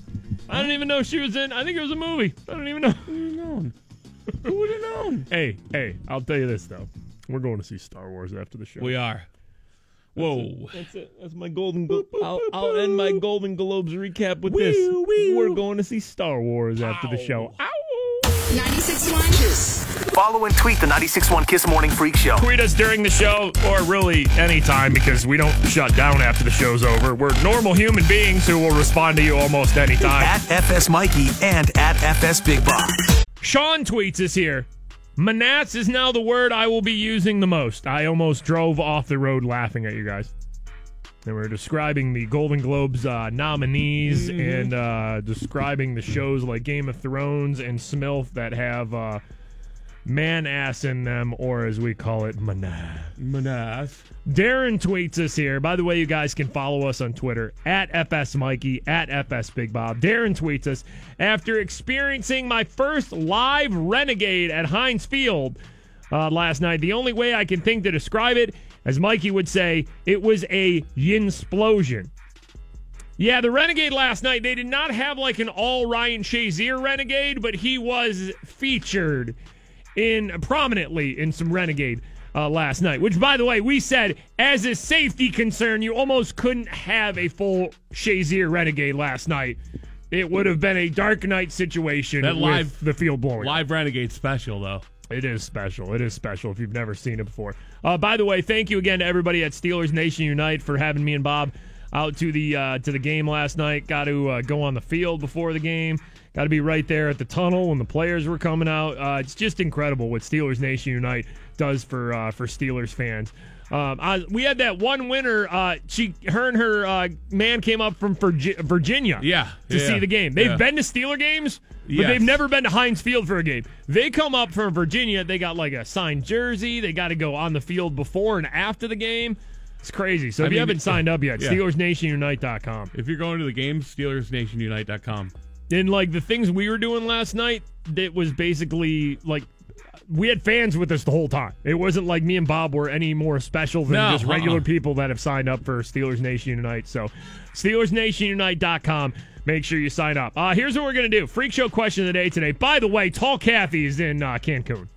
I 0.49 0.59
didn't 0.59 0.73
even 0.73 0.89
know 0.89 1.03
she 1.03 1.19
was 1.19 1.35
in. 1.35 1.53
I 1.53 1.65
think 1.65 1.77
it 1.77 1.81
was 1.81 1.91
a 1.91 1.97
movie. 1.97 2.33
I 2.49 2.53
don't 2.53 2.69
even 2.69 2.83
know. 2.83 2.91
Who 2.91 3.13
would 3.13 3.23
have 3.25 3.37
known? 3.37 3.73
Who 4.45 4.59
would 4.59 4.71
have 4.71 4.81
known? 4.83 5.27
Hey, 5.31 5.57
hey, 5.73 5.97
I'll 6.07 6.21
tell 6.21 6.37
you 6.37 6.47
this 6.47 6.67
though. 6.67 6.87
We're 7.29 7.41
going 7.41 7.59
to 7.59 7.65
see 7.65 7.79
Star 7.79 8.11
Wars 8.11 8.35
after 8.35 8.59
the 8.59 8.67
show. 8.67 8.81
We 8.81 8.95
are. 8.95 9.23
Whoa. 10.15 10.69
That's 10.73 10.95
it. 10.95 11.13
That's 11.21 11.35
my 11.35 11.49
golden. 11.49 11.87
Glo- 11.87 12.07
I'll, 12.23 12.41
I'll 12.53 12.77
end 12.79 12.97
my 12.97 13.13
Golden 13.13 13.57
Globes 13.57 13.93
recap 13.95 14.41
with 14.41 14.55
this. 14.55 14.77
We're 15.35 15.55
going 15.55 15.79
to 15.79 15.85
see 15.85 16.01
Star 16.01 16.41
Wars 16.41 16.81
after 16.83 17.09
the 17.09 17.19
show. 17.19 17.53
96.1 18.55 19.27
Kiss. 19.39 19.85
Follow 20.15 20.45
and 20.45 20.57
tweet 20.57 20.79
the 20.79 20.87
96.1 20.87 21.49
Kiss 21.49 21.67
Morning 21.67 21.91
Freak 21.91 22.17
Show. 22.17 22.37
Tweet 22.37 22.61
us 22.61 22.73
during 22.73 23.03
the 23.03 23.11
show, 23.11 23.51
or 23.67 23.83
really 23.83 24.27
anytime, 24.39 24.93
because 24.93 25.27
we 25.27 25.37
don't 25.37 25.53
shut 25.67 25.95
down 25.97 26.23
after 26.23 26.45
the 26.45 26.51
show's 26.51 26.85
over. 26.85 27.17
We're 27.17 27.35
normal 27.43 27.75
human 27.75 28.07
beings 28.07 28.47
who 28.47 28.61
will 28.61 28.71
respond 28.77 29.17
to 29.17 29.25
you 29.25 29.37
almost 29.37 29.77
anytime. 29.77 30.23
At 30.23 30.49
FS 30.51 30.89
Mikey 30.89 31.29
and 31.43 31.77
at 31.77 32.01
FS 32.03 32.41
Big 32.41 32.65
Bob. 32.65 32.89
Sean 33.41 33.85
tweets 33.85 34.21
us 34.25 34.35
here. 34.35 34.67
Manats 35.17 35.77
is 35.77 35.89
now 35.89 36.11
the 36.11 36.21
word 36.21 36.51
I 36.51 36.67
will 36.67 36.83
be 36.83 36.93
using 36.93 37.39
the 37.39 37.47
most. 37.47 37.87
I 37.87 38.07
almost 38.07 38.45
drove 38.45 38.81
off 38.81 39.07
the 39.07 39.17
road 39.17 39.45
laughing 39.45 39.87
at 39.87 39.95
you 39.95 40.05
guys. 40.05 40.35
And 41.25 41.37
we're 41.37 41.47
describing 41.47 42.13
the 42.13 42.27
Golden 42.27 42.61
Globes 42.61 43.07
uh, 43.07 43.31
nominees 43.31 44.29
and 44.29 44.75
uh, 44.75 45.21
describing 45.21 45.95
the 45.95 46.03
shows 46.03 46.43
like 46.43 46.65
Game 46.65 46.89
of 46.89 46.97
Thrones 46.97 47.61
and 47.61 47.79
Smilf 47.79 48.33
that 48.33 48.53
have 48.53 48.93
uh, 48.93 49.21
man 50.05 50.47
ass 50.47 50.85
in 50.85 51.05
them, 51.05 51.35
or 51.39 51.67
as 51.67 51.81
we 51.81 51.95
call 51.95 52.27
it, 52.27 52.41
manas. 52.41 53.01
Manas. 53.17 54.03
Darren 54.29 54.79
tweets 54.81 55.19
us 55.19 55.37
here. 55.37 55.61
By 55.61 55.77
the 55.77 55.85
way, 55.85 55.99
you 55.99 56.07
guys 56.07 56.35
can 56.35 56.49
follow 56.49 56.87
us 56.89 57.01
on 57.01 57.13
Twitter 57.13 57.53
at 57.67 57.95
FS 57.95 58.35
Mikey, 58.35 58.83
at 58.87 59.11
FS 59.11 59.51
Big 59.51 59.73
Bob. 59.73 60.01
Darren 60.01 60.39
tweets 60.39 60.67
us 60.67 60.85
after 61.19 61.61
experiencing 61.61 62.49
my 62.49 62.65
first 62.65 63.13
live 63.13 63.75
Renegade 63.75 64.51
at 64.51 64.67
Heinz 64.67 65.07
Field 65.07 65.59
uh, 66.13 66.31
last 66.31 66.61
night. 66.61 66.81
The 66.81 66.93
only 66.93 67.13
way 67.13 67.35
I 67.35 67.45
can 67.45 67.61
think 67.61 67.85
to 67.85 67.91
describe 67.91 68.37
it, 68.37 68.55
as 68.85 69.01
Mikey 69.01 69.31
would 69.31 69.49
say, 69.49 69.87
it 70.07 70.21
was 70.21 70.45
a 70.51 70.83
yinsplosion. 70.97 72.11
Yeah, 73.17 73.41
the 73.41 73.51
Renegade 73.51 73.93
last 73.93 74.25
night, 74.25 74.43
they 74.43 74.57
did 74.57 74.67
not 74.67 74.91
have 74.91 75.19
like 75.19 75.39
an 75.39 75.49
all 75.49 75.87
Ryan 75.87 76.23
Shazier 76.23 76.83
Renegade, 76.83 77.41
but 77.41 77.55
he 77.55 77.79
was 77.79 78.33
featured 78.45 79.37
in 79.97 80.41
prominently 80.41 81.19
in 81.19 81.33
some 81.33 81.53
Renegade 81.53 82.01
uh, 82.35 82.49
last 82.49 82.83
night. 82.83 83.01
Which, 83.01 83.19
by 83.19 83.37
the 83.37 83.45
way, 83.45 83.61
we 83.61 83.81
said 83.81 84.17
as 84.39 84.65
a 84.65 84.75
safety 84.75 85.31
concern, 85.31 85.83
you 85.83 85.95
almost 85.95 86.37
couldn't 86.37 86.69
have 86.69 87.17
a 87.19 87.29
full 87.29 87.71
Shazier 87.93 88.51
Renegade 88.51 88.95
last 88.95 89.29
night. 89.29 89.59
It 90.11 90.31
would 90.31 90.47
have 90.47 90.61
been 90.61 90.77
a 90.77 90.89
Dark 90.89 91.25
night 91.25 91.51
situation 91.51 92.23
That 92.23 92.35
with 92.35 92.43
live- 92.43 92.85
the 92.85 92.95
field 92.95 93.21
blowing. 93.21 93.45
Live 93.47 93.71
Renegade 93.71 94.13
special 94.13 94.61
though. 94.61 94.83
It 95.11 95.25
is 95.25 95.45
special. 95.45 95.93
It 95.93 96.01
is 96.01 96.15
special 96.15 96.51
if 96.51 96.59
you've 96.59 96.73
never 96.73 96.95
seen 96.95 97.21
it 97.21 97.25
before. 97.25 97.55
Uh, 97.85 97.99
by 97.99 98.17
the 98.17 98.25
way, 98.25 98.41
thank 98.41 98.71
you 98.71 98.79
again 98.79 99.01
to 99.01 99.05
everybody 99.05 99.45
at 99.45 99.53
Steelers 99.53 99.93
Nation 99.93 100.25
Unite 100.25 100.63
for 100.63 100.79
having 100.79 101.05
me 101.05 101.15
and 101.15 101.23
Bob 101.23 101.53
out 101.93 102.17
to 102.17 102.33
the 102.33 102.57
uh, 102.57 102.79
to 102.79 102.91
the 102.91 102.99
game 102.99 103.29
last 103.29 103.57
night. 103.59 103.87
Got 103.87 104.05
to 104.05 104.29
uh, 104.31 104.41
go 104.43 104.63
on 104.63 104.75
the 104.75 104.81
field 104.81 105.21
before 105.21 105.53
the 105.53 105.59
game. 105.61 105.99
Got 106.35 106.45
to 106.45 106.49
be 106.49 106.61
right 106.61 106.87
there 106.89 107.09
at 107.09 107.19
the 107.19 107.25
tunnel 107.25 107.69
when 107.69 107.79
the 107.79 107.85
players 107.85 108.27
were 108.27 108.39
coming 108.39 108.69
out. 108.69 108.99
Uh, 108.99 109.19
it's 109.21 109.35
just 109.37 109.61
incredible 109.61 110.11
what 110.11 110.23
Steelers 110.23 110.59
Nation 110.59 110.93
Unite 110.93 111.27
does 111.57 111.85
for 111.85 112.13
uh, 112.13 112.31
for 112.33 112.47
Steelers 112.47 112.93
fans. 112.93 113.33
Um, 113.71 113.99
I, 114.01 114.25
we 114.31 114.43
had 114.43 114.59
that 114.59 114.79
one 114.79 115.09
winner. 115.09 115.49
Uh, 115.49 115.77
she, 115.87 116.15
her, 116.29 116.49
and 116.49 116.57
her 116.57 116.87
uh, 116.87 117.09
man 117.31 117.61
came 117.61 117.81
up 117.81 117.97
from 117.97 118.15
Virgi- 118.15 118.59
Virginia. 118.59 119.21
Yeah, 119.23 119.49
to 119.71 119.79
yeah, 119.79 119.87
see 119.87 119.99
the 119.99 120.07
game. 120.07 120.35
They've 120.35 120.51
yeah. 120.51 120.57
been 120.57 120.77
to 120.77 120.83
Steeler 120.83 121.19
games, 121.19 121.61
but 121.87 121.95
Yes. 121.95 122.09
they've 122.09 122.21
never 122.23 122.47
been 122.47 122.65
to 122.65 122.71
Heinz 122.71 123.01
Field 123.01 123.27
for 123.27 123.39
a 123.39 123.43
game. 123.43 123.65
They 123.89 124.11
come 124.11 124.35
up 124.35 124.53
from 124.53 124.75
Virginia. 124.75 125.25
They 125.25 125.39
got 125.39 125.57
like 125.57 125.73
a 125.73 125.85
signed 125.85 126.25
jersey. 126.25 126.81
They 126.81 126.93
got 126.93 127.09
to 127.09 127.15
go 127.15 127.35
on 127.35 127.53
the 127.53 127.61
field 127.61 127.97
before 127.97 128.39
and 128.39 128.47
after 128.49 128.87
the 128.87 128.97
game. 128.97 129.37
It's 129.81 129.91
crazy. 129.91 130.31
So 130.31 130.45
I 130.45 130.47
if 130.47 130.53
you 130.53 130.57
mean, 130.57 130.69
haven't 130.69 130.81
signed 130.81 131.09
up 131.09 131.23
yet, 131.23 131.41
yeah. 131.41 131.51
SteelersNationUnite.com. 131.51 132.91
If 132.95 133.07
you're 133.09 133.19
going 133.19 133.39
to 133.39 133.45
the 133.45 133.53
game, 133.53 133.81
SteelersNationUnite.com. 133.83 135.31
And 135.71 135.91
like 135.91 136.13
the 136.13 136.21
things 136.21 136.51
we 136.51 136.69
were 136.69 136.79
doing 136.79 137.07
last 137.07 137.35
night, 137.35 137.63
it 137.97 138.15
was 138.15 138.33
basically 138.33 139.19
like 139.25 139.45
we 140.13 140.29
had 140.29 140.43
fans 140.43 140.77
with 140.77 140.93
us 140.93 141.05
the 141.05 141.11
whole 141.11 141.29
time. 141.29 141.55
It 141.65 141.75
wasn't 141.75 142.07
like 142.07 142.23
me 142.23 142.37
and 142.37 142.47
Bob 142.47 142.75
were 142.75 142.89
any 142.89 143.15
more 143.15 143.41
special 143.41 143.85
than 143.85 143.95
No, 143.95 144.11
just 144.13 144.25
regular 144.25 144.59
uh-uh. 144.59 144.65
people 144.65 144.95
that 144.95 145.11
have 145.11 145.21
signed 145.21 145.49
up 145.49 145.65
for 145.65 145.83
Steelers 145.83 146.21
Nation 146.21 146.51
Unite. 146.51 146.87
So, 146.87 147.09
SteelersNationUnite.com. 147.55 149.15
Make 149.47 149.65
sure 149.65 149.79
you 149.79 149.91
sign 149.91 150.17
up. 150.17 150.33
Uh, 150.37 150.55
here's 150.55 150.75
what 150.75 150.85
we're 150.85 150.95
going 150.95 151.11
to 151.11 151.21
do 151.21 151.27
Freak 151.27 151.53
Show 151.53 151.69
question 151.69 152.05
of 152.05 152.09
the 152.09 152.13
day 152.13 152.31
today. 152.31 152.53
By 152.53 152.79
the 152.79 152.89
way, 152.89 153.11
Tall 153.11 153.39
Kathy 153.39 153.87
is 153.87 154.01
in 154.01 154.23
uh, 154.23 154.39
Cancun. 154.39 154.89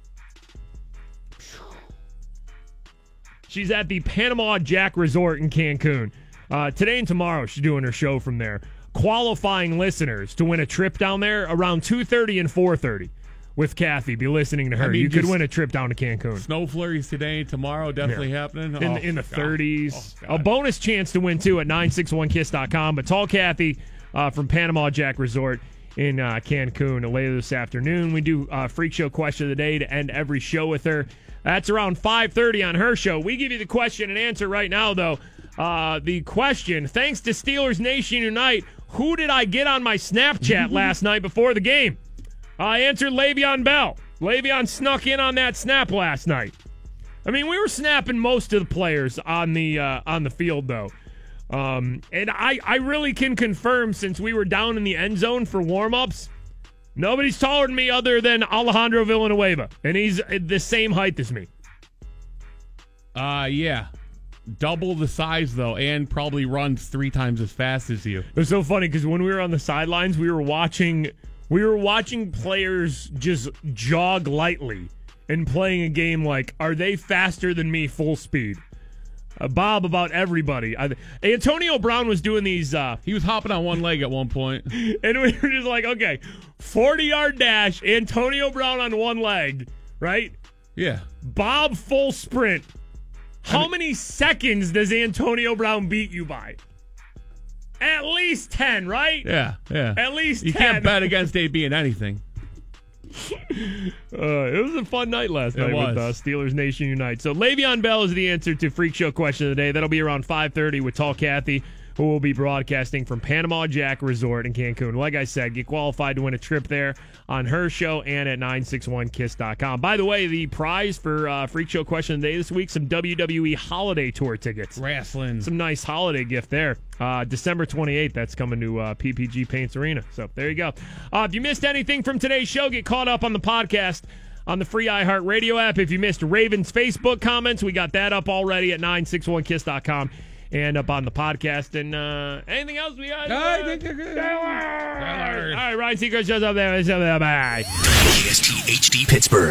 She's 3.48 3.72
at 3.72 3.88
the 3.88 4.02
Panama 4.02 4.60
Jack 4.60 4.98
Resort 4.98 5.40
in 5.40 5.50
Cancun. 5.50 6.12
Uh, 6.50 6.72
today 6.72 7.00
and 7.00 7.08
tomorrow, 7.08 7.46
she's 7.46 7.64
doing 7.64 7.84
her 7.84 7.92
show 7.92 8.20
from 8.20 8.38
there. 8.38 8.62
Qualifying 9.02 9.78
listeners 9.78 10.34
to 10.34 10.44
win 10.44 10.60
a 10.60 10.66
trip 10.66 10.98
down 10.98 11.20
there 11.20 11.44
around 11.50 11.84
2.30 11.84 12.40
and 12.40 12.50
4.30 12.50 13.10
with 13.56 13.76
Kathy. 13.76 14.16
Be 14.16 14.28
listening 14.28 14.72
to 14.72 14.78
her. 14.78 14.86
I 14.86 14.88
mean, 14.88 15.02
you 15.04 15.10
could 15.12 15.26
win 15.30 15.44
a 15.44 15.48
trip 15.48 15.72
down 15.72 15.90
to 15.90 15.96
Cancun. 15.96 16.40
Snow 16.40 16.66
flurries 16.66 17.08
today, 17.08 17.44
tomorrow, 17.44 17.92
definitely 17.92 18.32
Yeah. 18.32 18.42
happening. 18.42 18.76
In, 18.82 18.84
Oh, 18.84 18.96
in 18.96 19.14
the 19.14 19.22
God. 19.22 19.32
30s. 19.40 20.16
Oh, 20.28 20.34
a 20.36 20.40
bonus 20.40 20.80
chance 20.80 21.12
to 21.12 21.20
win, 21.20 21.38
too, 21.38 21.60
at 21.60 21.68
961kiss.com. 21.68 22.96
But 22.96 23.06
Tall 23.06 23.28
Kathy 23.28 23.78
uh, 24.16 24.32
from 24.32 24.48
Panama 24.48 24.90
Jack 24.90 25.20
Resort 25.20 25.60
in 25.96 26.20
uh, 26.20 26.40
Cancun 26.44 27.14
later 27.14 27.36
this 27.36 27.54
afternoon. 27.54 28.14
We 28.14 28.22
do 28.22 28.48
uh, 28.52 28.68
Freak 28.68 28.94
Show 28.94 29.12
question 29.12 29.46
of 29.46 29.50
the 29.50 29.56
day 29.56 29.78
to 29.78 29.94
end 29.94 30.10
every 30.10 30.40
show 30.40 30.66
with 30.66 30.84
her. 30.86 31.06
That's 31.44 31.70
around 31.70 31.98
5.30 32.02 32.68
on 32.68 32.74
her 32.74 32.96
show. 32.96 33.20
We 33.20 33.38
give 33.38 33.52
you 33.52 33.60
the 33.60 33.66
question 33.68 34.10
and 34.10 34.18
answer 34.18 34.48
right 34.48 34.72
now, 34.72 34.96
though. 34.96 35.20
Uh, 35.56 36.00
the 36.04 36.22
question, 36.22 36.88
thanks 36.88 37.20
to 37.22 37.32
Steelers 37.32 37.80
Nation 37.80 38.22
Unite, 38.22 38.64
who 38.90 39.16
did 39.16 39.30
I 39.30 39.46
get 39.46 39.68
on 39.68 39.84
my 39.84 39.98
Snapchat 39.98 40.72
last 40.72 41.02
night 41.04 41.22
before 41.22 41.54
the 41.54 41.60
game? 41.60 41.98
I 42.60 42.80
answered 42.80 43.14
Le'Veon 43.14 43.64
Bell. 43.64 43.98
Le'Veon 44.20 44.68
snuck 44.68 45.06
in 45.06 45.20
on 45.20 45.36
that 45.36 45.56
snap 45.56 45.92
last 45.92 46.28
night. 46.28 46.54
I 47.26 47.32
mean, 47.32 47.48
we 47.48 47.60
were 47.60 47.68
snapping 47.68 48.18
most 48.18 48.54
of 48.54 48.68
the 48.68 48.74
players 48.74 49.20
on 49.20 49.54
the 49.54 49.80
uh, 49.80 50.02
on 50.08 50.24
the 50.24 50.30
field 50.30 50.68
though, 50.68 50.90
um, 51.50 52.02
and 52.12 52.32
I 52.32 52.58
I 52.64 52.78
really 52.78 53.14
can 53.14 53.36
confirm 53.36 53.92
since 53.92 54.20
we 54.20 54.32
were 54.34 54.46
down 54.46 54.78
in 54.78 54.86
the 54.86 54.96
end 54.96 55.18
zone 55.18 55.46
for 55.46 55.62
warm-ups, 55.62 56.30
nobody's 56.96 57.38
taller 57.38 57.68
than 57.68 57.76
me 57.76 57.90
other 57.90 58.22
than 58.22 58.44
Alejandro 58.44 59.04
Villanueva, 59.04 59.68
and 59.84 59.98
he's 59.98 60.22
the 60.40 60.60
same 60.60 60.94
height 60.94 61.20
as 61.20 61.34
me. 61.34 61.48
Uh, 63.14 63.48
yeah. 63.52 63.88
Double 64.60 64.96
the 64.96 65.08
size, 65.08 65.56
though, 65.56 65.76
and 65.76 66.10
probably 66.10 66.46
runs 66.46 66.88
three 66.88 67.10
times 67.10 67.42
as 67.42 67.52
fast 67.52 67.90
as 67.90 68.06
you. 68.06 68.20
It 68.20 68.36
was 68.36 68.50
so 68.50 68.64
funny 68.64 68.88
because 68.88 69.06
when 69.06 69.22
we 69.22 69.32
were 69.32 69.42
on 69.42 69.52
the 69.52 69.60
sidelines, 69.60 70.18
we 70.18 70.32
were 70.32 70.42
watching 70.42 71.12
we 71.50 71.64
were 71.64 71.78
watching 71.78 72.32
players 72.32 73.10
just 73.16 73.50
jog 73.74 74.28
lightly 74.28 74.90
and 75.30 75.48
playing 75.48 75.84
a 75.84 75.90
game 75.90 76.26
like, 76.26 76.54
are 76.60 76.76
they 76.76 76.96
faster 76.96 77.54
than 77.54 77.70
me 77.72 77.88
full 77.88 78.16
speed? 78.16 78.58
Uh, 79.40 79.48
Bob 79.48 79.86
about 79.86 80.12
everybody. 80.12 80.78
I, 80.78 80.90
Antonio 81.22 81.78
Brown 81.78 82.08
was 82.08 82.22
doing 82.22 82.44
these. 82.44 82.74
Uh, 82.74 82.98
he 83.06 83.14
was 83.14 83.24
hopping 83.24 83.52
on 83.52 83.64
one 83.64 83.82
leg 83.82 84.02
at 84.02 84.10
one 84.10 84.30
point, 84.30 84.66
and 84.72 85.22
we 85.22 85.38
were 85.42 85.50
just 85.50 85.68
like, 85.68 85.86
okay, 85.86 86.20
forty 86.60 87.06
yard 87.06 87.38
dash. 87.38 87.84
Antonio 87.84 88.50
Brown 88.50 88.80
on 88.80 88.98
one 88.98 89.20
leg, 89.20 89.68
right? 90.00 90.34
Yeah. 90.76 91.00
Bob 91.22 91.76
full 91.76 92.12
sprint. 92.12 92.64
How 93.48 93.68
many 93.68 93.94
seconds 93.94 94.72
does 94.72 94.92
Antonio 94.92 95.56
Brown 95.56 95.88
beat 95.88 96.12
you 96.12 96.26
by? 96.26 96.56
At 97.80 98.04
least 98.06 98.52
ten, 98.52 98.88
right? 98.88 99.24
Yeah, 99.26 99.56
yeah. 99.70 99.94
At 99.98 100.14
least 100.14 100.44
you 100.44 100.52
10. 100.52 100.62
can't 100.62 100.84
bet 100.84 101.04
against 101.04 101.36
AB 101.38 101.64
in 101.64 101.74
anything. 101.74 102.22
Uh, 103.10 103.40
it 104.14 104.64
was 104.64 104.76
a 104.76 104.86
fun 104.86 105.10
night 105.10 105.30
last 105.30 105.56
It 105.58 105.62
night 105.62 105.74
with 105.74 105.96
was. 105.98 106.20
uh, 106.20 106.24
Steelers 106.24 106.54
Nation 106.54 106.88
Unite. 106.88 107.22
So 107.22 107.34
Le'Veon 107.34 107.82
Bell 107.82 108.04
is 108.04 108.14
the 108.14 108.30
answer 108.30 108.54
to 108.56 108.70
Freak 108.70 108.94
Show 108.96 109.12
question 109.12 109.48
of 109.50 109.52
the 109.52 109.62
day. 109.62 109.72
That'll 109.72 109.90
be 109.90 110.02
around 110.02 110.26
5:30 110.28 110.82
with 110.82 110.96
Tall 110.96 111.14
Kathy, 111.14 111.64
who 111.96 112.04
will 112.08 112.20
be 112.20 112.34
broadcasting 112.34 113.06
from 113.06 113.20
Panama 113.20 113.66
Jack 113.68 114.02
Resort 114.02 114.46
in 114.46 114.54
Cancun. 114.54 114.96
Like 114.96 115.16
I 115.16 115.24
said, 115.24 115.54
get 115.54 115.68
qualified 115.68 116.16
to 116.18 116.22
win 116.24 116.34
a 116.34 116.38
trip 116.38 116.68
there 116.68 116.96
on 117.30 117.46
her 117.46 117.70
show 117.70 118.02
and 118.04 118.30
at 118.30 118.40
961kiss.com. 118.40 119.82
By 119.82 119.98
the 119.98 120.06
way, 120.06 120.28
the 120.28 120.48
prize 120.48 120.98
for 120.98 121.28
uh, 121.28 121.48
Freak 121.48 121.70
Show 121.70 121.84
question 121.84 122.16
of 122.16 122.22
the 122.22 122.28
day 122.30 122.38
this 122.38 122.52
week: 122.52 122.70
some 122.70 122.88
WWE 122.88 123.56
Holiday 123.56 124.12
Tour 124.12 124.38
tickets. 124.38 124.78
Wrestling. 124.78 125.42
Some 125.42 125.58
nice 125.58 125.84
holiday 125.84 126.24
gift 126.24 126.50
there. 126.50 126.78
Uh, 127.00 127.24
December 127.26 127.66
28th, 127.66 128.14
that's 128.14 128.36
coming 128.36 128.60
to 128.62 128.80
uh, 128.80 128.94
PPG 128.96 129.48
Paints 129.48 129.76
Arena. 129.76 130.04
So 130.14 130.30
there 130.36 130.50
you 130.50 130.56
go. 130.56 130.74
Uh, 131.12 131.28
if 131.30 131.36
you 131.36 131.42
missed 131.42 131.66
anything 131.66 132.04
from 132.04 132.18
today's 132.18 132.48
show, 132.48 132.70
get 132.70 132.86
caught 132.86 133.08
up 133.08 133.24
on 133.24 133.34
the 133.34 133.40
podcast 133.40 134.04
on 134.48 134.60
the 134.60 134.66
free 134.66 134.88
iHeartRadio 134.88 135.62
app. 135.62 135.78
If 135.78 135.92
you 135.92 136.00
missed 136.00 136.24
Ravens 136.24 136.72
Facebook 136.72 137.20
comments, 137.20 137.62
we 137.62 137.74
got 137.74 137.92
that 137.94 138.14
up 138.14 138.30
already 138.30 138.72
at 138.72 138.80
961kiss.com 138.80 140.10
and 140.52 140.78
up 140.78 140.90
on 140.90 141.06
the 141.06 141.12
podcast. 141.12 141.80
And 141.80 141.94
uh, 141.96 142.42
anything 142.48 142.78
else 142.78 142.98
we 142.98 143.10
got? 143.10 143.32
I 143.32 143.64
think 143.64 143.84
you're 143.84 143.94
good. 143.94 144.18
All 144.18 144.26
right, 144.26 145.76
Ryan 145.76 145.98
Seacrest 145.98 146.28
shows 146.28 146.44
up 146.44 146.56
there. 146.56 146.72
Bye. 147.20 147.64
KSTHD 147.68 149.08
Pittsburgh. 149.08 149.46